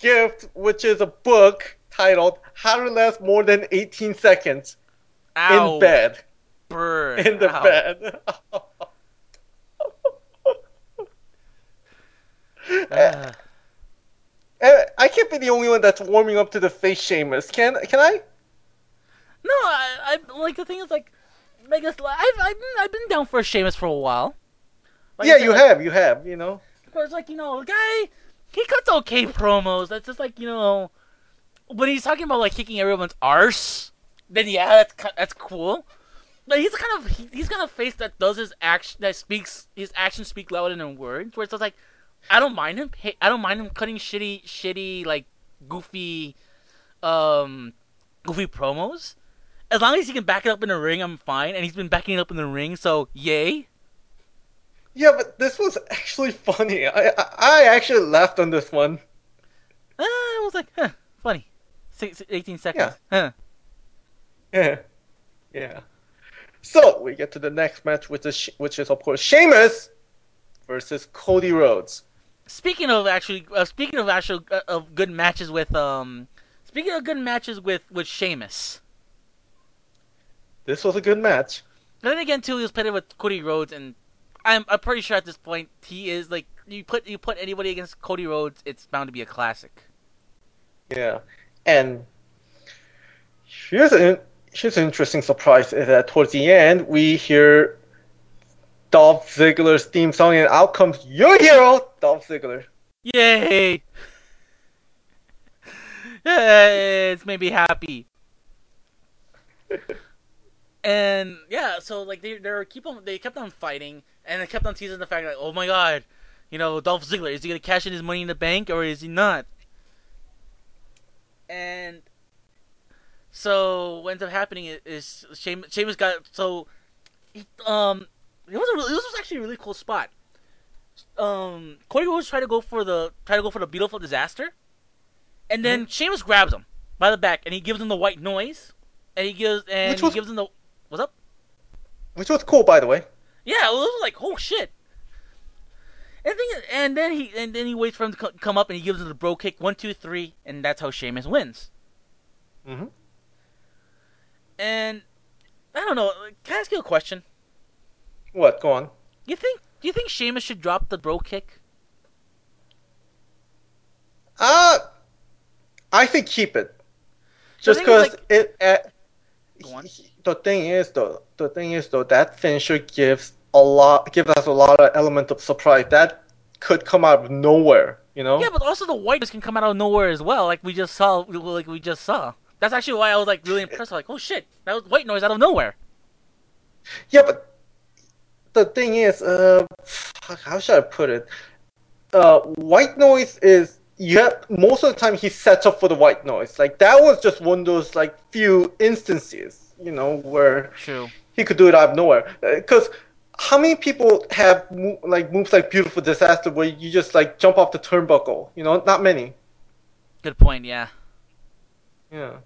[0.01, 4.79] gift, which is a book titled "How to Last More Than 18 Seconds
[5.37, 5.75] Ow.
[5.75, 6.25] in Bed."
[6.73, 7.27] Burn.
[7.27, 8.21] In the bed.
[14.63, 17.51] Eh, I can't be the only one that's warming up to the face Sheamus.
[17.51, 18.23] Can can I?
[19.45, 21.11] no, I, I like the thing is like,
[21.69, 24.37] like it's, I've I've been, I've been down for a Sheamus for a while.
[25.19, 26.27] Like yeah, said, you like, have, you have.
[26.27, 26.61] You know.
[26.95, 28.09] But it's like you know, the guy
[28.53, 29.89] he cuts okay promos.
[29.89, 30.93] That's just like you know,
[31.67, 33.91] when he's talking about like kicking everyone's arse,
[34.31, 35.85] then yeah, that's that's cool.
[36.47, 39.69] But he's kind of he, he's kind of face that does his action that speaks
[39.77, 41.37] his actions speak louder than words.
[41.37, 41.75] Where it's like,
[42.31, 42.91] I don't mind him.
[42.97, 45.27] Hey, I don't mind him cutting shitty shitty like
[45.69, 46.35] goofy,
[47.03, 47.75] um,
[48.25, 49.15] goofy promos.
[49.71, 51.55] As long as he can back it up in the ring, I'm fine.
[51.55, 53.69] And he's been backing it up in the ring, so yay.
[54.95, 56.87] Yeah, but this was actually funny.
[56.87, 58.99] I I, I actually laughed on this one.
[59.99, 60.91] Uh, I was like, huh,
[61.23, 61.47] funny.
[61.91, 62.95] Six, 18 seconds.
[63.11, 63.31] Huh.
[64.53, 64.81] Yeah,
[65.55, 65.81] yeah.
[66.63, 69.91] So we get to the next match, which is which is of course Sheamus
[70.67, 72.05] versus Cody Rhodes.
[72.47, 76.29] Speaking of actually, uh, speaking of actual uh, of good matches with um,
[76.65, 78.81] speaking of good matches with with Sheamus.
[80.65, 81.63] This was a good match.
[82.03, 83.95] Then again, too, he was playing with Cody Rhodes, and
[84.45, 87.71] I'm I'm pretty sure at this point he is like you put you put anybody
[87.71, 89.83] against Cody Rhodes, it's bound to be a classic.
[90.91, 91.19] Yeah,
[91.67, 92.05] and
[93.45, 94.19] here's an
[94.53, 97.79] here's an interesting surprise: is that towards the end we hear
[98.91, 102.65] Dolph Ziggler's theme song, and out comes your hero, Dolph Ziggler.
[103.03, 103.83] Yay!
[106.25, 108.07] it's made me happy.
[110.85, 114.67] and yeah, so like they they keep on they kept on fighting, and they kept
[114.67, 116.05] on teasing the fact like, oh my god,
[116.51, 118.85] you know Dolph Ziggler is he gonna cash in his money in the bank or
[118.85, 119.47] is he not?
[121.49, 122.03] And
[123.33, 126.69] so what ends up happening is, is Sheamus, Sheamus got so
[127.33, 128.07] he, um
[128.49, 130.11] it was a really, it was actually a really cool spot.
[131.17, 134.53] Um, Cody Rhodes tried to go for the try to go for the beautiful disaster,
[135.49, 135.89] and then mm-hmm.
[135.89, 136.67] Sheamus grabs him
[136.99, 138.73] by the back and he gives him the white noise,
[139.17, 140.47] and he gives and was, he gives him the
[140.89, 141.15] what's up?
[142.15, 143.05] Which was cool, by the way.
[143.45, 144.71] Yeah, it was like oh shit.
[146.25, 148.77] And, thing, and then he and then he waits for him to come up and
[148.77, 151.71] he gives him the bro kick one two three and that's how Sheamus wins.
[152.69, 152.87] Mm-hmm.
[154.63, 155.03] And
[155.75, 156.13] I don't know.
[156.45, 157.25] Can I ask you a question?
[158.33, 158.61] What?
[158.61, 158.91] Go on.
[159.27, 159.61] You think?
[159.81, 161.59] Do you think Sheamus should drop the bro kick?
[164.39, 164.79] Uh,
[165.93, 166.81] I think keep it.
[167.61, 168.21] Just because like...
[168.31, 168.57] it.
[168.61, 168.79] Uh,
[170.23, 174.47] the thing is though, the thing is though, that finisher gives a lot, gives us
[174.47, 175.87] a lot of element of surprise.
[175.91, 176.23] That
[176.61, 178.41] could come out of nowhere, you know.
[178.41, 180.95] Yeah, but also the white can come out of nowhere as well, like we just
[180.95, 182.35] saw, like we just saw.
[182.63, 183.91] That's actually why I was like really impressed.
[183.91, 185.75] Like, oh shit, that was white noise out of nowhere.
[187.11, 187.59] Yeah, but
[188.53, 189.67] the thing is, uh,
[190.45, 191.27] how should I put it?
[192.13, 195.97] Uh, white noise is you have most of the time he sets up for the
[195.97, 196.61] white noise.
[196.61, 201.09] Like that was just one of those like few instances, you know, where True.
[201.33, 202.33] he could do it out of nowhere.
[202.41, 202.93] Because uh,
[203.41, 204.69] how many people have
[205.03, 208.51] like moves like beautiful disaster where you just like jump off the turnbuckle?
[208.55, 209.35] You know, not many.
[210.23, 210.65] Good point.
[210.65, 210.87] Yeah.
[212.13, 212.37] Yeah.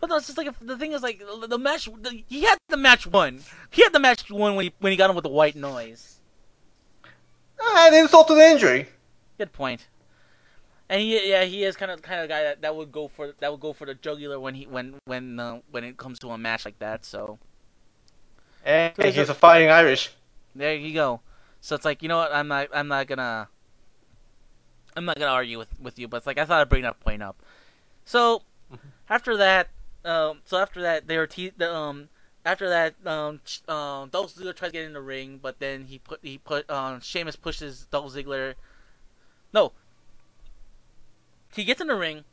[0.00, 1.86] But no, it's just like the thing is like the match.
[1.86, 3.40] The, he had the match won.
[3.70, 6.20] He had the match won when he when he got him with the white noise.
[7.60, 8.88] Ah, an insult to the injury.
[9.36, 9.88] Good point.
[10.88, 13.34] And he, yeah, he is kind of kind of guy that, that would go for
[13.40, 16.30] that would go for the jugular when he when when uh, when it comes to
[16.30, 17.04] a match like that.
[17.04, 17.38] So.
[18.64, 20.10] And so he's a fighting Irish.
[20.54, 21.20] There you go.
[21.60, 23.48] So it's like you know what I'm not I'm not gonna
[24.96, 27.00] I'm not gonna argue with with you, but it's like I thought I'd bring that
[27.00, 27.42] point up.
[28.04, 28.42] So
[28.72, 28.88] mm-hmm.
[29.10, 29.68] after that,
[30.04, 32.08] um, so after that, they were te- um,
[32.44, 35.98] after that, um, um, Dolph Ziggler tries to get in the ring, but then he
[35.98, 38.54] put he put um, Sheamus pushes Dolph Ziggler.
[39.52, 39.72] No,
[41.54, 42.24] he gets in the ring,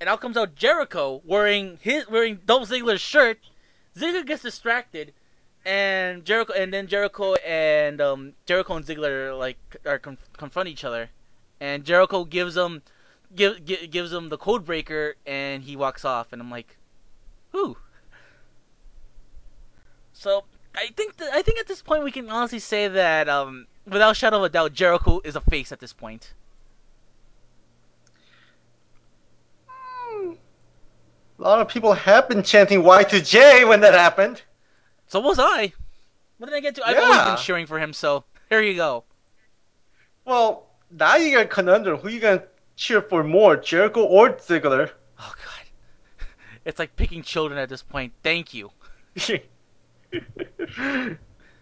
[0.00, 3.38] and out comes out Jericho wearing his wearing Dolph Ziggler's shirt.
[3.96, 5.12] Ziggler gets distracted,
[5.64, 10.84] and Jericho and then Jericho and um, Jericho and Ziggler like are conf- confront each
[10.84, 11.10] other,
[11.60, 12.82] and Jericho gives him
[13.34, 16.76] give gives him the code breaker, and he walks off, and I'm like,
[17.52, 17.76] who?
[20.12, 20.44] So
[20.74, 24.16] I think th- I think at this point we can honestly say that um, without
[24.16, 26.34] shadow of a doubt, Jericho is a face at this point.
[31.38, 34.42] A lot of people have been chanting Y2J when that happened.
[35.06, 35.72] So was I.
[36.36, 36.86] What did I get to?
[36.86, 37.02] I've yeah.
[37.02, 39.04] always been cheering for him, so here you go.
[40.26, 41.98] Well, now you got a conundrum.
[42.00, 42.44] Who you gonna
[42.76, 44.90] cheer for more, Jericho or Ziggler?
[46.64, 48.12] It's like picking children at this point.
[48.22, 48.70] Thank you.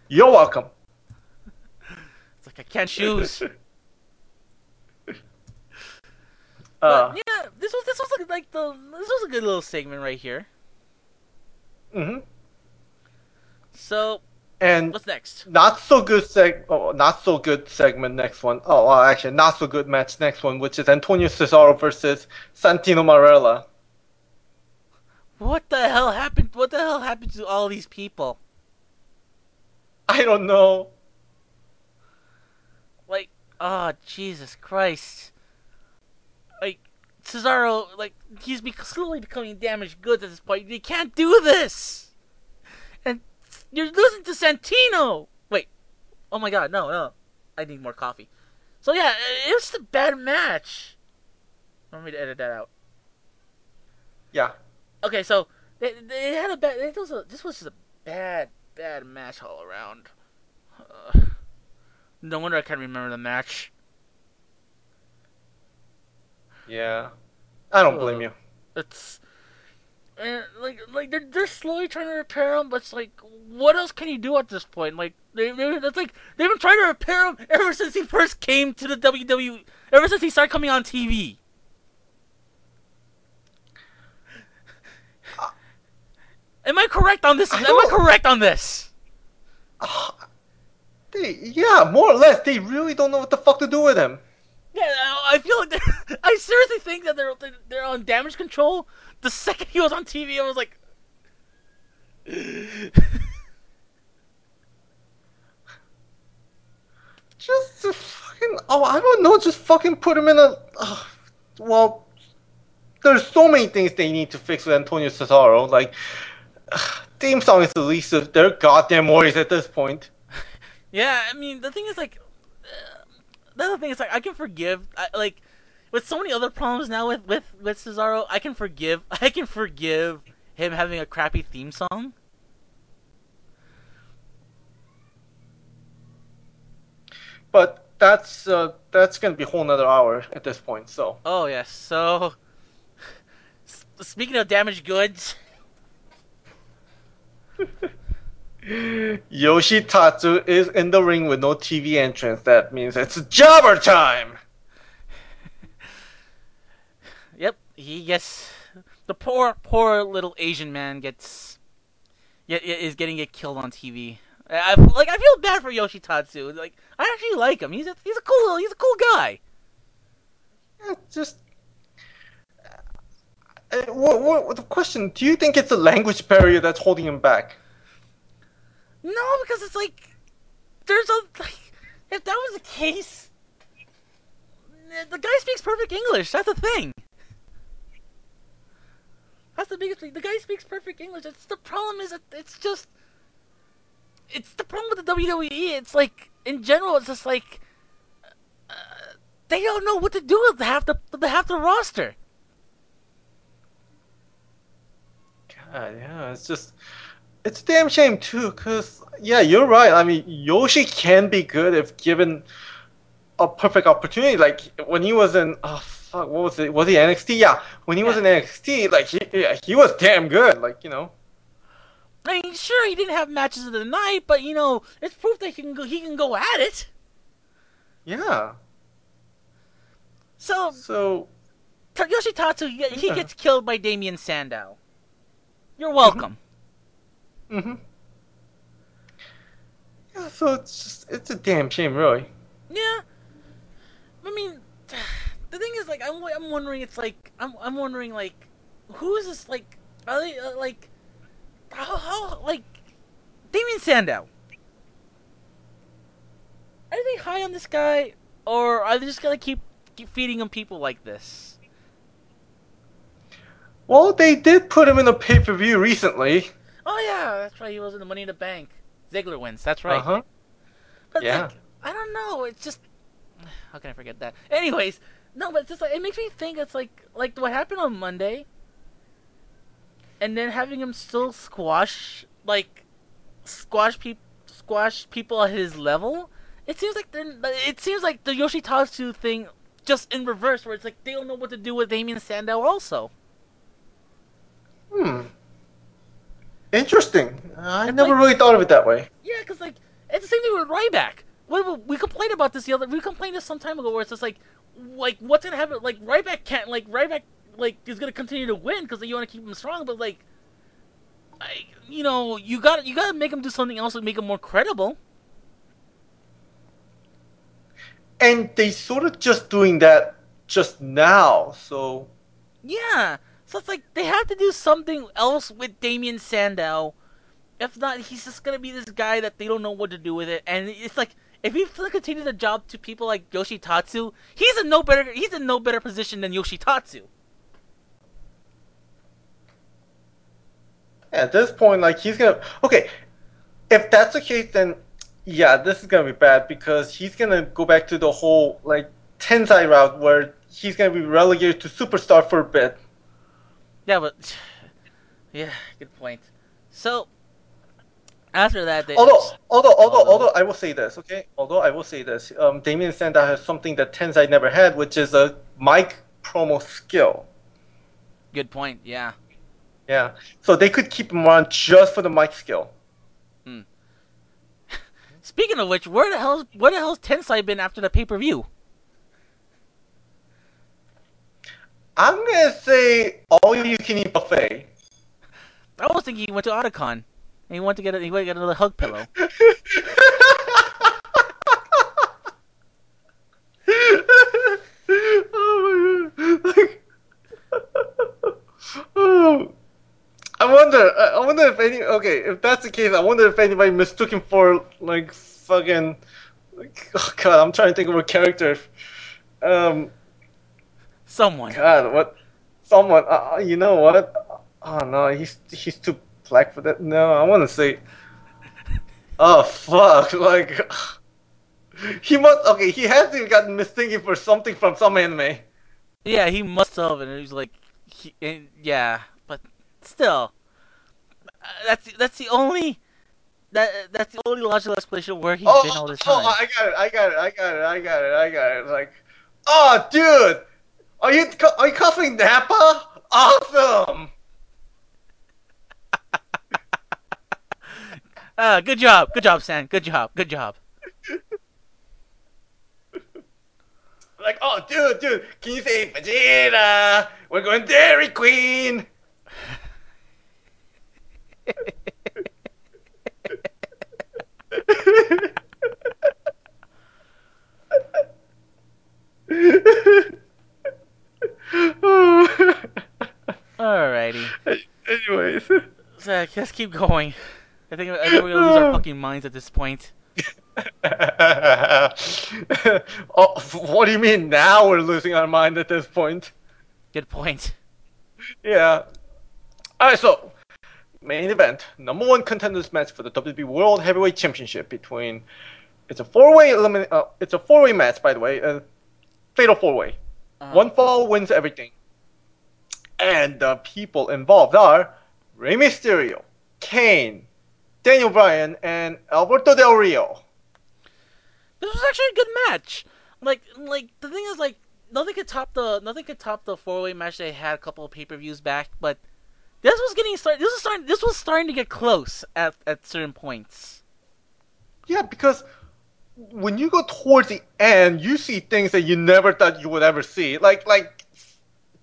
[0.07, 0.65] You're welcome.
[2.37, 3.41] It's like I can't choose.
[6.81, 10.01] Uh, but, yeah, this was this was like the this was a good little segment
[10.01, 10.47] right here.
[11.93, 12.23] Mhm.
[13.73, 14.21] So,
[14.61, 15.45] and what's next?
[15.49, 16.63] Not so good seg.
[16.69, 18.15] Oh, not so good segment.
[18.15, 18.61] Next one.
[18.65, 20.19] Oh, well, actually, not so good match.
[20.21, 23.65] Next one, which is Antonio Cesaro versus Santino Marella.
[25.39, 26.49] What the hell happened?
[26.53, 28.39] What the hell happened to all these people?
[30.07, 30.89] I don't know.
[33.07, 33.29] Like,
[33.59, 35.31] oh Jesus Christ!
[36.61, 36.79] Like
[37.23, 40.67] Cesaro, like he's be- slowly becoming damaged goods at this point.
[40.67, 42.11] You can't do this,
[43.05, 43.21] and
[43.71, 45.27] you're losing to Santino.
[45.49, 45.67] Wait,
[46.33, 47.13] oh my God, no, no,
[47.57, 48.27] I need more coffee.
[48.81, 49.13] So yeah,
[49.47, 50.97] it was a bad match.
[51.93, 52.69] Want me to edit that out?
[54.33, 54.51] Yeah,
[55.03, 55.47] okay, so
[55.79, 56.77] They, they had a bad.
[56.77, 57.73] It was a, this was just a
[58.03, 60.07] bad, bad match all around.
[60.79, 61.19] Uh,
[62.21, 63.71] no wonder I can't remember the match.
[66.67, 67.09] Yeah.
[67.71, 68.31] I don't blame you.
[68.75, 69.19] It's
[70.19, 73.11] and like like they're they're slowly trying to repair him, but it's like
[73.47, 74.95] what else can you do at this point?
[74.97, 78.39] Like they they it's like they've been trying to repair him ever since he first
[78.39, 79.63] came to the WWE.
[79.91, 81.38] Ever since he started coming on TV.
[86.69, 87.51] Am I correct on this?
[87.51, 88.91] I Am I correct on this?
[91.11, 92.41] They, yeah, more or less.
[92.41, 94.19] They really don't know what the fuck to do with him.
[94.73, 95.73] Yeah, I feel like
[96.23, 97.33] I seriously think that they're
[97.67, 98.87] they're on damage control.
[99.21, 100.77] The second he was on TV, I was like,
[107.39, 108.59] Just to fucking.
[108.69, 109.39] Oh, I don't know.
[109.39, 110.57] Just fucking put him in a.
[110.79, 111.03] Uh,
[111.57, 112.05] well,
[113.01, 115.67] there's so many things they need to fix with Antonio Cesaro.
[115.69, 115.93] Like,
[117.19, 120.09] theme song is the least of their goddamn worries at this point.
[120.91, 122.17] Yeah, I mean, the thing is like,
[122.63, 123.03] uh,
[123.55, 125.39] the other thing is like, I can forgive, I, like,
[125.91, 129.45] with so many other problems now with with with Cesaro, I can forgive, I can
[129.45, 130.21] forgive
[130.55, 132.13] him having a crappy theme song.
[137.51, 140.89] But that's uh, that's gonna be a whole another hour at this point.
[140.89, 142.33] So Oh yes, so
[143.67, 145.35] s- speaking of damaged goods,
[149.31, 152.41] Yoshitatsu is in the ring with no TV entrance.
[152.41, 154.33] That means it's jobber time.
[157.37, 158.51] yep, he gets
[159.07, 161.57] the poor poor little Asian man gets
[162.47, 164.17] yeah is getting get killed on TV.
[164.49, 166.55] I, I- like I feel bad for Yoshitatsu.
[166.55, 167.71] Like I actually like him.
[167.71, 169.39] He's a he's a cool he's a cool guy.
[170.85, 171.37] Yeah, just.
[173.71, 175.09] Uh, what, what, the question?
[175.09, 177.57] Do you think it's a language barrier that's holding him back?
[179.03, 180.15] No, because it's like
[180.85, 181.73] there's a like
[182.11, 183.29] if that was the case,
[184.91, 186.31] eh, the guy speaks perfect English.
[186.31, 186.93] That's the thing.
[189.55, 190.13] That's the biggest thing.
[190.13, 191.25] The guy speaks perfect English.
[191.25, 192.87] It's the problem is that it's just
[194.31, 195.77] it's the problem with the WWE.
[195.77, 197.61] It's like in general, it's just like
[198.69, 198.73] uh,
[199.47, 202.15] they don't know what to do with half the half the roster.
[205.71, 206.73] God, yeah, it's just.
[207.45, 209.93] It's a damn shame, too, because, yeah, you're right.
[209.93, 212.43] I mean, Yoshi can be good if given
[213.39, 214.35] a perfect opportunity.
[214.35, 215.55] Like, when he was in.
[215.63, 216.73] Oh, fuck, what was it?
[216.73, 217.37] Was he NXT?
[217.37, 220.61] Yeah, when he was in NXT, like, he, yeah, he was damn good.
[220.61, 221.11] Like, you know.
[222.25, 225.39] I mean, sure, he didn't have matches of the night, but you know, it's proof
[225.39, 225.83] that he can go.
[225.83, 226.89] He can go at it.
[228.03, 228.53] Yeah.
[230.37, 231.27] So So.
[231.95, 233.15] Ta- Yoshitatsu, he, he Yeah.
[233.15, 234.77] gets killed by Damien Sandow.
[235.79, 236.37] You're welcome.
[237.49, 237.73] Mm hmm
[240.13, 241.11] Yeah, so it's just.
[241.11, 242.25] It's a damn shame, really.
[242.69, 242.99] Yeah.
[244.25, 244.59] I mean,
[245.51, 248.47] the thing is, like, I'm, I'm wondering, it's like, I'm, I'm wondering, like,
[248.93, 249.77] who is this, like,
[250.07, 250.89] are they, uh, like,
[251.71, 252.63] how, how, like,
[253.53, 254.27] Damien Sandow?
[256.91, 258.13] Are they high on this guy,
[258.45, 259.59] or are they just gonna keep,
[259.95, 261.58] keep feeding him people like this?
[263.89, 266.51] Well, they did put him in a pay per view recently.
[266.85, 267.71] Oh yeah, that's right.
[267.71, 268.69] He was in the Money in the Bank.
[269.11, 269.63] Ziggler wins.
[269.63, 269.97] That's right.
[269.97, 270.21] Uh huh.
[271.11, 271.41] But Yeah.
[271.41, 271.51] like,
[271.81, 272.43] I don't know.
[272.43, 272.81] It's just
[273.73, 274.35] how can I forget that?
[274.51, 274.99] Anyways,
[275.33, 277.97] no, but it's just like it makes me think it's like like what happened on
[277.97, 278.45] Monday,
[280.21, 282.85] and then having him still squash like
[283.43, 286.29] squash people squash people at his level.
[286.67, 287.33] It seems like they're,
[287.67, 289.47] it seems like the Yoshitatsu thing
[289.83, 292.61] just in reverse, where it's like they don't know what to do with Damien Sandow
[292.61, 293.09] also.
[294.93, 295.21] Hmm.
[296.71, 297.39] Interesting.
[297.57, 299.09] I It's never like- really thought of it that way.
[299.23, 299.75] Yeah, because like
[300.09, 301.23] it's the same thing with Ryback.
[301.47, 302.87] We, we, we complained about this the other.
[302.87, 304.37] We complained this some time ago, where it's just like,
[304.77, 305.79] like what's gonna happen?
[305.81, 307.21] Like Ryback can't like Ryback
[307.57, 310.19] like is gonna continue to win because you want to keep him strong, but like,
[311.41, 314.17] I you know you got you got to make him do something else to make
[314.17, 314.97] him more credible.
[318.21, 320.15] And they sort of just doing that
[320.47, 321.51] just now.
[321.53, 322.07] So
[322.63, 323.17] Yeah,
[323.49, 326.93] so it's like they have to do something else with Damien Sandow.
[327.59, 330.13] If not, he's just gonna be this guy that they don't know what to do
[330.13, 331.15] with it, and it's like.
[331.41, 335.45] If he gonna the job to people like Yoshitatsu, he's in no better he's in
[335.45, 337.03] no better position than Yoshitatsu.
[341.11, 342.89] at this point, like he's gonna okay.
[343.69, 344.75] If that's the case, then
[345.25, 348.89] yeah, this is gonna be bad because he's gonna go back to the whole like
[349.19, 352.77] Tensai route where he's gonna be relegated to superstar for a bit.
[353.89, 354.37] Yeah, but
[355.33, 355.49] Yeah,
[355.79, 356.21] good point.
[356.69, 357.07] So
[358.35, 361.25] after that, they Although, although, although, Although- although, I will say this, okay?
[361.37, 364.95] Although I will say this, um, Damien Sandow has something that Tensai never had, which
[364.95, 367.25] is a mic promo skill.
[368.31, 368.79] good point.
[368.83, 369.13] Yeah.
[369.87, 370.11] Yeah,
[370.41, 372.69] so they could keep him on just for the mic skill.
[373.43, 373.61] Hmm.
[375.23, 378.19] Speaking of which, where the hell where the hell's Tensai been after the pay per
[378.19, 378.45] view?
[381.99, 384.65] I'm gonna say all you can eat buffet.
[385.77, 386.91] I was thinking he went to Otakon.
[386.93, 387.03] And
[387.49, 389.05] he went to get a, he went to get another hug pillow.
[394.87, 396.55] oh my god!
[396.55, 396.81] Like,
[398.95, 399.53] oh.
[400.39, 400.91] I wonder.
[400.97, 401.81] I I wonder if any.
[401.83, 405.97] Okay, if that's the case, I wonder if anybody mistook him for like fucking.
[406.53, 408.57] Like, oh god, I'm trying to think of a character.
[409.41, 409.91] Um,
[411.09, 411.51] Someone.
[411.53, 412.15] God, what?
[412.61, 413.03] Someone.
[413.05, 414.13] Uh, uh, you know what?
[414.61, 415.97] Oh no, he's he's too
[416.29, 416.81] black for that.
[416.81, 417.79] No, I want to say.
[419.21, 420.13] Oh fuck!
[420.29, 420.71] Like
[422.01, 422.47] he must.
[422.47, 425.39] Okay, he has to gotten mistaken for something from some anime.
[426.05, 427.49] Yeah, he must have, and he was like,
[427.85, 429.41] he, and, yeah, but
[429.81, 430.31] still,
[431.43, 432.79] uh, that's that's the only
[433.51, 436.19] that that's the only logical explanation where he's oh, been all this time.
[436.19, 436.35] oh, time.
[436.39, 436.75] I got it!
[436.77, 437.17] I got it!
[437.17, 437.61] I got it!
[437.61, 438.13] I got it!
[438.13, 438.67] I got it!
[438.71, 438.93] Like,
[439.47, 440.43] oh, dude,
[441.01, 441.25] are you
[441.57, 442.83] are you costing Nappa?
[443.11, 444.09] Awesome!
[448.37, 449.65] Ah, good job, good job, San.
[449.65, 450.55] Good job, good job.
[454.21, 457.07] Like, oh, dude, dude, can you say Vegeta?
[457.29, 458.85] We're going Dairy Queen.
[473.59, 474.25] Alrighty,
[474.87, 475.43] Anyways.
[475.97, 477.13] so let's keep going.
[477.71, 479.91] I think I think we're gonna lose our fucking minds at this point.
[480.83, 481.89] oh,
[483.53, 486.31] what do you mean now we're losing our mind at this point?
[486.93, 487.53] Good point.
[488.43, 488.83] Yeah.
[489.81, 490.31] Alright, so
[491.01, 495.23] main event, number one contenders match for the WWE World Heavyweight Championship between
[495.87, 498.61] it's a four way elimin- uh, it's a four way match by the way, a
[499.35, 499.95] fatal four way.
[500.41, 501.71] Uh, One fall wins everything.
[502.97, 504.93] And the people involved are
[505.35, 506.23] Rey Mysterio,
[506.59, 507.27] Kane,
[507.83, 510.21] Daniel Bryan, and Alberto Del Rio.
[511.59, 512.85] This was actually a good match.
[513.21, 514.57] Like, like the thing is, like,
[514.91, 517.85] nothing could top the nothing could top the four way match they had a couple
[517.85, 518.69] of pay per views back.
[518.79, 518.97] But
[519.61, 520.41] this was getting started.
[520.41, 520.85] This was starting.
[520.85, 523.83] This was starting to get close at at certain points.
[524.87, 525.43] Yeah, because
[526.31, 529.83] when you go towards the end, you see things that you never thought you would
[529.83, 530.37] ever see.
[530.37, 531.05] Like like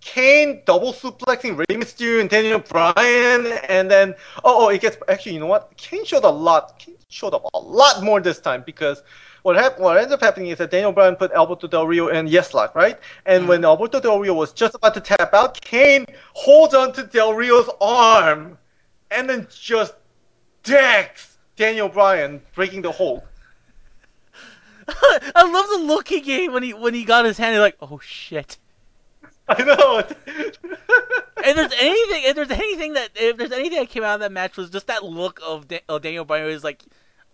[0.01, 4.15] Kane double suplexing Rey Mysterio and Daniel Bryan, and then
[4.45, 6.79] oh oh it gets actually you know what Kane showed a lot.
[6.79, 9.03] Kane showed up a lot more this time because.
[9.43, 9.85] What happened?
[9.85, 12.75] What ends up happening is that Daniel Bryan put Alberto Del Rio in yes lock,
[12.75, 12.99] right?
[13.27, 13.49] And mm-hmm.
[13.49, 17.71] when Alberto Del Rio was just about to tap out, Kane holds onto Del Rio's
[17.81, 18.59] arm,
[19.13, 19.95] and then just
[20.65, 23.23] decks Daniel Bryan, breaking the hold.
[25.35, 27.55] I love the look he gave when he when he got his hand.
[27.55, 28.59] He's like, oh shit.
[29.49, 30.03] I know.
[30.29, 34.33] If there's anything, if there's anything that if there's anything that came out of that
[34.33, 36.83] match was just that look of, da- of Daniel Bryan was like,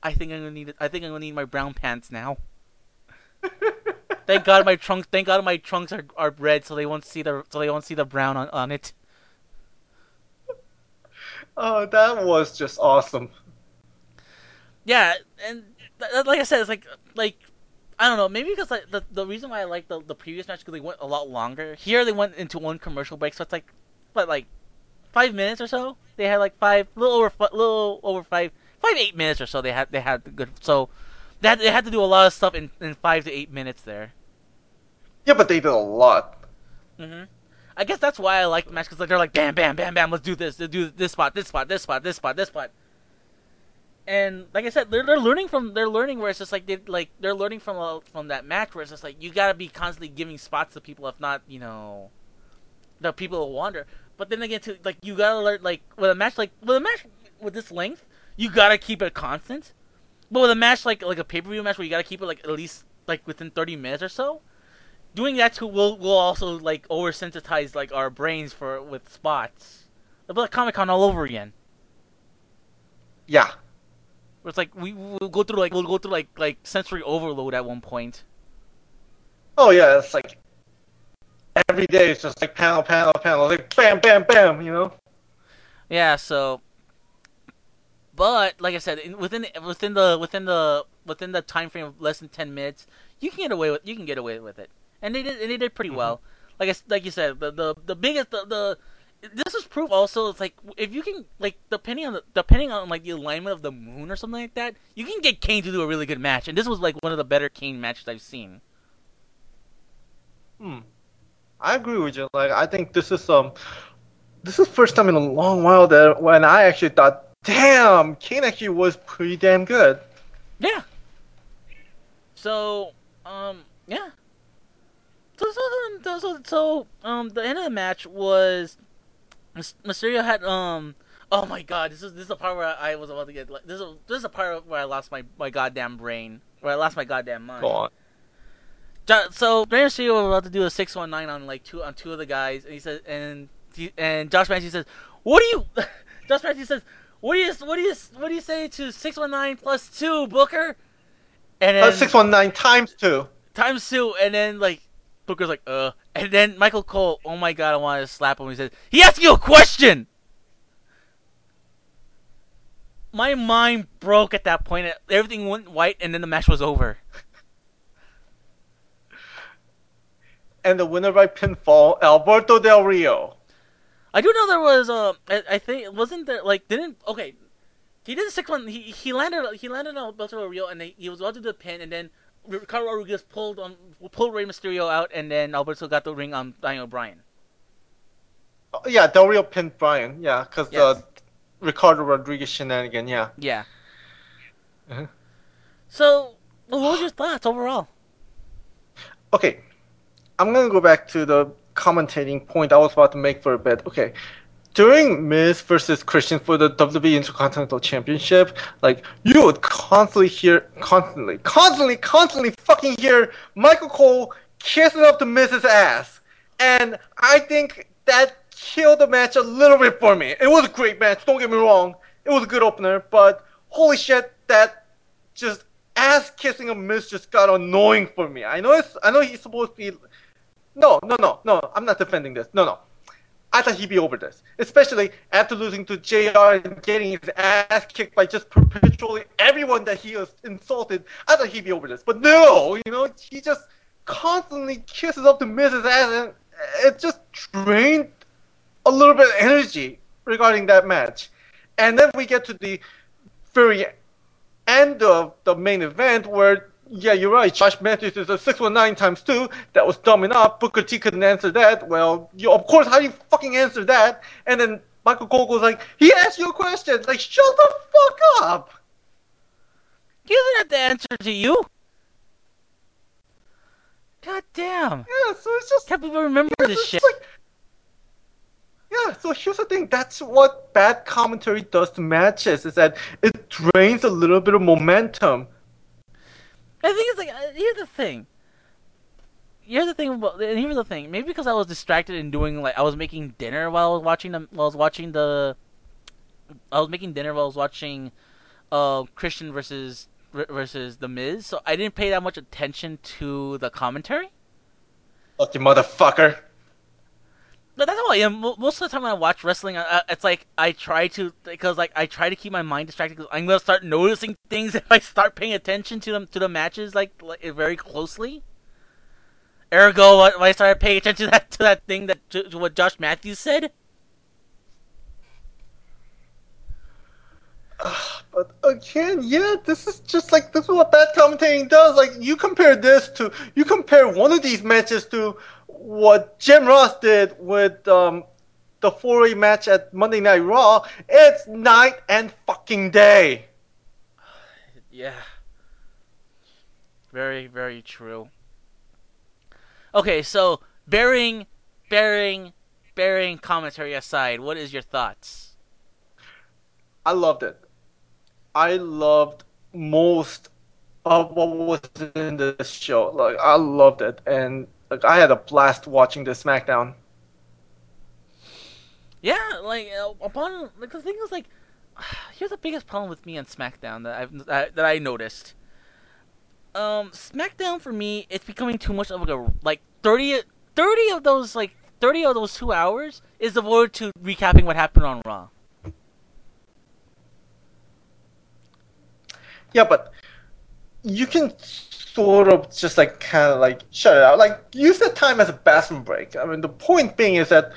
[0.02, 2.38] I think I'm gonna need I think I'm gonna need my brown pants now.
[4.26, 5.08] Thank God my trunks.
[5.10, 7.84] Thank God my trunks are, are red, so they won't see the so they won't
[7.84, 8.92] see the brown on, on it.
[11.56, 13.30] oh, that was just awesome.
[14.84, 15.14] Yeah,
[15.46, 15.64] and
[16.26, 17.36] like I said, it's like like
[17.98, 18.28] I don't know.
[18.28, 20.80] Maybe because like the the reason why I like the the previous match because they
[20.80, 21.74] went a lot longer.
[21.74, 23.72] Here they went into one commercial break, so it's like
[24.12, 24.46] what like
[25.12, 25.96] five minutes or so.
[26.16, 29.60] They had like five, little over little over five, five eight minutes or so.
[29.60, 30.88] They had they had the good so.
[31.40, 33.50] They had, they had to do a lot of stuff in, in five to eight
[33.50, 34.12] minutes there.
[35.26, 36.44] Yeah, but they did a lot.
[36.96, 37.24] hmm
[37.76, 39.94] I guess that's why I like the match because like, they're like bam, bam, bam,
[39.94, 40.10] bam.
[40.10, 40.60] Let's do this.
[40.60, 42.70] Let's do this spot, this spot, this spot, this spot, this spot.
[44.06, 46.78] And like I said, they're, they're learning from they're learning where it's just like they
[46.86, 49.68] like they're learning from uh, from that match where it's just like you gotta be
[49.68, 52.10] constantly giving spots to people if not you know
[53.00, 53.86] the people will wander.
[54.16, 56.80] But then again, to like you gotta learn like with a match like with a
[56.80, 57.06] match
[57.40, 58.04] with this length,
[58.36, 59.72] you gotta keep it constant.
[60.30, 62.22] But with a match like like a pay per view match where you gotta keep
[62.22, 64.40] it like at least like within thirty minutes or so,
[65.14, 69.84] doing that too will will also like oversensitize like our brains for with spots.
[70.24, 71.52] It'll be like Comic Con all over again.
[73.26, 73.52] Yeah.
[74.42, 77.54] Where it's like we will go through like we'll go through like like sensory overload
[77.54, 78.24] at one point.
[79.56, 80.38] Oh yeah, it's like
[81.68, 84.60] every day it's just like panel, panel, panel, like bam, bam, bam.
[84.62, 84.92] You know.
[85.88, 86.62] Yeah, so
[88.14, 92.00] but like I said, in, within within the within the within the time frame of
[92.00, 92.86] less than 10 minutes,
[93.20, 94.70] you can get away with you can get away with it.
[95.00, 95.90] And they did and they did pretty Mm-hmm.
[95.90, 96.20] well.
[96.60, 98.78] Like I, like you said, the the the biggest the, the
[99.34, 102.88] this is proof also it's like if you can like depending on the depending on
[102.88, 105.70] like the alignment of the moon or something like that, you can get Kane to
[105.70, 106.48] do a really good match.
[106.48, 108.60] And this was like one of the better Kane matches I've seen.
[110.60, 110.78] Hmm.
[111.60, 112.28] I agree with you.
[112.34, 113.52] Like I think this is um
[114.42, 118.42] this is first time in a long while that when I actually thought, damn, Kane
[118.42, 120.00] actually was pretty damn good.
[120.58, 120.82] Yeah.
[122.34, 122.90] So,
[123.24, 124.10] um, yeah.
[125.36, 125.46] So,
[126.02, 128.76] so, so, so, um, the end of the match was
[129.56, 130.94] Mysterio had um.
[131.30, 133.48] Oh my god, this is this is the part where I was about to get
[133.48, 136.72] like this is this is the part where I lost my my goddamn brain, where
[136.72, 137.62] I lost my goddamn mind.
[137.62, 137.90] Go on.
[139.30, 141.94] So Rey Mysterio was about to do a six one nine on like two on
[141.94, 144.84] two of the guys, and he says, and he, and Josh Matthews says,
[145.22, 145.84] "What do you?"
[146.28, 146.82] Josh Matthews says,
[147.20, 149.88] "What do you what do you what do you say to six one nine plus
[149.88, 150.76] two Booker?"
[151.60, 153.26] And then Uh, six one nine times two.
[153.54, 154.80] times two, and then like
[155.26, 158.48] Booker's like, "Uh," and then Michael Cole, oh my god, I wanted to slap him.
[158.48, 160.06] He says, "He asked you a question."
[163.12, 164.92] My mind broke at that point.
[165.10, 166.98] Everything went white, and then the match was over.
[170.64, 173.36] And the winner by pinfall, Alberto Del Rio.
[174.14, 177.34] I do know there was uh, I, I think wasn't there like didn't okay,
[178.04, 178.66] he did a six one.
[178.68, 181.40] He he landed he landed on Alberto Del Rio and they, he was about to
[181.40, 182.10] do the pin and then
[182.46, 183.76] Ricardo Rodriguez pulled on
[184.10, 187.22] pulled Rey Mysterio out and then Alberto got the ring on Daniel Bryan.
[188.74, 190.22] Oh, yeah, Del Rio pinned Bryan.
[190.22, 190.80] Yeah, because Yes.
[190.80, 191.00] uh,
[191.60, 193.06] Ricardo Rodriguez shenanigan.
[193.06, 193.28] Yeah.
[193.38, 193.64] Yeah.
[194.90, 195.06] Uh-huh.
[195.88, 196.34] So,
[196.68, 197.88] what was your thoughts overall?
[199.34, 199.60] Okay,
[200.38, 203.58] I'm gonna go back to the commentating point I was about to make for a
[203.58, 203.86] bit.
[203.86, 204.12] Okay,
[204.74, 211.38] during Miz versus Christian for the WWE Intercontinental Championship, like you would constantly hear, constantly,
[211.38, 216.20] constantly, constantly fucking hear Michael Cole kissing up the Miz's ass,
[216.58, 220.34] and I think that killed the match a little bit for me.
[220.40, 221.24] It was a great match.
[221.26, 221.94] Don't get me wrong.
[222.24, 224.86] It was a good opener, but holy shit, that
[225.34, 225.64] just
[225.96, 228.44] ass kissing of Miz just got annoying for me.
[228.44, 229.98] I know it's I know he's supposed to be
[230.74, 231.60] No, no, no, no.
[231.74, 232.48] I'm not defending this.
[232.52, 232.78] No, no.
[233.52, 234.42] I thought he'd be over this.
[234.58, 239.98] Especially after losing to JR and getting his ass kicked by just perpetually everyone that
[239.98, 241.04] he has insulted.
[241.28, 242.02] I thought he'd be over this.
[242.02, 243.62] But no, you know, he just
[244.04, 246.34] constantly kisses up to Miz's ass and
[246.84, 248.08] it just drained
[248.86, 251.30] a little bit of energy regarding that match.
[251.78, 252.80] And then we get to the
[253.54, 253.86] very
[254.66, 257.52] end of the main event where yeah, you're right.
[257.52, 259.48] Josh Matthews is a 619 times 2.
[259.72, 260.60] That was dumb enough.
[260.60, 261.88] Booker T couldn't answer that.
[261.88, 264.22] Well, you, of course, how do you fucking answer that?
[264.46, 267.02] And then Michael Cole goes like, he asked you a question.
[267.08, 268.70] Like, shut the fuck up.
[270.24, 271.64] He doesn't have to answer to you.
[274.20, 274.98] God damn.
[275.00, 275.88] Yeah, so it's just...
[275.88, 277.02] Can't believe I remember it's this just shit.
[277.02, 277.26] like-
[278.92, 279.86] yeah, so here's the thing.
[279.86, 284.60] That's what bad commentary does to matches, is that it drains a little bit of
[284.60, 285.48] momentum.
[286.82, 288.26] I think it's like uh, here's the thing.
[289.60, 291.10] Here's the thing about and here's the thing.
[291.10, 294.02] Maybe because I was distracted in doing like I was making dinner while I was
[294.02, 295.56] watching while I was watching the
[296.70, 298.10] I was making dinner while I was watching
[298.70, 303.70] uh Christian versus versus the Miz, so I didn't pay that much attention to the
[303.70, 304.32] commentary.
[305.38, 306.38] Fuck you, motherfucker.
[307.76, 308.16] But that's why.
[308.16, 310.72] Yeah, mo- most of the time when I watch wrestling, I, I- it's like I
[310.72, 313.16] try to because like I try to keep my mind distracted.
[313.18, 316.48] Cause I'm gonna start noticing things if I start paying attention to them to the
[316.48, 318.42] matches like, like very closely.
[319.72, 322.74] Ergo, when I started paying attention to that to that thing that to, to what
[322.74, 323.72] Josh Matthews said.
[328.32, 331.96] But again, yeah, this is just like this is what bad commentating does.
[331.96, 335.36] Like you compare this to you compare one of these matches to
[335.78, 338.24] what Jim Ross did with um,
[338.80, 340.84] the four-way match at Monday Night Raw.
[341.08, 343.46] It's night and fucking day.
[344.94, 345.14] Yeah.
[347.12, 348.28] Very very true.
[349.94, 351.46] Okay, so bearing
[351.90, 352.52] bearing
[352.94, 355.56] bearing commentary aside, what is your thoughts?
[357.04, 357.58] I loved it.
[358.54, 359.44] I loved
[359.74, 360.48] most
[361.04, 361.80] of what was
[362.14, 363.10] in this show.
[363.10, 366.92] Like I loved it, and like I had a blast watching this SmackDown.
[369.22, 371.46] Yeah, like uh, upon because the thing is like,
[372.36, 374.44] here's the biggest problem with me on SmackDown that I've
[374.74, 375.54] that I noticed.
[376.74, 380.42] Um, SmackDown for me, it's becoming too much of like a like 30,
[380.76, 385.06] 30 of those like thirty of those two hours is devoted to recapping what happened
[385.06, 385.48] on Raw.
[389.72, 390.12] Yeah, but
[391.02, 391.54] you can
[392.14, 394.38] sort of just like kind of like shut it out.
[394.38, 396.36] Like use that time as a bathroom break.
[396.36, 397.72] I mean, the point being is that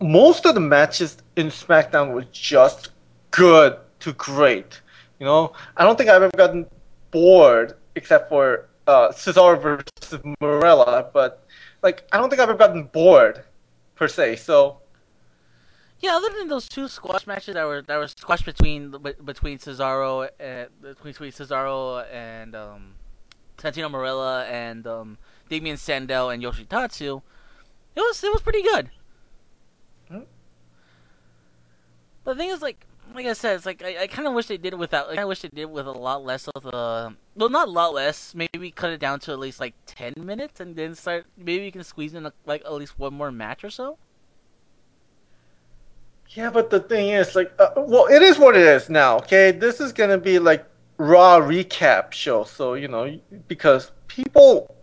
[0.00, 2.90] most of the matches in SmackDown were just
[3.30, 4.80] good to great.
[5.18, 6.66] You know, I don't think I've ever gotten
[7.10, 11.44] bored except for uh, Cesaro versus Marella, but
[11.82, 13.44] like I don't think I've ever gotten bored
[13.94, 14.36] per se.
[14.36, 14.78] So
[16.00, 18.94] Yeah, other than those two squash matches that were that were squash between
[19.24, 22.94] between Cesaro and between, between Cesaro and um,
[23.58, 25.18] Santino Marella and um,
[25.48, 27.22] Damien Sandow and Yoshitatsu,
[27.94, 28.90] it was it was pretty good.
[30.08, 30.20] Hmm.
[32.24, 34.46] But the thing is, like like I said, it's like I, I kind of wish
[34.46, 35.08] they did it without.
[35.08, 37.14] Like, I wish they did it with a lot less of the.
[37.34, 38.34] Well, not a lot less.
[38.34, 41.26] Maybe cut it down to at least like ten minutes, and then start.
[41.36, 43.98] Maybe you can squeeze in a, like at least one more match or so.
[46.30, 49.18] Yeah, but the thing is, like, uh, well, it is what it is now.
[49.18, 50.66] Okay, this is gonna be like
[50.98, 53.18] Raw recap show, so you know,
[53.48, 54.74] because people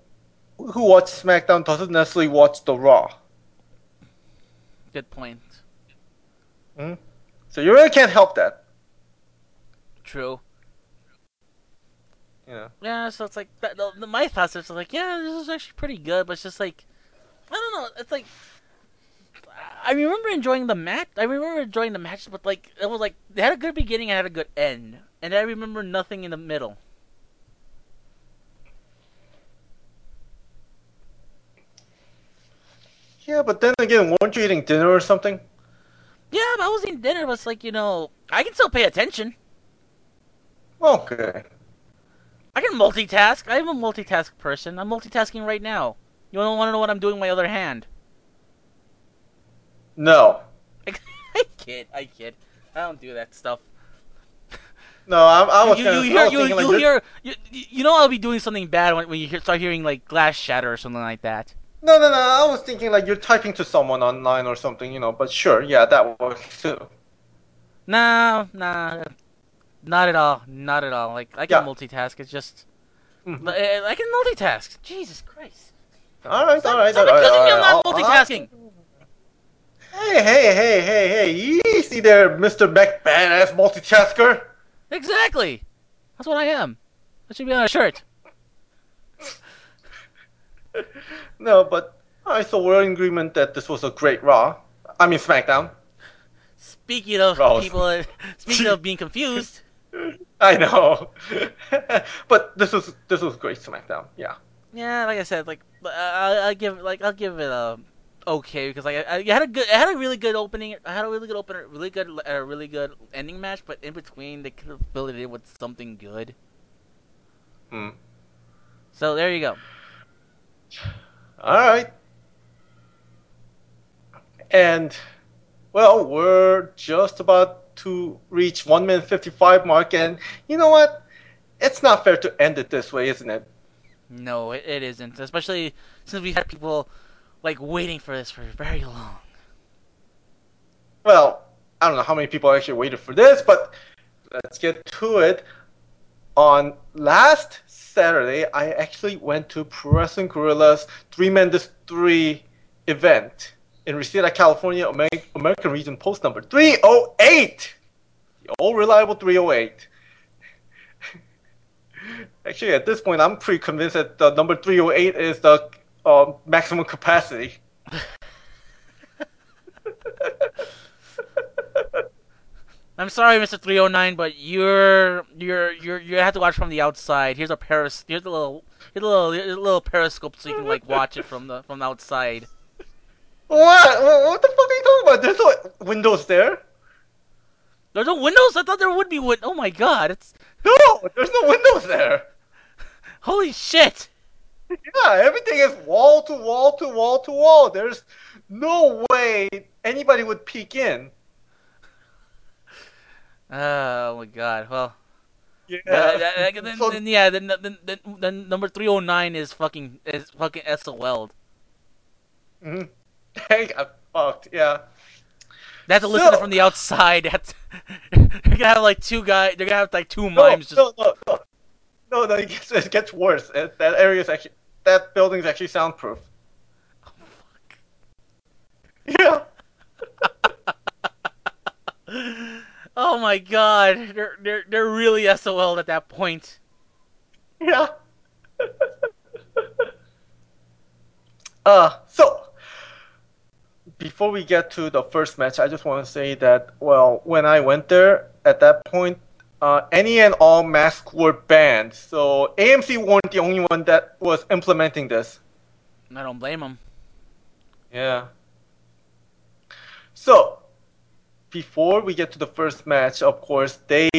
[0.57, 3.13] who watch SmackDown doesn't necessarily watch the Raw.
[4.93, 5.41] Good point.
[6.77, 6.93] Hmm?
[7.49, 8.63] So you really can't help that.
[10.03, 10.39] True.
[12.47, 12.67] Yeah.
[12.81, 15.73] Yeah, so it's like that, the, the, my thoughts are like, yeah, this is actually
[15.77, 16.85] pretty good, but it's just like,
[17.49, 17.87] I don't know.
[17.99, 18.25] It's like
[19.85, 21.09] I remember enjoying the match.
[21.17, 24.09] I remember enjoying the match, but like it was like they had a good beginning
[24.09, 26.77] and had a good end, and I remember nothing in the middle.
[33.21, 35.39] Yeah, but then again, weren't you eating dinner or something?
[36.29, 37.25] Yeah, but I was eating dinner.
[37.25, 39.35] But it's like you know, I can still pay attention.
[40.81, 41.43] Okay.
[42.53, 43.45] I can multitask.
[43.47, 44.77] I'm a multitask person.
[44.77, 45.95] I'm multitasking right now.
[46.31, 47.87] You don't want to know what I'm doing with my other hand?
[49.95, 50.41] No.
[50.87, 51.87] I kid.
[51.93, 52.35] I kid.
[52.75, 53.61] I don't do that stuff.
[55.05, 57.97] No, I, I was you, you hear, you, thinking, like, you hear, you, you know
[57.97, 60.77] I'll be doing something bad when, when you hear, start hearing like glass shatter or
[60.77, 61.53] something like that.
[61.81, 62.17] No, no, no.
[62.17, 65.11] I was thinking like you're typing to someone online or something, you know.
[65.11, 66.87] But sure, yeah, that works too.
[67.85, 69.03] Nah, nah,
[69.83, 71.13] not at all, not at all.
[71.13, 71.67] Like I can Yeah.
[71.69, 72.19] multitask.
[72.19, 72.65] It's just
[73.27, 73.49] Mhm.
[73.49, 74.81] I, I can multitask.
[74.81, 75.73] Jesus Christ!
[76.25, 77.23] All right, all right, Stop all right.
[77.23, 78.49] accusing all me of not multitasking.
[79.91, 81.61] Hey, hey, hey, hey, hey!
[81.77, 82.73] Easy there, Mr.
[82.73, 84.41] Beck, badass multitasker.
[84.93, 85.63] Exactly.
[86.17, 86.77] That's what I am.
[87.27, 88.03] That should be on a shirt.
[91.37, 94.55] No, but alright, so we're in agreement that this was a great Raw.
[94.99, 95.69] I mean SmackDown.
[96.57, 98.03] Speaking of people, uh,
[98.37, 99.61] speaking of being confused,
[100.41, 101.09] I know,
[102.27, 104.05] but this was this was great SmackDown.
[104.17, 104.35] Yeah.
[104.73, 107.77] yeah, like I said, like I, I, I give like I'll give it a
[108.25, 110.75] okay because like I, I had a good, I had a really good opening.
[110.85, 113.63] I had a really good opener, really good, a really good ending match.
[113.65, 116.35] But in between, they could have filled it in with something good.
[117.69, 117.89] Hmm.
[118.91, 119.55] So there you go.
[121.39, 121.91] All right.
[124.51, 124.95] And
[125.71, 131.05] well, we're just about to reach one minute fifty-five mark, and you know what?
[131.59, 133.47] It's not fair to end it this way, isn't it?
[134.09, 135.19] No, it, it isn't.
[135.19, 135.73] Especially
[136.05, 136.87] since we had people
[137.43, 139.17] like waiting for this for very long.
[141.03, 141.43] Well,
[141.81, 143.73] I don't know how many people actually waited for this, but
[144.31, 145.43] let's get to it.
[146.35, 151.29] On last Saturday, I actually went to Wrestling Guerrillas Three
[151.85, 152.43] Three
[152.87, 153.53] event
[153.85, 157.75] in Reseda, California, Amer- American Legion Post number 308.
[158.43, 159.87] The old reliable 308.
[162.45, 165.69] Actually, at this point, I'm pretty convinced that the number 308 is the
[166.05, 167.55] uh, maximum capacity.
[172.97, 173.59] I'm sorry, Mr.
[173.59, 177.37] 309, but you're you're you're you have to watch from the outside.
[177.37, 178.05] Here's a peris.
[178.07, 178.63] Here's a little
[178.93, 181.63] here's a little here's a little periscope so you can like watch it from the
[181.63, 182.45] from the outside.
[183.47, 184.03] What?
[184.03, 185.21] What what the fuck are you talking about?
[185.23, 186.61] There's no windows there.
[187.93, 188.55] There's no windows.
[188.55, 189.39] I thought there would be win.
[189.41, 190.11] Oh my god!
[190.11, 192.27] It's No, there's no windows there.
[193.21, 194.09] holy shit.
[194.95, 197.69] Yeah, everything is wall to wall to wall to wall.
[197.69, 198.03] There's
[198.49, 199.49] no way
[199.83, 201.11] anybody would peek in.
[203.51, 204.69] Oh my god.
[204.69, 204.95] Well,
[205.67, 205.79] Yeah.
[205.89, 206.17] uh,
[206.51, 211.31] then, So- then yeah, then, then, then, then number 309 is fucking is fucking SOL.
[212.63, 212.89] Mhm.
[213.49, 214.47] I got fucked.
[214.51, 214.79] Yeah.
[215.87, 217.23] They have to listen So- from the outside.
[217.31, 217.53] To-
[218.11, 219.55] They're gonna have like two guys.
[219.57, 220.77] They're gonna have like two No, mimes just.
[220.77, 221.39] no, no, no,
[222.11, 222.35] no, no.
[222.35, 223.51] It gets, it gets worse.
[223.53, 224.51] It- that area is actually
[224.83, 226.19] that building is actually soundproof.
[227.03, 227.77] Fuck.
[229.07, 229.43] Yeah.
[232.07, 232.59] Oh
[232.95, 236.59] Oh my god, they're they're they're really SOL at that point.
[237.59, 237.87] Yeah.
[241.65, 242.49] uh, so
[243.97, 247.47] before we get to the first match, I just want to say that well, when
[247.47, 249.17] I went there at that point,
[249.63, 251.93] uh, any and all masks were banned.
[251.93, 255.39] So AMC weren't the only one that was implementing this.
[256.13, 256.77] I don't blame them.
[257.91, 258.25] Yeah.
[260.13, 260.59] So,
[261.49, 264.09] before we get to the first match, of course, they.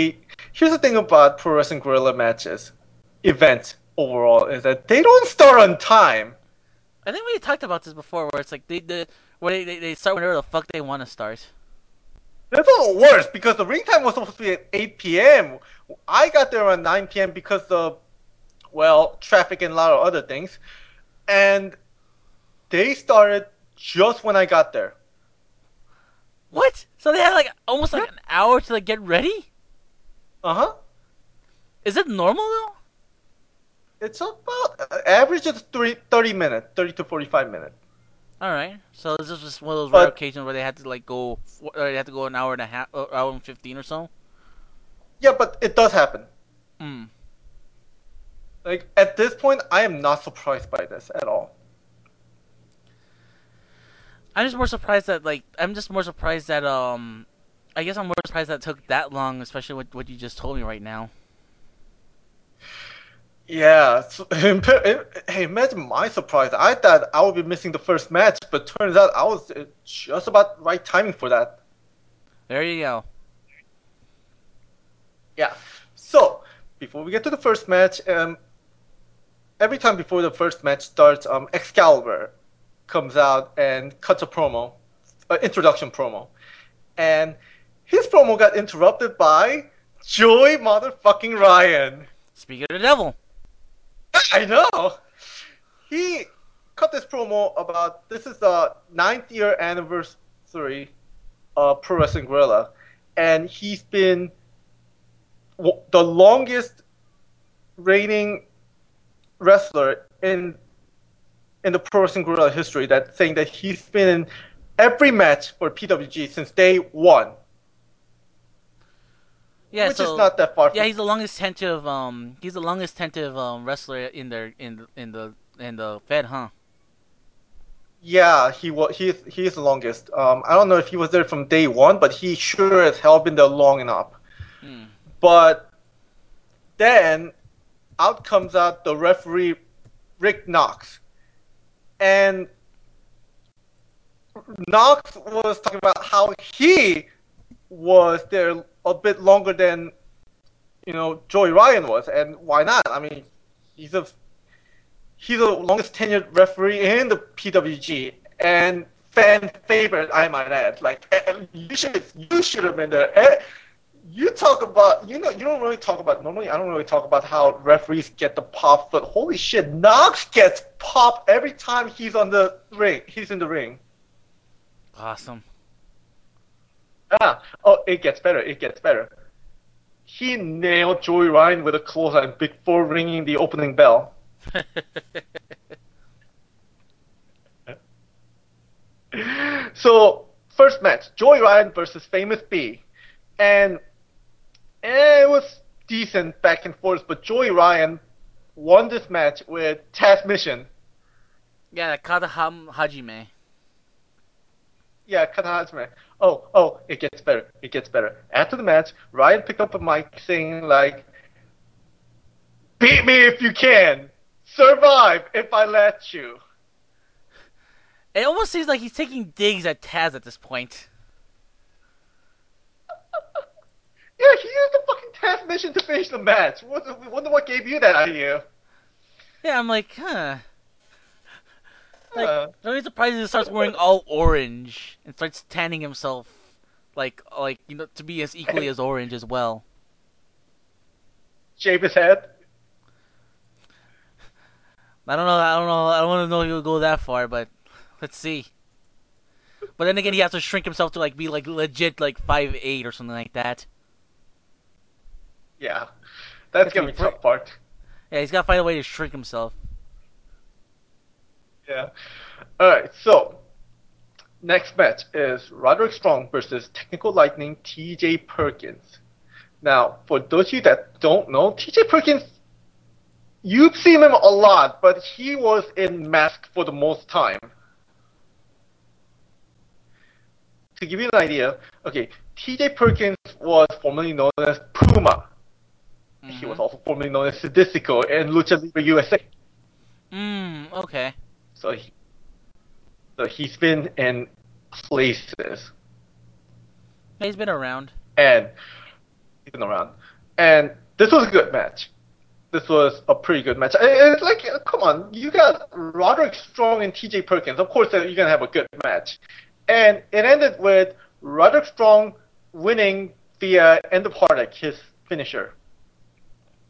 [0.53, 2.73] Here's the thing about Pro Wrestling Guerrilla matches,
[3.23, 6.35] events overall, is that they don't start on time.
[7.07, 9.07] I think we talked about this before, where it's like they the
[9.41, 11.47] where they, they, they start whenever the fuck they want to start.
[12.55, 15.59] That's a little worse because the ring time was supposed to be at 8 p.m.
[16.07, 17.33] I got there around 9 p.m.
[17.33, 17.99] because of,
[18.71, 20.61] well, traffic and a lot of other things.
[21.27, 21.75] And
[22.71, 24.95] they started just when I got there.
[26.51, 26.87] What?
[26.99, 29.47] So they had like almost like an hour to like get ready?
[30.45, 30.73] Uh huh.
[31.85, 34.07] Is it normal though?
[34.07, 37.75] It's about uh, average is three, 30 minutes, 30 to 45 minutes.
[38.41, 38.79] All right.
[38.93, 41.07] So this is just one of those But- rare occasions where they had to like
[41.07, 41.39] go,
[41.75, 44.11] they had to go an hour and a half, or hour and fifteen or so.
[45.21, 46.27] Yeah, but it does happen.
[46.81, 47.05] Hmm.
[48.65, 51.55] Like at this point, I am not surprised by this at all.
[54.37, 57.27] I'm just more surprised that like I'm just more surprised that um,
[57.77, 60.39] I guess I'm more surprised that it took that long, especially with what you just
[60.39, 61.11] told me right now.
[63.47, 64.03] Yeah.
[64.03, 66.53] So, hey, imagine my surprise.
[66.57, 69.65] I thought I would be missing the first match, but turns out I was uh,
[69.85, 71.61] just about right timing for that.
[72.49, 73.05] There you go.
[75.37, 75.55] Yeah.
[75.95, 76.43] So
[76.79, 78.39] before we get to the first match, um,
[79.61, 82.31] every time before the first match starts, um, Excalibur
[82.87, 84.73] comes out and cuts a promo,
[85.31, 86.29] uh, introduction promo,
[86.97, 87.35] and
[87.85, 89.65] his promo got interrupted by
[90.05, 92.07] Joey motherfucking Ryan.
[92.35, 93.15] Speaking of the devil,
[94.33, 94.95] I know.
[95.91, 96.25] He
[96.77, 100.91] cut this promo about this is the ninth year anniversary
[101.57, 102.71] of Pro Wrestling Guerrilla,
[103.17, 104.31] and he's been
[105.59, 106.83] the longest
[107.77, 108.47] reigning
[109.39, 110.57] wrestler in
[111.65, 112.87] in the Pro Wrestling Guerrilla history.
[112.87, 114.27] That saying that he's been in
[114.79, 117.33] every match for PWG since day one,
[119.75, 120.71] yeah, which so is not that far.
[120.73, 124.87] yeah, he's the longest tentative um, he's the longest tentative um wrestler in the in
[124.95, 126.49] in the in the Fed, huh?
[128.01, 128.97] Yeah, he was.
[128.97, 130.11] He's he's the longest.
[130.13, 132.99] Um, I don't know if he was there from day one, but he sure as
[132.99, 134.13] hell been there long enough.
[134.61, 134.85] Hmm.
[135.19, 135.71] But
[136.77, 137.33] then
[137.99, 139.57] out comes out the referee
[140.21, 141.01] Rick Knox,
[141.99, 142.47] and
[144.69, 147.07] Knox was talking about how he
[147.71, 149.93] was there a bit longer than
[150.87, 152.83] you know Joey Ryan was, and why not?
[152.91, 153.25] I mean,
[153.75, 154.07] he's a
[155.17, 160.83] he's the longest tenured referee in the PWG and fan favorite, I might add.
[160.83, 161.07] Like
[161.53, 163.17] you should you should have been there.
[163.19, 163.37] Eh,
[164.13, 167.05] You talk about you know you don't really talk about normally I don't really talk
[167.07, 172.15] about how referees get the pop, but holy shit, Knox gets pop every time he's
[172.15, 173.01] on the ring.
[173.07, 173.79] He's in the ring.
[174.99, 175.43] Awesome.
[177.21, 178.39] Ah, oh, it gets better.
[178.41, 179.09] It gets better.
[180.05, 184.15] He nailed Joey Ryan with a clothesline before ringing the opening bell.
[189.75, 190.27] So
[190.57, 192.83] first match, Joey Ryan versus Famous B,
[193.39, 193.79] and
[194.83, 198.01] it was decent back and forth, but Joey Ryan
[198.57, 200.67] won this match with Tazmission.
[201.73, 203.27] yeah, Kata Hajime.
[205.07, 205.89] Yeah, Katahazme.
[206.21, 207.47] Oh, oh, it gets better.
[207.63, 208.17] It gets better.
[208.33, 211.05] After the match, Ryan picked up a mic saying like,
[212.79, 214.11] "Beat me if you can,
[214.45, 216.39] survive if I let you."
[218.15, 220.89] It almost seems like he's taking digs at Taz at this point.
[224.17, 226.63] Yeah, he used the fucking Tazmission to finish the match.
[226.63, 228.45] Wonder what gave you that idea?
[229.43, 230.37] Yeah, I'm like, huh.
[232.15, 236.29] Like, Uh, I'm really surprised he starts wearing all orange and starts tanning himself,
[236.95, 239.65] like, like you know, to be as equally as orange as well.
[241.57, 242.29] shave his head.
[245.07, 245.37] I don't know.
[245.37, 245.87] I don't know.
[245.87, 247.49] I don't want to know if he'll go that far, but
[248.01, 248.47] let's see.
[249.77, 252.57] But then again, he has to shrink himself to like be like legit like five
[252.63, 253.67] eight or something like that.
[255.59, 255.87] Yeah,
[256.53, 257.59] that's That's gonna be tough part.
[258.11, 259.55] Yeah, he's got to find a way to shrink himself.
[261.69, 261.89] Yeah.
[262.61, 262.91] All right.
[263.03, 263.39] So
[264.43, 268.99] next match is Roderick Strong versus Technical Lightning TJ Perkins.
[269.63, 272.23] Now, for those of you that don't know, TJ Perkins,
[273.43, 277.39] you've seen him a lot, but he was in Mask for the most time.
[280.81, 285.29] To give you an idea, okay, TJ Perkins was formerly known as Puma.
[286.27, 289.19] He was also formerly known as Sadisco in Lucha Libre USA.
[290.11, 291.15] Mm, okay.
[291.65, 291.91] So, he,
[293.17, 294.29] so he's been in
[294.71, 295.71] places.
[297.19, 297.91] He's been around.
[298.19, 298.51] and
[299.45, 299.93] he's been around.
[300.37, 301.91] And this was a good match.
[302.53, 303.75] This was a pretty good match.
[303.81, 307.23] It's like, uh, come on, you got Roderick Strong and T.J.
[307.23, 307.59] Perkins.
[307.59, 309.19] Of course, you're gonna have a good match.
[309.67, 312.13] And it ended with Roderick Strong
[312.53, 314.79] winning via End of Heartache, his
[315.09, 315.55] finisher.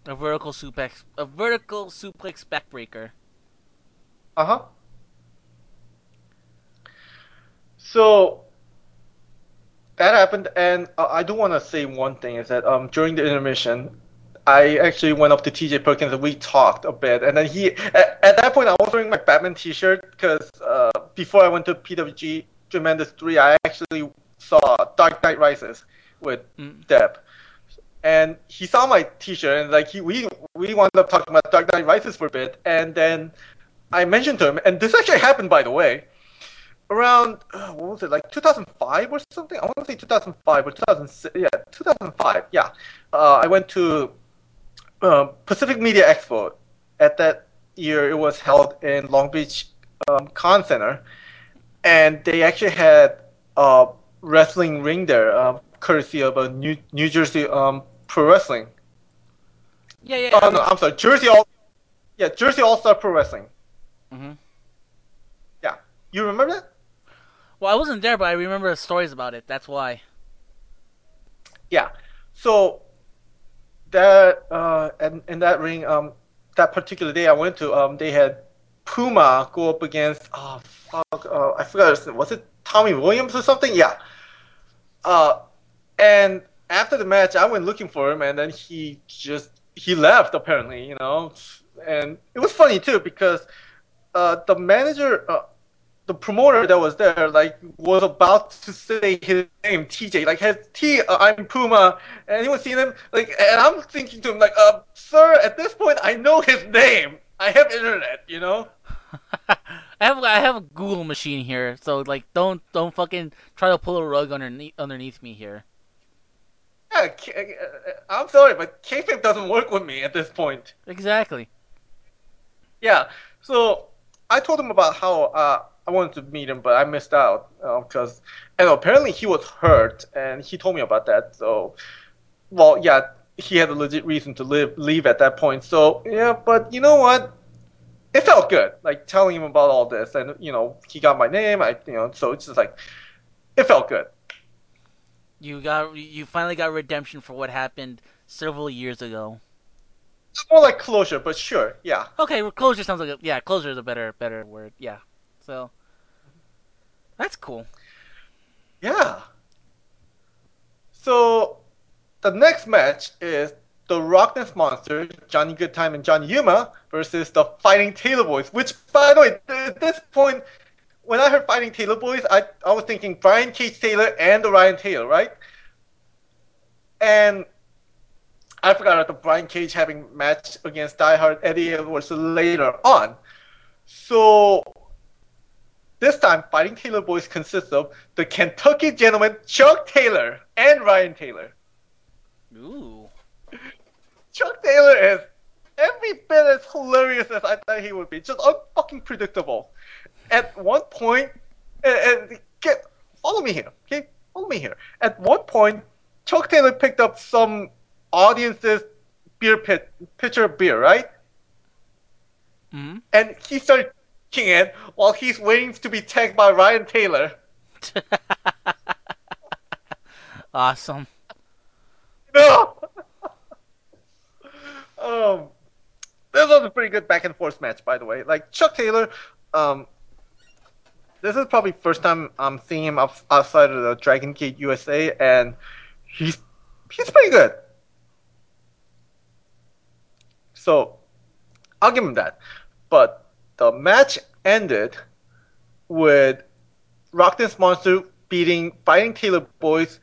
[0.06, 3.10] A vertical suplex, a vertical suplex backbreaker.
[4.36, 4.62] Uh huh.
[7.94, 8.40] So
[9.94, 13.14] that happened, and uh, I do want to say one thing is that um during
[13.14, 13.88] the intermission,
[14.48, 17.70] I actually went up to TJ Perkins and we talked a bit, and then he
[17.70, 21.66] at, at that point I was wearing my Batman T-shirt because uh, before I went
[21.66, 24.58] to PWG Threemendous III, I actually saw
[24.96, 25.84] Dark Knight Rises
[26.20, 26.84] with Mm.
[26.88, 27.20] Deb.
[28.02, 30.26] And he saw my T-shirt, and like he, we
[30.56, 33.30] we wound up talking about Dark Knight Rises for a bit, and then
[33.92, 36.06] I mentioned to him, and this actually happened by the way,
[36.90, 39.58] around uh, what was it like 2005 or something?
[39.58, 41.34] I want to say 2005 or 2006.
[41.34, 42.44] Yeah, 2005.
[42.52, 42.70] Yeah,
[43.12, 44.10] uh, I went to
[45.02, 46.54] uh, Pacific Media Expo.
[47.00, 49.66] At that year, it was held in Long Beach
[50.08, 51.02] um, Con Center,
[51.82, 53.16] and they actually had
[53.56, 53.88] a
[54.20, 58.68] wrestling ring there, uh, courtesy of a New New Jersey um, Pro Wrestling.
[60.04, 60.38] Yeah, yeah.
[60.40, 61.48] Oh no, I'm sorry, Jersey All.
[62.16, 63.46] Yeah, Jersey All Star Pro Wrestling.
[64.12, 64.32] hmm
[65.62, 65.76] Yeah,
[66.12, 66.73] you remember that?
[67.64, 69.44] Well, I wasn't there, but I remember stories about it.
[69.46, 70.02] That's why.
[71.70, 71.92] Yeah.
[72.34, 72.82] So
[73.90, 76.12] that uh and in that ring, um
[76.56, 78.42] that particular day I went to, um they had
[78.84, 83.74] Puma go up against oh fuck uh, I forgot was it Tommy Williams or something?
[83.74, 83.96] Yeah.
[85.02, 85.38] Uh
[85.98, 90.34] and after the match I went looking for him and then he just he left
[90.34, 91.32] apparently, you know.
[91.86, 93.46] And it was funny too because
[94.14, 95.44] uh the manager uh,
[96.06, 100.56] the promoter that was there like was about to say his name TJ like has
[100.72, 101.98] T uh, I'm Puma.
[102.28, 102.94] And anyone seen him?
[103.12, 106.64] Like and I'm thinking to him like uh sir at this point I know his
[106.66, 107.16] name.
[107.40, 108.68] I have internet you know?
[109.48, 109.56] I
[110.00, 113.96] have I have a Google machine here, so like don't don't fucking try to pull
[113.96, 115.64] a rug underneath underneath me here.
[116.92, 117.42] yeah uh,
[118.10, 120.74] I'm sorry but kayfabe doesn't work with me at this point.
[120.86, 121.48] Exactly.
[122.82, 123.08] yeah
[123.40, 123.86] so
[124.28, 127.50] I told him about how uh I wanted to meet him but I missed out
[127.62, 128.20] um, because
[128.58, 131.74] and apparently he was hurt and he told me about that so
[132.50, 136.32] well yeah he had a legit reason to live leave at that point so yeah
[136.32, 137.36] but you know what
[138.14, 141.26] it felt good like telling him about all this and you know he got my
[141.26, 142.78] name I you know so it's just like
[143.56, 144.06] it felt good
[145.40, 149.40] You got you finally got redemption for what happened several years ago.
[150.32, 153.70] It's more like closure but sure yeah Okay, well, closure sounds like a, yeah, closure
[153.70, 154.72] is a better better word.
[154.78, 154.98] Yeah.
[155.44, 155.70] So
[157.18, 157.66] that's cool.
[158.80, 159.20] Yeah.
[160.92, 161.58] So
[162.22, 163.52] the next match is
[163.88, 168.52] the RockNES Monster, Johnny Goodtime and Johnny Yuma versus the Fighting Taylor Boys.
[168.52, 170.42] Which, by the way, at this point,
[171.02, 174.76] when I heard Fighting Taylor Boys, I, I was thinking Brian Cage Taylor and Ryan
[174.78, 175.30] Taylor, right?
[177.02, 177.44] And
[178.62, 183.16] I forgot about the Brian Cage having match against Die Hard Eddie Edwards later on.
[183.84, 184.62] So
[186.04, 191.54] this time, Fighting Taylor Boys consists of the Kentucky Gentleman Chuck Taylor and Ryan Taylor.
[192.56, 193.08] Ooh.
[194.32, 195.20] Chuck Taylor is
[195.78, 198.20] every bit as hilarious as I thought he would be.
[198.20, 199.70] Just unfucking predictable.
[200.30, 201.30] At one point,
[201.82, 202.84] and, and get
[203.22, 204.08] follow me here, okay?
[204.34, 204.76] Follow me here.
[205.00, 205.82] At one point,
[206.26, 207.70] Chuck Taylor picked up some
[208.12, 208.82] audience's
[209.38, 211.06] beer pit pitcher of beer, right?
[212.72, 213.90] hmm And he started
[214.42, 217.32] it while he's waiting to be tagged by Ryan Taylor.
[220.54, 221.06] awesome.
[222.34, 222.76] No.
[224.98, 225.48] um,
[226.32, 228.24] this was a pretty good back and forth match, by the way.
[228.24, 229.10] Like Chuck Taylor,
[229.52, 229.86] um,
[231.20, 235.14] this is probably first time I'm seeing him outs- outside of the Dragon Gate USA,
[235.18, 235.54] and
[236.04, 236.38] he's
[236.92, 237.54] he's pretty good.
[240.52, 240.96] So,
[241.80, 242.38] I'll give him that.
[242.90, 243.23] But
[243.56, 244.96] the match ended
[245.88, 246.42] with
[247.12, 250.00] Rock Dance Monster beating Fighting Taylor Boys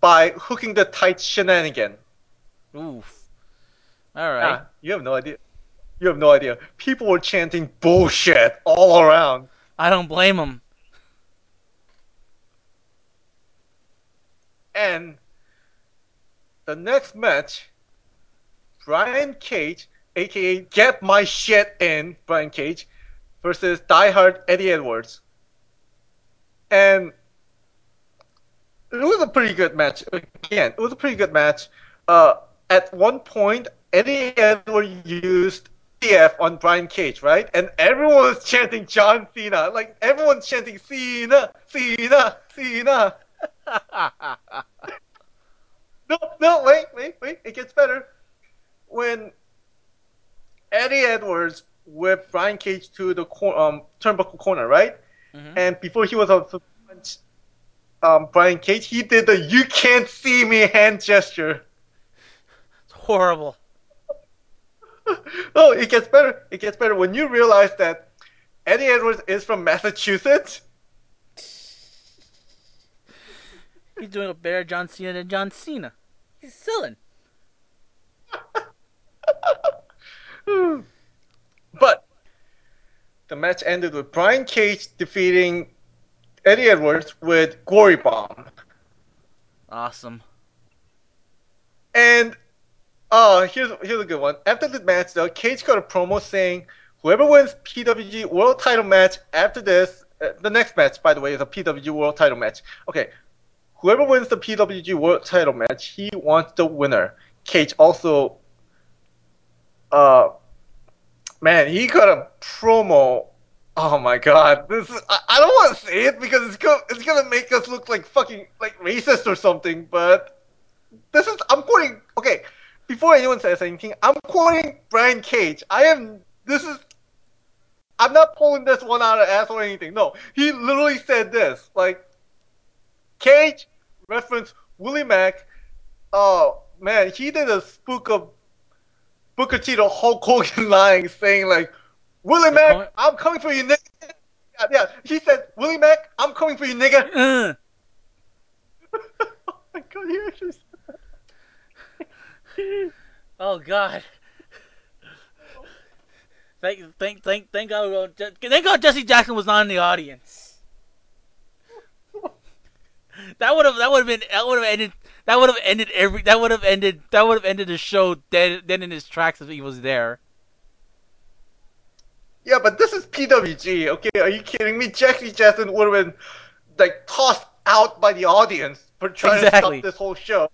[0.00, 1.94] by hooking the tight shenanigan.
[2.76, 3.24] Oof.
[4.14, 4.60] All right.
[4.60, 5.36] Ah, you have no idea.
[6.00, 6.58] You have no idea.
[6.76, 9.48] People were chanting bullshit all around.
[9.78, 10.60] I don't blame them.
[14.74, 15.16] And
[16.66, 17.70] the next match,
[18.84, 22.88] Brian Cage, aka Get My Shit In, Brian Cage,
[23.42, 25.20] versus Die Hard Eddie Edwards.
[26.70, 27.12] And
[28.90, 30.02] it was a pretty good match.
[30.12, 31.68] Again, it was a pretty good match.
[32.08, 32.34] Uh,
[32.70, 35.68] at one point, Eddie Edwards used
[36.00, 37.48] CF on Brian Cage, right?
[37.54, 39.70] And everyone was chanting John Cena.
[39.72, 43.14] Like, everyone's chanting Cena, Cena, Cena.
[46.08, 47.38] no, no, wait, wait, wait.
[47.44, 48.08] It gets better.
[48.88, 49.32] When
[50.76, 54.96] Eddie Edwards whipped Brian Cage to the cor- um, turnbuckle corner, right?
[55.34, 55.56] Mhm.
[55.56, 56.46] And before he was on
[58.02, 61.64] um, Brian Cage, he did the "You can't see me" hand gesture.
[62.84, 63.56] It's horrible.
[65.54, 66.42] oh, it gets better.
[66.50, 68.10] It gets better when you realize that
[68.66, 70.62] Eddie Edwards is from Massachusetts.
[73.98, 75.92] He's doing a better John Cena than John Cena.
[76.40, 76.96] He's selling.
[80.46, 82.06] But
[83.28, 85.68] the match ended with Brian Cage defeating
[86.44, 88.46] Eddie Edwards with Glory Bomb.
[89.68, 90.22] Awesome.
[91.94, 92.36] And
[93.10, 94.36] uh here's here's a good one.
[94.46, 96.66] After the match though, Cage got a promo saying
[97.02, 101.34] whoever wins PWG World Title match after this, uh, the next match by the way
[101.34, 102.62] is a PWG World Title match.
[102.88, 103.10] Okay,
[103.74, 107.14] whoever wins the PWG World Title match, he wants the winner.
[107.44, 108.36] Cage also,
[109.92, 110.30] uh,
[111.40, 113.26] man, he got a promo.
[113.78, 116.80] Oh my god, this is, I, I don't want to say it because it's gonna
[116.88, 120.36] it's gonna make us look like fucking like racist or something, but
[121.12, 122.42] this is I'm quoting okay
[122.86, 125.62] before anyone says anything i'm quoting brian cage.
[125.70, 126.78] I am this is
[127.98, 129.94] i'm not pulling this one out of ass or anything.
[129.94, 132.04] No he literally said this like
[133.18, 133.68] cage
[134.08, 135.46] reference willie mack.
[136.12, 138.30] Oh man he did a spook of
[139.36, 141.72] booker t to hulk hogan line saying like
[142.22, 146.56] willie mack i'm coming for you nigga yeah, yeah he said willie mack i'm coming
[146.56, 147.56] for you nigga
[148.94, 148.98] Uh,
[149.48, 150.62] oh my god he actually said
[153.40, 154.02] oh God.
[156.60, 158.12] Thank, thank, thank, thank God.
[158.16, 160.58] Thank God Jesse Jackson was not in the audience.
[163.38, 164.92] That would have, that would have been, that would have ended,
[165.26, 168.16] that would have ended every, that would have ended, that would have ended the show
[168.30, 170.20] dead, dead in his tracks if he was there.
[172.44, 174.20] Yeah, but this is PWG, okay?
[174.20, 174.88] Are you kidding me?
[174.88, 176.14] Jackie Jackson would have been
[176.78, 179.78] like tossed out by the audience for trying Exactly.
[179.78, 180.48] to stop this whole show.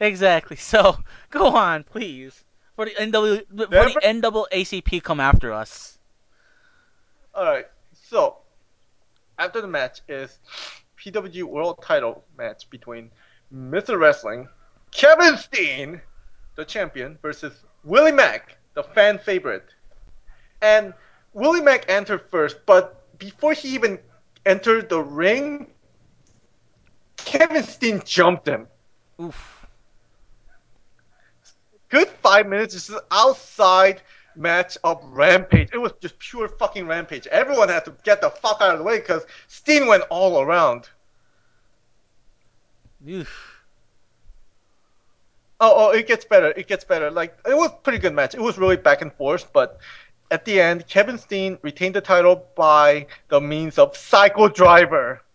[0.00, 0.56] Exactly.
[0.56, 0.98] So
[1.30, 2.44] go on, please.
[2.74, 5.98] For the NW, for the NAACP come after us.
[7.36, 8.38] Alright, so
[9.38, 10.38] after the match is
[10.98, 13.10] PWG World Title match between
[13.54, 13.98] Mr.
[13.98, 14.48] Wrestling,
[14.90, 16.00] Kevin Steen,
[16.56, 19.66] the champion, versus Willie Mack, the fan favorite.
[20.62, 20.94] And
[21.34, 23.98] Willie Mack entered first, but before he even
[24.46, 25.66] entered the ring,
[27.16, 28.66] Kevin Steen jumped him.
[29.20, 29.66] Oof.
[31.88, 34.02] good five minutes just outside
[34.34, 35.68] match of Rampage.
[35.72, 37.26] It was just pure fucking Rampage.
[37.26, 40.88] Everyone had to get the fuck out of the way because Steen went all around.
[43.08, 43.62] Oof.
[45.60, 46.48] Oh, oh, it gets better.
[46.56, 47.10] It gets better.
[47.10, 48.34] Like it was a pretty good match.
[48.34, 49.78] It was really back and forth, but
[50.30, 55.22] at the end, Kevin Steen retained the title by the means of Psycho Driver.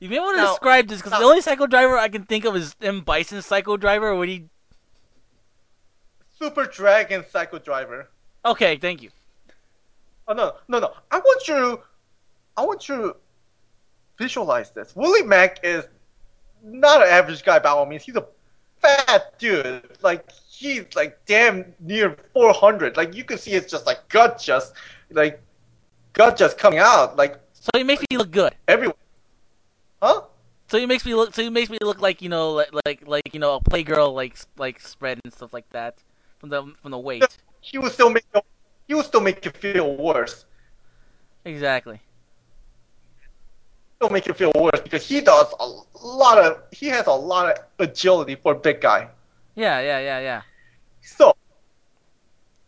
[0.00, 2.44] You may want to Now- describe this because the only Psycho Driver I can think
[2.44, 3.00] of is M.
[3.00, 4.14] Bison Psycho Driver.
[4.14, 4.44] When he
[6.38, 8.08] Super Dragon Psycho Driver.
[8.44, 9.10] okay, thank you.
[10.28, 10.92] Oh no, no, no!
[11.10, 11.80] I want you,
[12.56, 13.16] I want you to
[14.18, 14.94] visualize this.
[14.94, 15.86] Willie Mack is
[16.62, 18.02] not an average guy by all means.
[18.02, 18.26] He's a
[18.80, 19.82] fat dude.
[20.02, 22.96] Like he's like damn near 400.
[22.96, 24.74] Like you can see it's just like gut just
[25.10, 25.40] like
[26.12, 28.54] gut just coming out like So he makes me look good.
[28.66, 28.96] everywhere.
[30.02, 30.22] Huh?
[30.68, 31.34] So he makes me look.
[31.34, 34.12] So he makes me look like you know, like like, like you know, a playgirl
[34.14, 35.98] like like spread and stuff like that
[36.38, 37.24] from the from the weight.
[37.60, 38.24] He will still make
[38.86, 40.44] he will still make you feel worse.
[41.44, 42.00] Exactly.
[44.00, 45.66] He'll make you feel worse because he does a
[46.06, 49.08] lot of he has a lot of agility for a big guy.
[49.54, 50.42] Yeah, yeah, yeah, yeah.
[51.02, 51.34] So,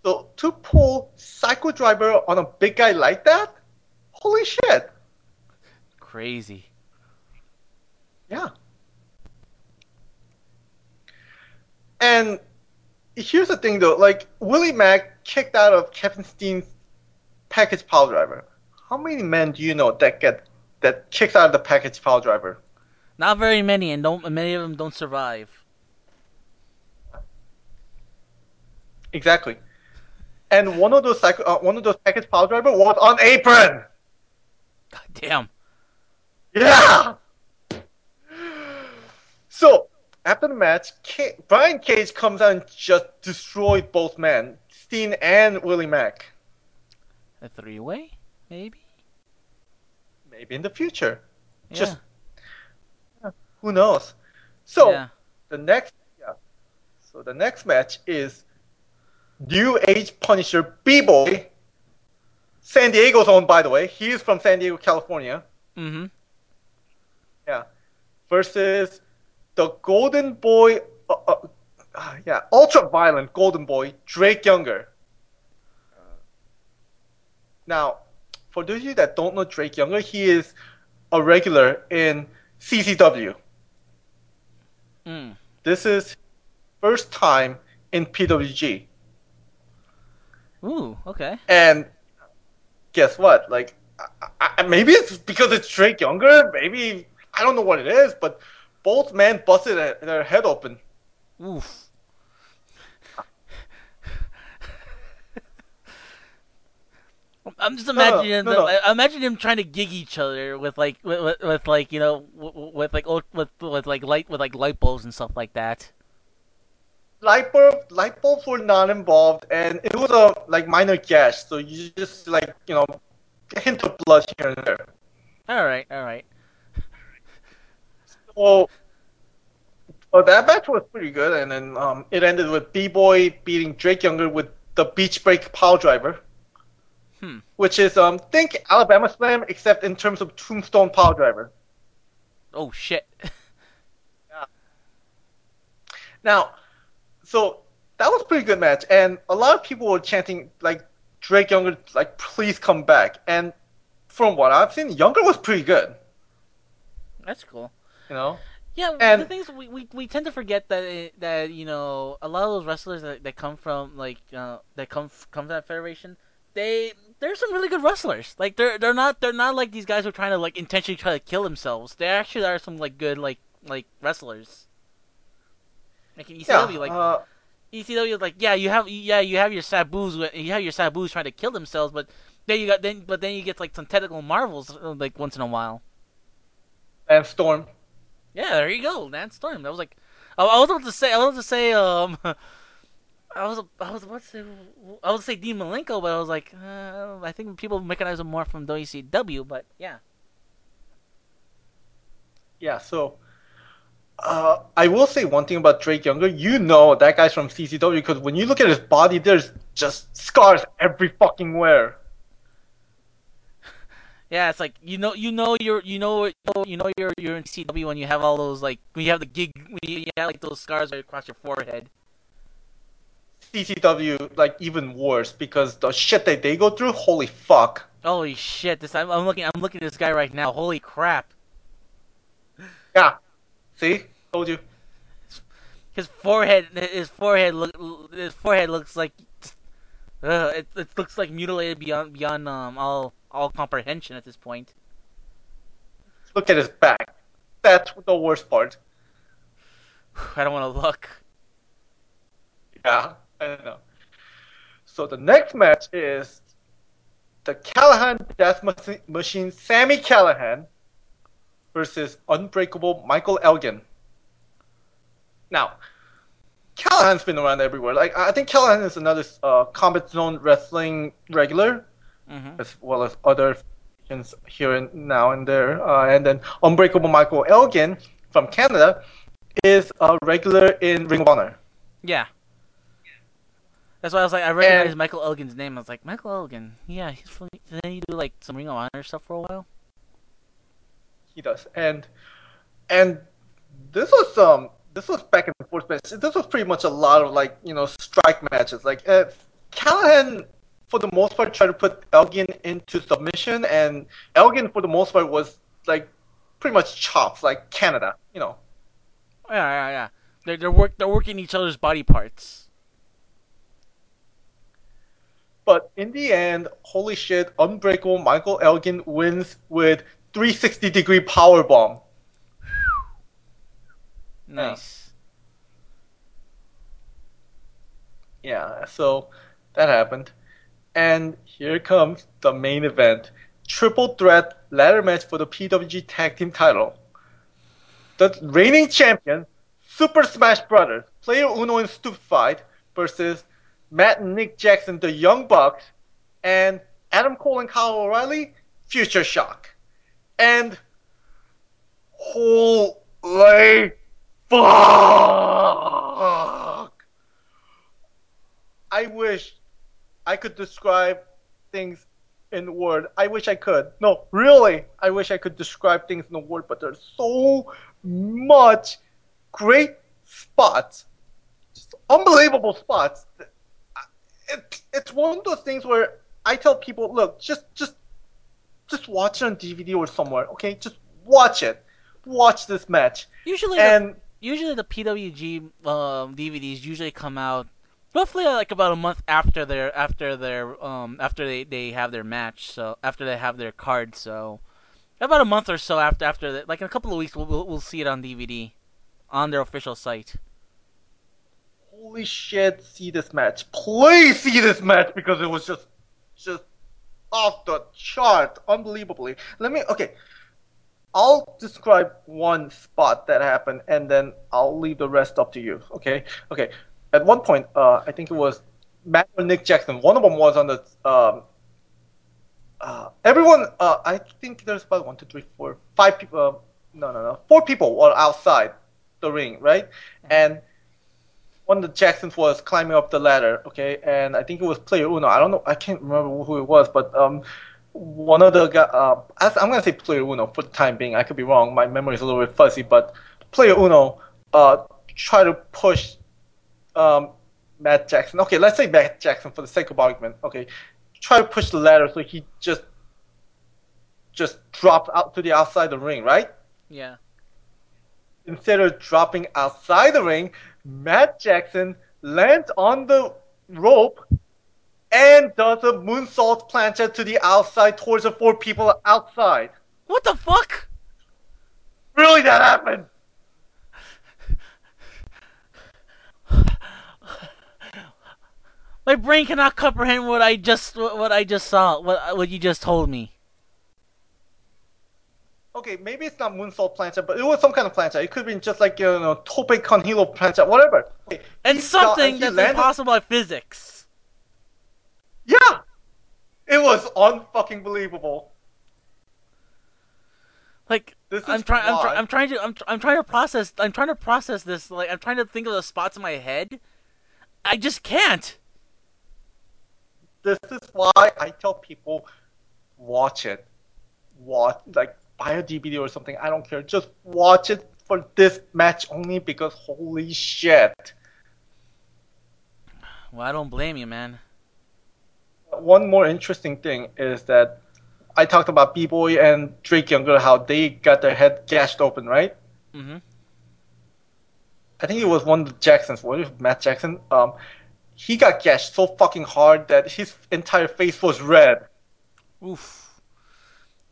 [0.04, 3.54] so to pull Psycho Driver on a big guy like that,
[4.20, 4.90] Holy shit!
[5.98, 6.66] Crazy.
[8.28, 8.48] Yeah.
[12.00, 12.38] And
[13.16, 16.66] here's the thing though, like Willie Mack kicked out of Kevin Steen's
[17.48, 18.44] package pile driver.
[18.88, 20.46] How many men do you know that get
[20.80, 22.58] that kicked out of the package pile driver?
[23.18, 25.48] Not very many, and don't many of them don't survive.
[29.12, 29.56] Exactly.
[30.50, 33.84] And one of those uh, one of those package pile driver was on apron.
[34.90, 35.48] God damn.
[36.54, 37.14] Yeah.
[39.48, 39.88] So
[40.24, 45.62] after the match, Ca Brian Cage comes out and just destroyed both men, Steen and
[45.62, 46.26] Willie Mack.
[47.42, 48.12] A three way,
[48.48, 48.79] maybe.
[50.40, 51.20] Maybe in the future.
[51.68, 51.76] Yeah.
[51.76, 51.98] Just
[53.60, 54.14] who knows?
[54.64, 55.08] So yeah.
[55.50, 56.32] the next, yeah.
[57.02, 58.44] So the next match is
[59.38, 61.46] New Age Punisher B-Boy.
[62.62, 63.86] San Diego's own, by the way.
[63.86, 65.44] He's from San Diego, California.
[65.76, 66.06] Mm-hmm.
[67.46, 67.64] Yeah.
[68.30, 69.02] Versus
[69.56, 70.78] the Golden Boy.
[71.10, 71.34] Uh, uh,
[71.94, 74.88] uh, yeah, ultra violent Golden Boy, Drake Younger.
[77.66, 77.98] Now,
[78.50, 80.54] for those of you that don't know Drake Younger, he is
[81.12, 82.26] a regular in
[82.60, 83.34] CZW.
[85.06, 85.36] Mm.
[85.62, 86.16] This is
[86.80, 87.58] first time
[87.92, 88.84] in PWG.
[90.64, 90.96] Ooh.
[91.06, 91.38] Okay.
[91.48, 91.86] And
[92.92, 93.50] guess what?
[93.50, 93.74] Like,
[94.40, 96.50] I, I, maybe it's because it's Drake Younger.
[96.52, 98.40] Maybe I don't know what it is, but
[98.82, 100.78] both men busted their, their head open.
[101.42, 101.86] Oof.
[107.58, 108.60] I'm just no, no, imagining no, them.
[108.60, 108.66] no.
[108.66, 111.98] I imagine them trying to gig each other with like with, with, with like you
[111.98, 115.32] know with, with like ult- with with like light with like light bulbs and stuff
[115.34, 115.90] like that.
[117.22, 121.44] Light bulb, light bulbs were not involved, and it was a like minor gash.
[121.44, 122.86] So you just like you know,
[123.58, 124.86] hint of blood here and there.
[125.48, 126.24] All right, all right.
[128.36, 128.68] So,
[130.12, 133.72] well, that match was pretty good, and then um, it ended with B Boy beating
[133.74, 136.20] Drake Younger with the Beach Break Power Driver.
[137.20, 137.38] Hmm.
[137.56, 141.50] Which is um think Alabama Slam except in terms of Tombstone Power Driver.
[142.54, 143.06] Oh shit.
[144.30, 144.44] yeah.
[146.24, 146.50] Now,
[147.24, 147.60] so
[147.98, 150.84] that was a pretty good match, and a lot of people were chanting like
[151.20, 153.18] Drake Younger, like please come back.
[153.26, 153.52] And
[154.08, 155.94] from what I've seen, Younger was pretty good.
[157.26, 157.70] That's cool.
[158.08, 158.38] You know,
[158.74, 161.66] Yeah, And- the thing is, we, we, we tend to forget that it, that you
[161.66, 165.44] know a lot of those wrestlers that, that come from like uh, that come come
[165.44, 166.16] from that federation,
[166.54, 168.34] they there's some really good wrestlers.
[168.38, 170.96] Like they're they're not they're not like these guys who are trying to like intentionally
[170.96, 171.94] try to kill themselves.
[171.94, 174.66] They actually are some like good like like wrestlers.
[176.16, 176.44] Like in yeah.
[176.44, 177.18] ECW, like uh,
[177.72, 181.12] ECW, is like yeah, you have yeah you have your Sabu's you have your Sabu's
[181.12, 182.08] trying to kill themselves, but
[182.46, 185.42] then you got then but then you get like some technical marvels like once in
[185.42, 185.82] a while.
[187.08, 187.66] and Storm.
[188.32, 189.62] Yeah, there you go, Lance Storm.
[189.62, 189.96] That was like,
[190.38, 192.16] I, I was about to say, I was about to say, um,
[193.34, 194.42] I was, I was about to say,
[195.04, 198.26] I to say Dean Malenko, but I was like, uh, I think people recognize him
[198.26, 199.98] more from WCW, but yeah.
[202.58, 203.18] Yeah, so
[204.18, 206.26] uh, I will say one thing about Drake Younger.
[206.26, 210.14] You know that guy's from CZW because when you look at his body, there's just
[210.16, 211.96] scars every fucking where.
[214.30, 216.30] Yeah, it's like you know, you know, you're, you know,
[216.64, 219.18] you know, you're, you're in CW when you have all those like when you have
[219.18, 221.90] the gig, when you, you have like those scars right across your forehead.
[223.52, 226.92] CZW like even worse because the shit that they go through.
[226.92, 227.86] Holy fuck!
[228.04, 228.80] Holy shit!
[228.80, 230.52] This I'm, I'm looking, I'm looking at this guy right now.
[230.52, 231.32] Holy crap!
[232.94, 233.14] Yeah,
[233.76, 234.58] see, told you.
[235.92, 239.12] His forehead, his forehead look, his forehead looks like,
[240.22, 244.74] uh, it, it looks like mutilated beyond beyond um all all comprehension at this point.
[246.34, 247.14] Look at his back.
[247.62, 248.76] That's the worst part.
[250.36, 251.08] I don't want to look.
[252.84, 253.76] Yeah, I know.
[254.84, 256.42] So the next match is
[257.44, 258.62] the Callihan Death
[259.08, 260.66] Machine Sami Callihan
[261.72, 263.80] versus Unbreakable Michael Elgin.
[265.50, 265.72] Now,
[266.76, 267.94] Callihan's been around everywhere.
[267.94, 271.86] Like I think Callihan is another uh, Combat Zone Wrestling regular,
[272.28, 273.56] hmm as well as other
[274.48, 275.86] here and now and there.
[275.86, 277.96] Uh, and then Unbreakable Michael Elgin
[278.30, 279.02] from Canada
[279.64, 281.56] is a regular in Ring of Honor.
[282.02, 282.26] Yeah.
[284.00, 285.76] That's why I was like, I recognize And- Michael Elgin's name.
[285.76, 286.76] I was like, Michael Elgin.
[286.86, 287.48] Yeah, he's from.
[287.70, 289.66] Didn't he do like some Ring of Honor stuff for a while?
[291.34, 292.06] He does, and
[292.88, 293.18] and
[293.92, 296.00] this was um this was back and forth match.
[296.10, 298.84] This was pretty much a lot of like you know strike matches.
[298.84, 299.26] Like uh,
[299.70, 300.44] Callihan
[300.88, 305.12] for the most part tried to put Elgin into submission, and Elgin for the most
[305.12, 306.08] part was like
[306.58, 308.56] pretty much chops, like Canada, you know.
[309.48, 310.08] Yeah, yeah, yeah.
[310.46, 312.68] They're they're work they're working each other's body parts.
[315.70, 320.02] But in the end, holy shit, Unbreakable Michael Elgin wins with
[320.32, 322.00] 360 degree power bomb.
[324.48, 325.12] Nice.
[328.42, 329.28] Yeah, so
[329.74, 330.32] that happened.
[330.96, 333.30] And here comes the main event.
[333.68, 336.94] Triple threat ladder match for the PWG Tag Team title.
[338.18, 339.46] The reigning champion,
[339.86, 342.62] Super Smash Brothers, Player Uno and Stupefied
[342.96, 343.44] versus
[343.90, 345.84] Matt and Nick Jackson, the Young Bucks,
[346.42, 346.80] and
[347.12, 348.54] Adam Cole and Kyle O'Reilly,
[348.86, 349.74] Future Shock.
[350.38, 350.78] And
[352.12, 353.92] holy
[354.48, 354.60] fuck!
[358.92, 359.56] I wish
[360.26, 361.18] I could describe
[361.72, 362.06] things
[362.52, 363.06] in the word.
[363.16, 363.92] I wish I could.
[364.00, 367.72] No, really, I wish I could describe things in a word, but there's so
[368.02, 368.98] much
[369.52, 369.92] great
[370.24, 371.06] spots,
[371.74, 373.26] just unbelievable spots.
[374.52, 377.94] It, it's one of those things where I tell people, look, just just
[378.88, 380.74] just watch it on DVD or somewhere, okay?
[380.74, 381.84] Just watch it.
[382.24, 383.28] Watch this match.
[383.44, 387.68] Usually, the, And usually the PWG um, DVDs usually come out
[388.14, 392.12] roughly uh, like about a month after their after their um after they, they have
[392.12, 392.70] their match.
[392.70, 394.60] So after they have their card, so
[395.20, 397.46] about a month or so after after that, like in a couple of weeks, we'll,
[397.46, 398.72] we'll we'll see it on DVD
[399.30, 400.34] on their official site.
[402.00, 403.70] Holy shit, see this match.
[403.72, 405.86] Please see this match because it was just
[406.36, 406.62] just
[407.30, 409.36] off the chart, unbelievably.
[409.58, 410.12] Let me okay.
[411.12, 415.80] I'll describe one spot that happened and then I'll leave the rest up to you.
[415.92, 416.22] Okay?
[416.52, 416.70] Okay.
[417.12, 418.62] At one point, uh, I think it was
[419.04, 420.00] Matt or Nick Jackson.
[420.00, 421.42] One of them was on the um,
[422.80, 423.66] uh, everyone.
[423.80, 426.38] Uh, I think there's about one, two, three, four, five people.
[426.38, 426.52] Uh,
[426.94, 428.72] no, no, no, four people were outside
[429.20, 429.88] the ring, right?
[430.30, 430.60] And
[431.70, 434.80] one of the Jacksons was climbing up the ladder, okay, and I think it was
[434.80, 435.28] Player Uno.
[435.28, 437.42] I don't know, I can't remember who it was, but um,
[437.92, 441.14] one of the uh, I'm gonna say Player Uno for the time being.
[441.14, 441.72] I could be wrong.
[441.72, 443.14] My memory is a little bit fuzzy, but
[443.52, 444.20] Player Uno
[444.52, 444.78] uh
[445.14, 446.16] try to push
[446.96, 447.30] um
[447.78, 448.40] Matt Jackson.
[448.40, 450.34] Okay, let's say Matt Jackson for the sake of argument.
[450.42, 450.66] Okay,
[451.20, 452.82] try to push the ladder so he just
[454.32, 456.50] just dropped out to the outside of the ring, right?
[456.88, 457.14] Yeah.
[458.50, 460.50] Instead of dropping outside the ring,
[460.84, 463.32] Matt Jackson lands on the
[463.68, 464.24] rope
[465.12, 469.70] and does a moonsault plancha to the outside towards the four people outside.
[470.06, 470.88] What the fuck?
[472.16, 473.06] Really, that happened?
[479.06, 482.00] My brain cannot comprehend what I just what what I just saw.
[482.00, 483.32] What what you just told me.
[485.76, 488.22] Okay, maybe it's not moonsault plancha, but it was some kind of plancha.
[488.22, 491.04] It could have been just like you know tope con hilo plancha, whatever.
[491.28, 494.06] Okay, And he saw- something he that's landed- impossible by physics.
[495.44, 495.78] Yeah,
[496.66, 498.50] it was unfucking believable.
[500.88, 503.22] Like This is I'm trying, I'm, try- I'm trying to, I'm, tr- I'm trying to
[503.24, 504.90] process, I'm trying to process this.
[504.90, 506.80] Like I'm trying to think of the spots in my head.
[507.64, 508.58] I just can't.
[510.42, 512.26] this is why I tell people
[512.98, 513.64] watch it.
[514.40, 516.36] Watch like buy a DVD or something.
[516.36, 516.82] I don't care.
[516.82, 521.14] Just watch it for this match only because holy shit.
[523.32, 524.38] Well, I don't blame you, man.
[525.72, 527.80] One more interesting thing is that
[528.36, 532.26] I talked about B Boy and Drake Younger how they got their head gashed open,
[532.26, 532.54] right?
[532.94, 533.18] Mm-hmm.
[535.00, 536.22] I think it was one of the Jacksons.
[536.22, 537.20] What if Matt Jackson?
[537.30, 537.54] Um,
[538.14, 541.86] he got gashed so fucking hard that his entire face was red.
[542.66, 542.99] Oof.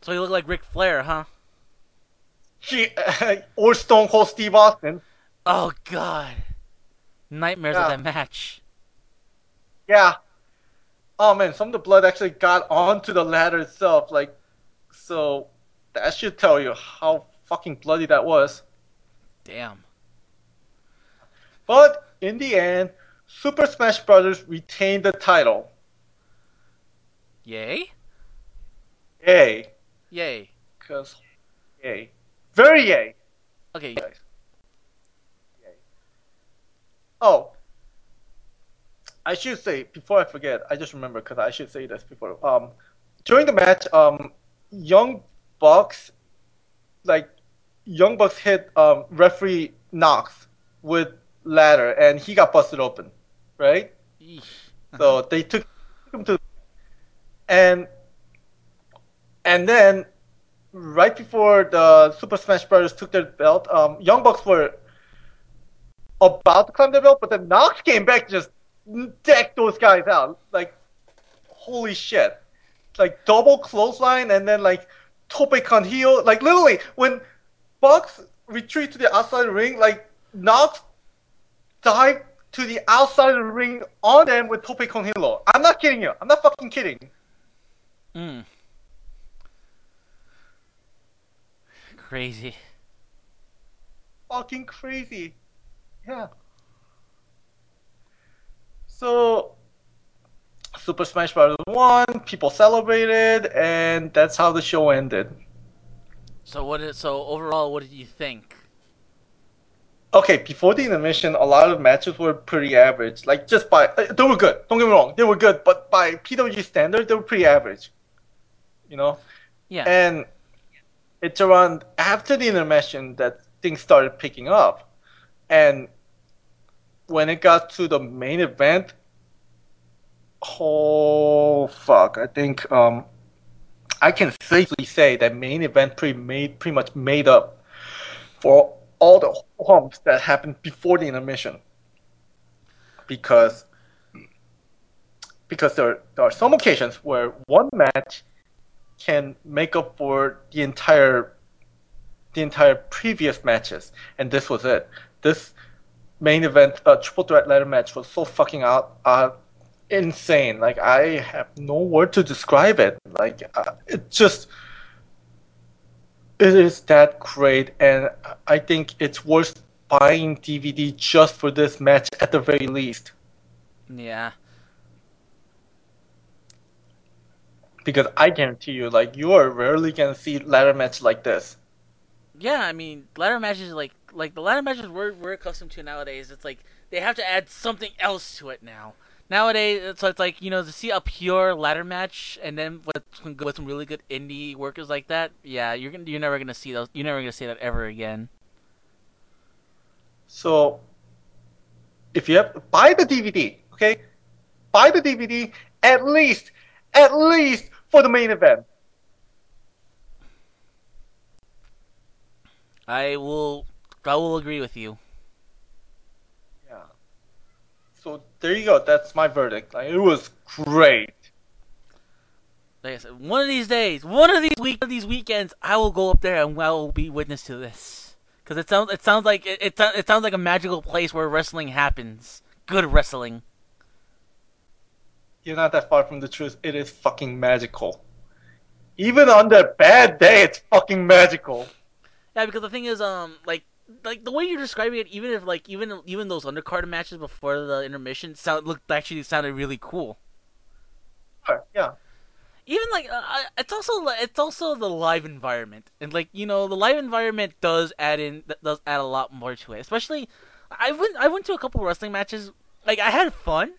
[0.01, 1.25] So you look like Ric Flair, huh?
[2.59, 2.87] He
[3.55, 5.01] or Stone Cold Steve Austin.
[5.45, 6.35] Oh God.
[7.29, 8.61] Nightmares of that match.
[9.87, 10.15] Yeah.
[11.17, 14.11] Oh man, some of the blood actually got onto the ladder itself.
[14.11, 14.35] Like,
[14.91, 15.47] so
[15.93, 18.63] that should tell you how fucking bloody that was.
[19.43, 19.83] Damn.
[21.65, 22.91] But in the end,
[23.27, 24.43] Super Smash Bros.
[24.47, 25.71] retained the title.
[27.43, 27.91] Yay.
[29.25, 29.68] Yay.
[30.89, 30.95] Yay.
[30.95, 31.15] Cause,
[31.83, 32.11] yay.
[32.53, 33.15] Very yay.
[33.75, 33.93] Okay.
[33.93, 34.19] guys.
[35.61, 35.73] Yay.
[37.21, 37.51] Oh.
[39.25, 40.61] I should say before I forget.
[40.69, 42.43] I just remember because I should say this before.
[42.45, 42.69] Um,
[43.25, 44.31] during the match, um,
[44.71, 45.21] Young
[45.59, 46.11] Bucks,
[47.03, 47.29] like
[47.85, 50.47] Young Bucks hit um referee Knox
[50.81, 51.09] with
[51.43, 53.11] ladder, and he got busted open,
[53.57, 53.93] right?
[54.21, 54.69] Eesh.
[54.97, 55.67] So they took,
[56.05, 56.39] took him to
[57.47, 57.87] and
[59.45, 60.05] and then
[60.79, 64.75] right before the Super Smash Brothers took their belt, um, Young Bucks were
[66.21, 68.49] about to climb the belt, but then Knox came back just
[69.23, 70.39] decked those guys out.
[70.51, 70.73] Like,
[71.47, 72.41] holy shit!
[72.97, 74.87] Like double clothesline and then like
[75.29, 76.23] tope con heel.
[76.23, 77.21] Like literally, when
[77.81, 80.81] Bucks retreat to the outside ring, like Knox
[81.81, 85.43] dive to the outside of the ring on them with tope con hilo.
[85.53, 86.11] I'm not kidding you.
[86.19, 86.99] I'm not fucking kidding.
[88.15, 88.43] Mm.
[92.09, 92.55] Crazy.
[94.31, 95.35] Fucking crazy.
[96.07, 96.29] Yeah.
[98.87, 99.51] So
[100.75, 101.55] Super Smash Bros.
[101.67, 105.29] won, people celebrated, and that's how the show ended.
[106.45, 107.71] So what is so overall?
[107.71, 108.55] What did you think?
[110.11, 113.27] Okay, before the intermission, a lot of matches were pretty average.
[113.27, 114.57] Like just by uh, they were good.
[114.67, 117.91] Don't get me wrong, they were good, but by PWG standard, they were pretty average.
[118.89, 119.19] You know,
[119.67, 119.83] Yeah.
[119.87, 120.25] and
[121.21, 124.89] it's around after the intermission that things started picking up,
[125.49, 125.87] and
[127.07, 128.93] when it got to the main event,
[130.59, 132.17] oh fuck!
[132.17, 133.05] I think um,
[134.01, 137.63] I can safely say that main event pretty made pretty much made up
[138.39, 139.33] for all the
[139.65, 141.59] humps that happened before the intermission,
[143.07, 143.65] because
[145.47, 148.23] because there there are some occasions where one match
[148.99, 151.33] can make up for the entire
[152.33, 154.87] the entire previous matches, and this was it.
[155.21, 155.53] This
[156.19, 159.31] main event, triple threat ladder match, was so fucking out, uh,
[159.89, 160.59] insane.
[160.59, 162.99] Like I have no word to describe it.
[163.17, 164.47] Like uh, it just,
[166.39, 168.09] it is that great, and
[168.45, 173.13] I think it's worth buying DVD just for this match at the very least.
[173.89, 174.31] Yeah.
[177.83, 181.57] Because I guarantee you, like you are rarely gonna see ladder match like this.
[182.37, 186.31] Yeah, I mean, ladder matches like like the ladder matches we're we're accustomed to nowadays.
[186.31, 186.59] It's like
[186.89, 188.93] they have to add something else to it now.
[189.29, 193.03] Nowadays, it's, it's like you know to see a pure ladder match and then with
[193.45, 195.31] with some really good indie workers like that.
[195.43, 196.87] Yeah, you're gonna you're never gonna see those.
[196.93, 198.29] You're never gonna see that ever again.
[200.27, 200.79] So,
[202.13, 204.01] if you have buy the DVD, okay,
[204.71, 205.51] buy the DVD
[205.83, 206.51] at least,
[206.93, 208.65] at least for the main event.
[212.87, 213.65] I will
[214.05, 214.97] I will agree with you.
[216.67, 216.77] Yeah.
[218.01, 218.83] So there you go.
[218.83, 219.73] That's my verdict.
[219.73, 221.13] Like it was great.
[222.83, 225.53] Like I said, one of these days, one of these week, one of these weekends,
[225.61, 228.15] I will go up there and I will be witness to this.
[228.43, 231.27] Because it sounds, it sounds like it, it, it sounds like a magical place where
[231.27, 232.41] wrestling happens.
[232.65, 233.43] Good wrestling.
[235.43, 236.57] You're not that far from the truth.
[236.63, 238.03] It is fucking magical.
[238.97, 241.67] Even on the bad day, it's fucking magical.
[242.35, 243.63] Yeah, because the thing is, um, like,
[244.03, 247.59] like the way you're describing it, even if like even even those undercard matches before
[247.65, 250.19] the intermission sound looked actually sounded really cool.
[251.45, 251.91] Sure, Yeah.
[252.67, 256.75] even like uh, it's also it's also the live environment and like you know the
[256.75, 260.29] live environment does add in that does add a lot more to it especially
[260.69, 262.51] i went i went to a couple wrestling matches
[262.85, 263.71] like i had fun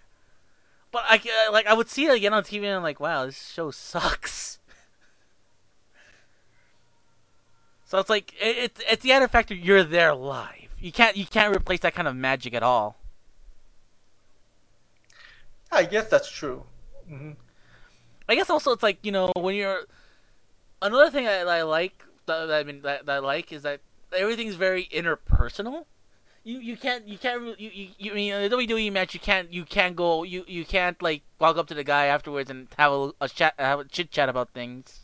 [0.93, 3.27] but i uh, like i would see it again on tv and i'm like wow
[3.27, 4.59] this show sucks
[7.85, 11.27] so it's like it, it's it's the added factor you're there live you can't you
[11.27, 12.97] can't replace that kind of magic at all
[15.73, 16.65] I guess that's true.
[17.09, 17.33] hmm
[18.29, 19.87] I guess also it's like you know when you're
[20.83, 23.81] another thing that I like that, that I mean that, that I like is that
[24.17, 25.85] everything's very interpersonal.
[26.43, 29.13] You you can't you can't really- you you, you I mean in a WWE match
[29.15, 32.51] you can't you can't go you you can't like walk up to the guy afterwards
[32.51, 35.01] and have a, a chat have a chit chat about things.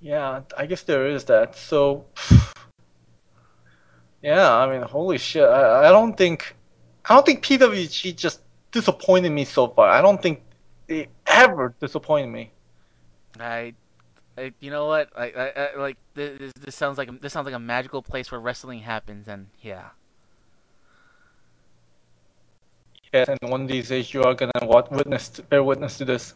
[0.00, 1.56] Yeah, I guess there is that.
[1.56, 2.04] So,
[4.22, 5.42] yeah, I mean, holy shit.
[5.48, 6.54] I, I don't think,
[7.08, 8.40] I don't think PWG just
[8.72, 9.88] disappointed me so far.
[9.88, 10.42] I don't think
[10.86, 12.52] they ever disappointed me.
[13.40, 13.74] I,
[14.36, 17.46] I you know what I, I, I like this, this sounds like a, this sounds
[17.46, 19.90] like a magical place where wrestling happens and yeah.
[23.12, 26.04] Yes, and one of these days you are gonna what witness, to, bear witness to
[26.04, 26.34] this.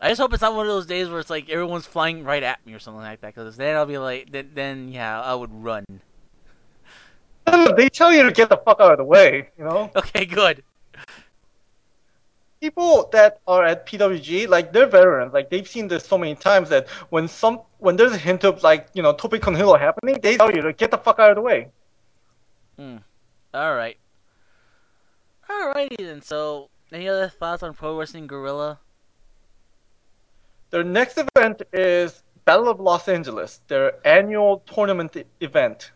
[0.00, 2.42] I just hope it's not one of those days where it's like everyone's flying right
[2.42, 3.34] at me or something like that.
[3.34, 5.84] Because then I'll be like, then, then yeah, I would run.
[7.76, 9.90] They tell you to get the fuck out of the way, you know.
[9.96, 10.62] Okay, good.
[12.60, 16.68] People that are at PWG, like they're veterans, like they've seen this so many times
[16.68, 20.18] that when some when there's a hint of like you know Tope con Hilo happening,
[20.22, 21.68] they tell you to get the fuck out of the way.
[22.76, 22.96] Hmm.
[23.54, 23.98] All right.
[25.48, 25.90] All right.
[25.90, 26.22] Alrighty then.
[26.22, 28.78] So, any other thoughts on Pro Wrestling Guerrilla?
[30.70, 35.92] Their next event is Battle of Los Angeles, their annual tournament event.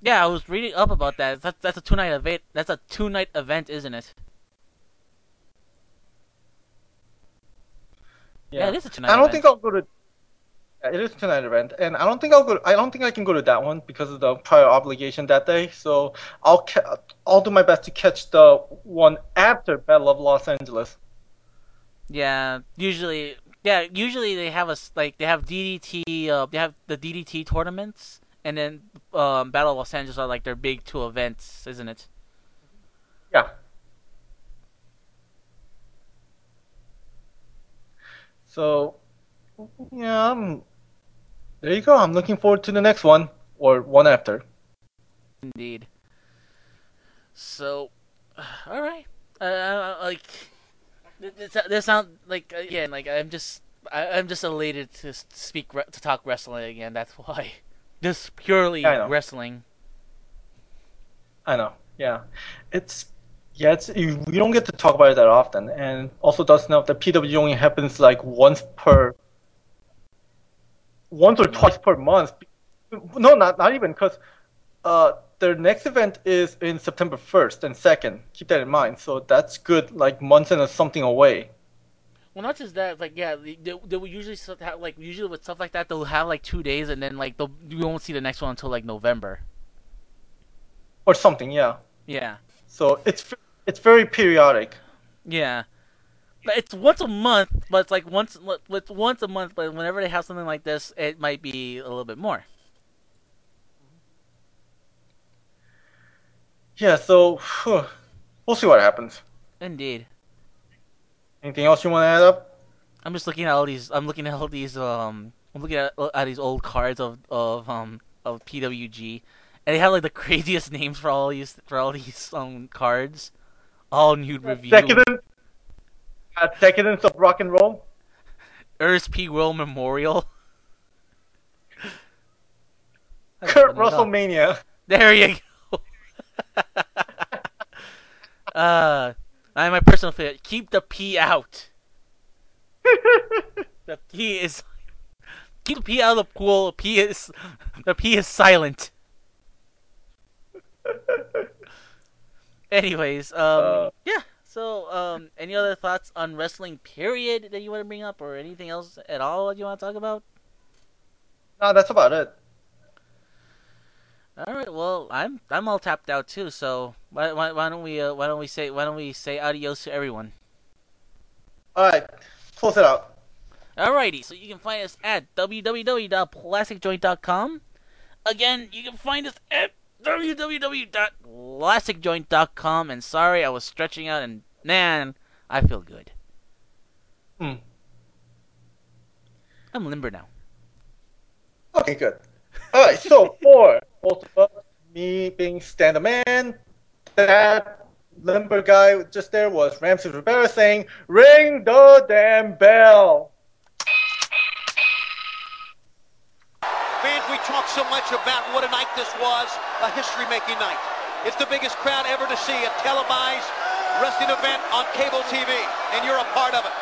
[0.00, 1.42] Yeah, I was reading up about that.
[1.42, 2.42] That's that's a two night event.
[2.54, 4.14] That's a two night event, isn't it?
[8.50, 9.10] Yeah, it is a tonight.
[9.10, 9.32] I don't event.
[9.32, 9.86] think I'll go to.
[10.82, 12.58] It is tonight event, and I don't think I'll go.
[12.64, 15.44] I don't think I can go to that one because of the prior obligation that
[15.46, 15.68] day.
[15.68, 16.96] So I'll ca-
[17.26, 20.96] I'll do my best to catch the one after Battle of Los Angeles.
[22.08, 26.28] Yeah, usually, yeah, usually they have a s- like they have DDT.
[26.28, 30.44] Uh, they have the DDT tournaments, and then um, Battle of Los Angeles are like
[30.44, 32.08] their big two events, isn't it?
[33.32, 33.50] Yeah.
[38.50, 38.96] So,
[39.92, 40.62] yeah, um,
[41.60, 41.96] there you go.
[41.96, 43.28] I'm looking forward to the next one
[43.60, 44.42] or one after.
[45.40, 45.86] Indeed.
[47.32, 47.90] So,
[48.66, 49.06] all right.
[49.40, 50.26] Uh, Uh, like,
[51.20, 53.62] this, this sound like again, like I'm just,
[53.92, 56.92] I, I'm just elated to speak to talk wrestling again.
[56.92, 57.52] That's why,
[58.02, 59.62] just purely I wrestling.
[61.46, 61.74] I know.
[61.98, 62.22] Yeah,
[62.72, 63.06] it's
[63.60, 63.72] yeah.
[63.72, 67.00] It's you don't get to talk about it that often, and also does know that
[67.00, 69.14] PW only happens like once per,
[71.10, 72.32] once or twice per month.
[73.16, 74.18] No, not not even because,
[74.84, 78.20] uh, their next event is in September first and second.
[78.32, 78.98] Keep that in mind.
[78.98, 81.50] So that's good, like months and something away.
[82.34, 85.42] Well, not just that, like yeah, they, they, they will usually have like usually with
[85.44, 88.12] stuff like that they'll have like two days and then like they'll you won't see
[88.12, 89.40] the next one until like November.
[91.06, 91.50] or something.
[91.50, 91.76] Yeah.
[92.06, 93.34] Yeah, So it's
[93.66, 94.76] it's very periodic.
[95.24, 95.64] yeah.
[96.42, 98.38] But it's once a month, but it's like once
[98.70, 99.54] it's once a month.
[99.54, 102.44] But whenever they have something like this, it might be a little bit more.
[106.76, 106.96] Yeah.
[106.96, 107.40] So
[108.46, 109.20] we'll see what happens.
[109.60, 110.06] Indeed.
[111.42, 112.58] Anything else you want to add up?
[113.04, 113.90] I'm just looking at all these.
[113.90, 114.76] I'm looking at all these.
[114.76, 119.22] Um, I'm looking at, at these old cards of of um of PWG,
[119.66, 123.30] and they have like the craziest names for all these for all these um cards.
[123.92, 124.70] All nude review.
[124.70, 125.20] Decadence.
[126.36, 127.84] Uh, decadence of rock and roll.
[128.78, 129.28] Ernest P.
[129.28, 130.26] Worrell Memorial.
[133.42, 133.76] Kurt.
[133.76, 134.58] WrestleMania.
[134.86, 135.36] There you
[135.70, 135.80] go.
[138.54, 139.12] uh,
[139.56, 140.42] I my personal favorite.
[140.42, 141.68] Keep the P out.
[143.86, 144.62] The P is.
[145.64, 146.70] Keep the P out of the pool.
[146.70, 147.32] P is.
[147.84, 148.92] The P is silent.
[152.72, 153.90] Anyways, um, Uh.
[154.04, 154.22] yeah.
[154.44, 156.78] So, um, any other thoughts on wrestling?
[156.78, 159.78] Period that you want to bring up, or anything else at all that you want
[159.80, 160.22] to talk about?
[161.60, 162.32] no, that's about it.
[164.38, 164.72] All right.
[164.72, 166.48] Well, I'm I'm all tapped out too.
[166.50, 169.38] So why why, why don't we uh, why don't we say why don't we say
[169.38, 170.32] adios to everyone?
[171.76, 172.06] All right,
[172.56, 173.14] close it out.
[173.76, 177.60] Alrighty, so you can find us at www.plasticjoint.com.
[178.26, 182.90] Again, you can find us at www.plasticjoint.com.
[182.90, 185.14] And sorry, I was stretching out, and man,
[185.48, 186.10] I feel good.
[187.38, 187.54] Hmm.
[189.72, 190.26] I'm limber now.
[191.74, 192.18] Okay, good.
[192.74, 194.50] All right, so for both of us,
[194.94, 196.58] me being stand up man,
[197.14, 197.86] that
[198.22, 203.32] limber guy just there was Ramses Rivera saying, "Ring the damn bell."
[206.62, 209.48] Fans, we talk so much about what a night this was,
[209.82, 210.76] a history-making night.
[211.24, 213.48] It's the biggest crowd ever to see a televised
[214.00, 215.48] wrestling event on cable TV,
[215.96, 216.72] and you're a part of it.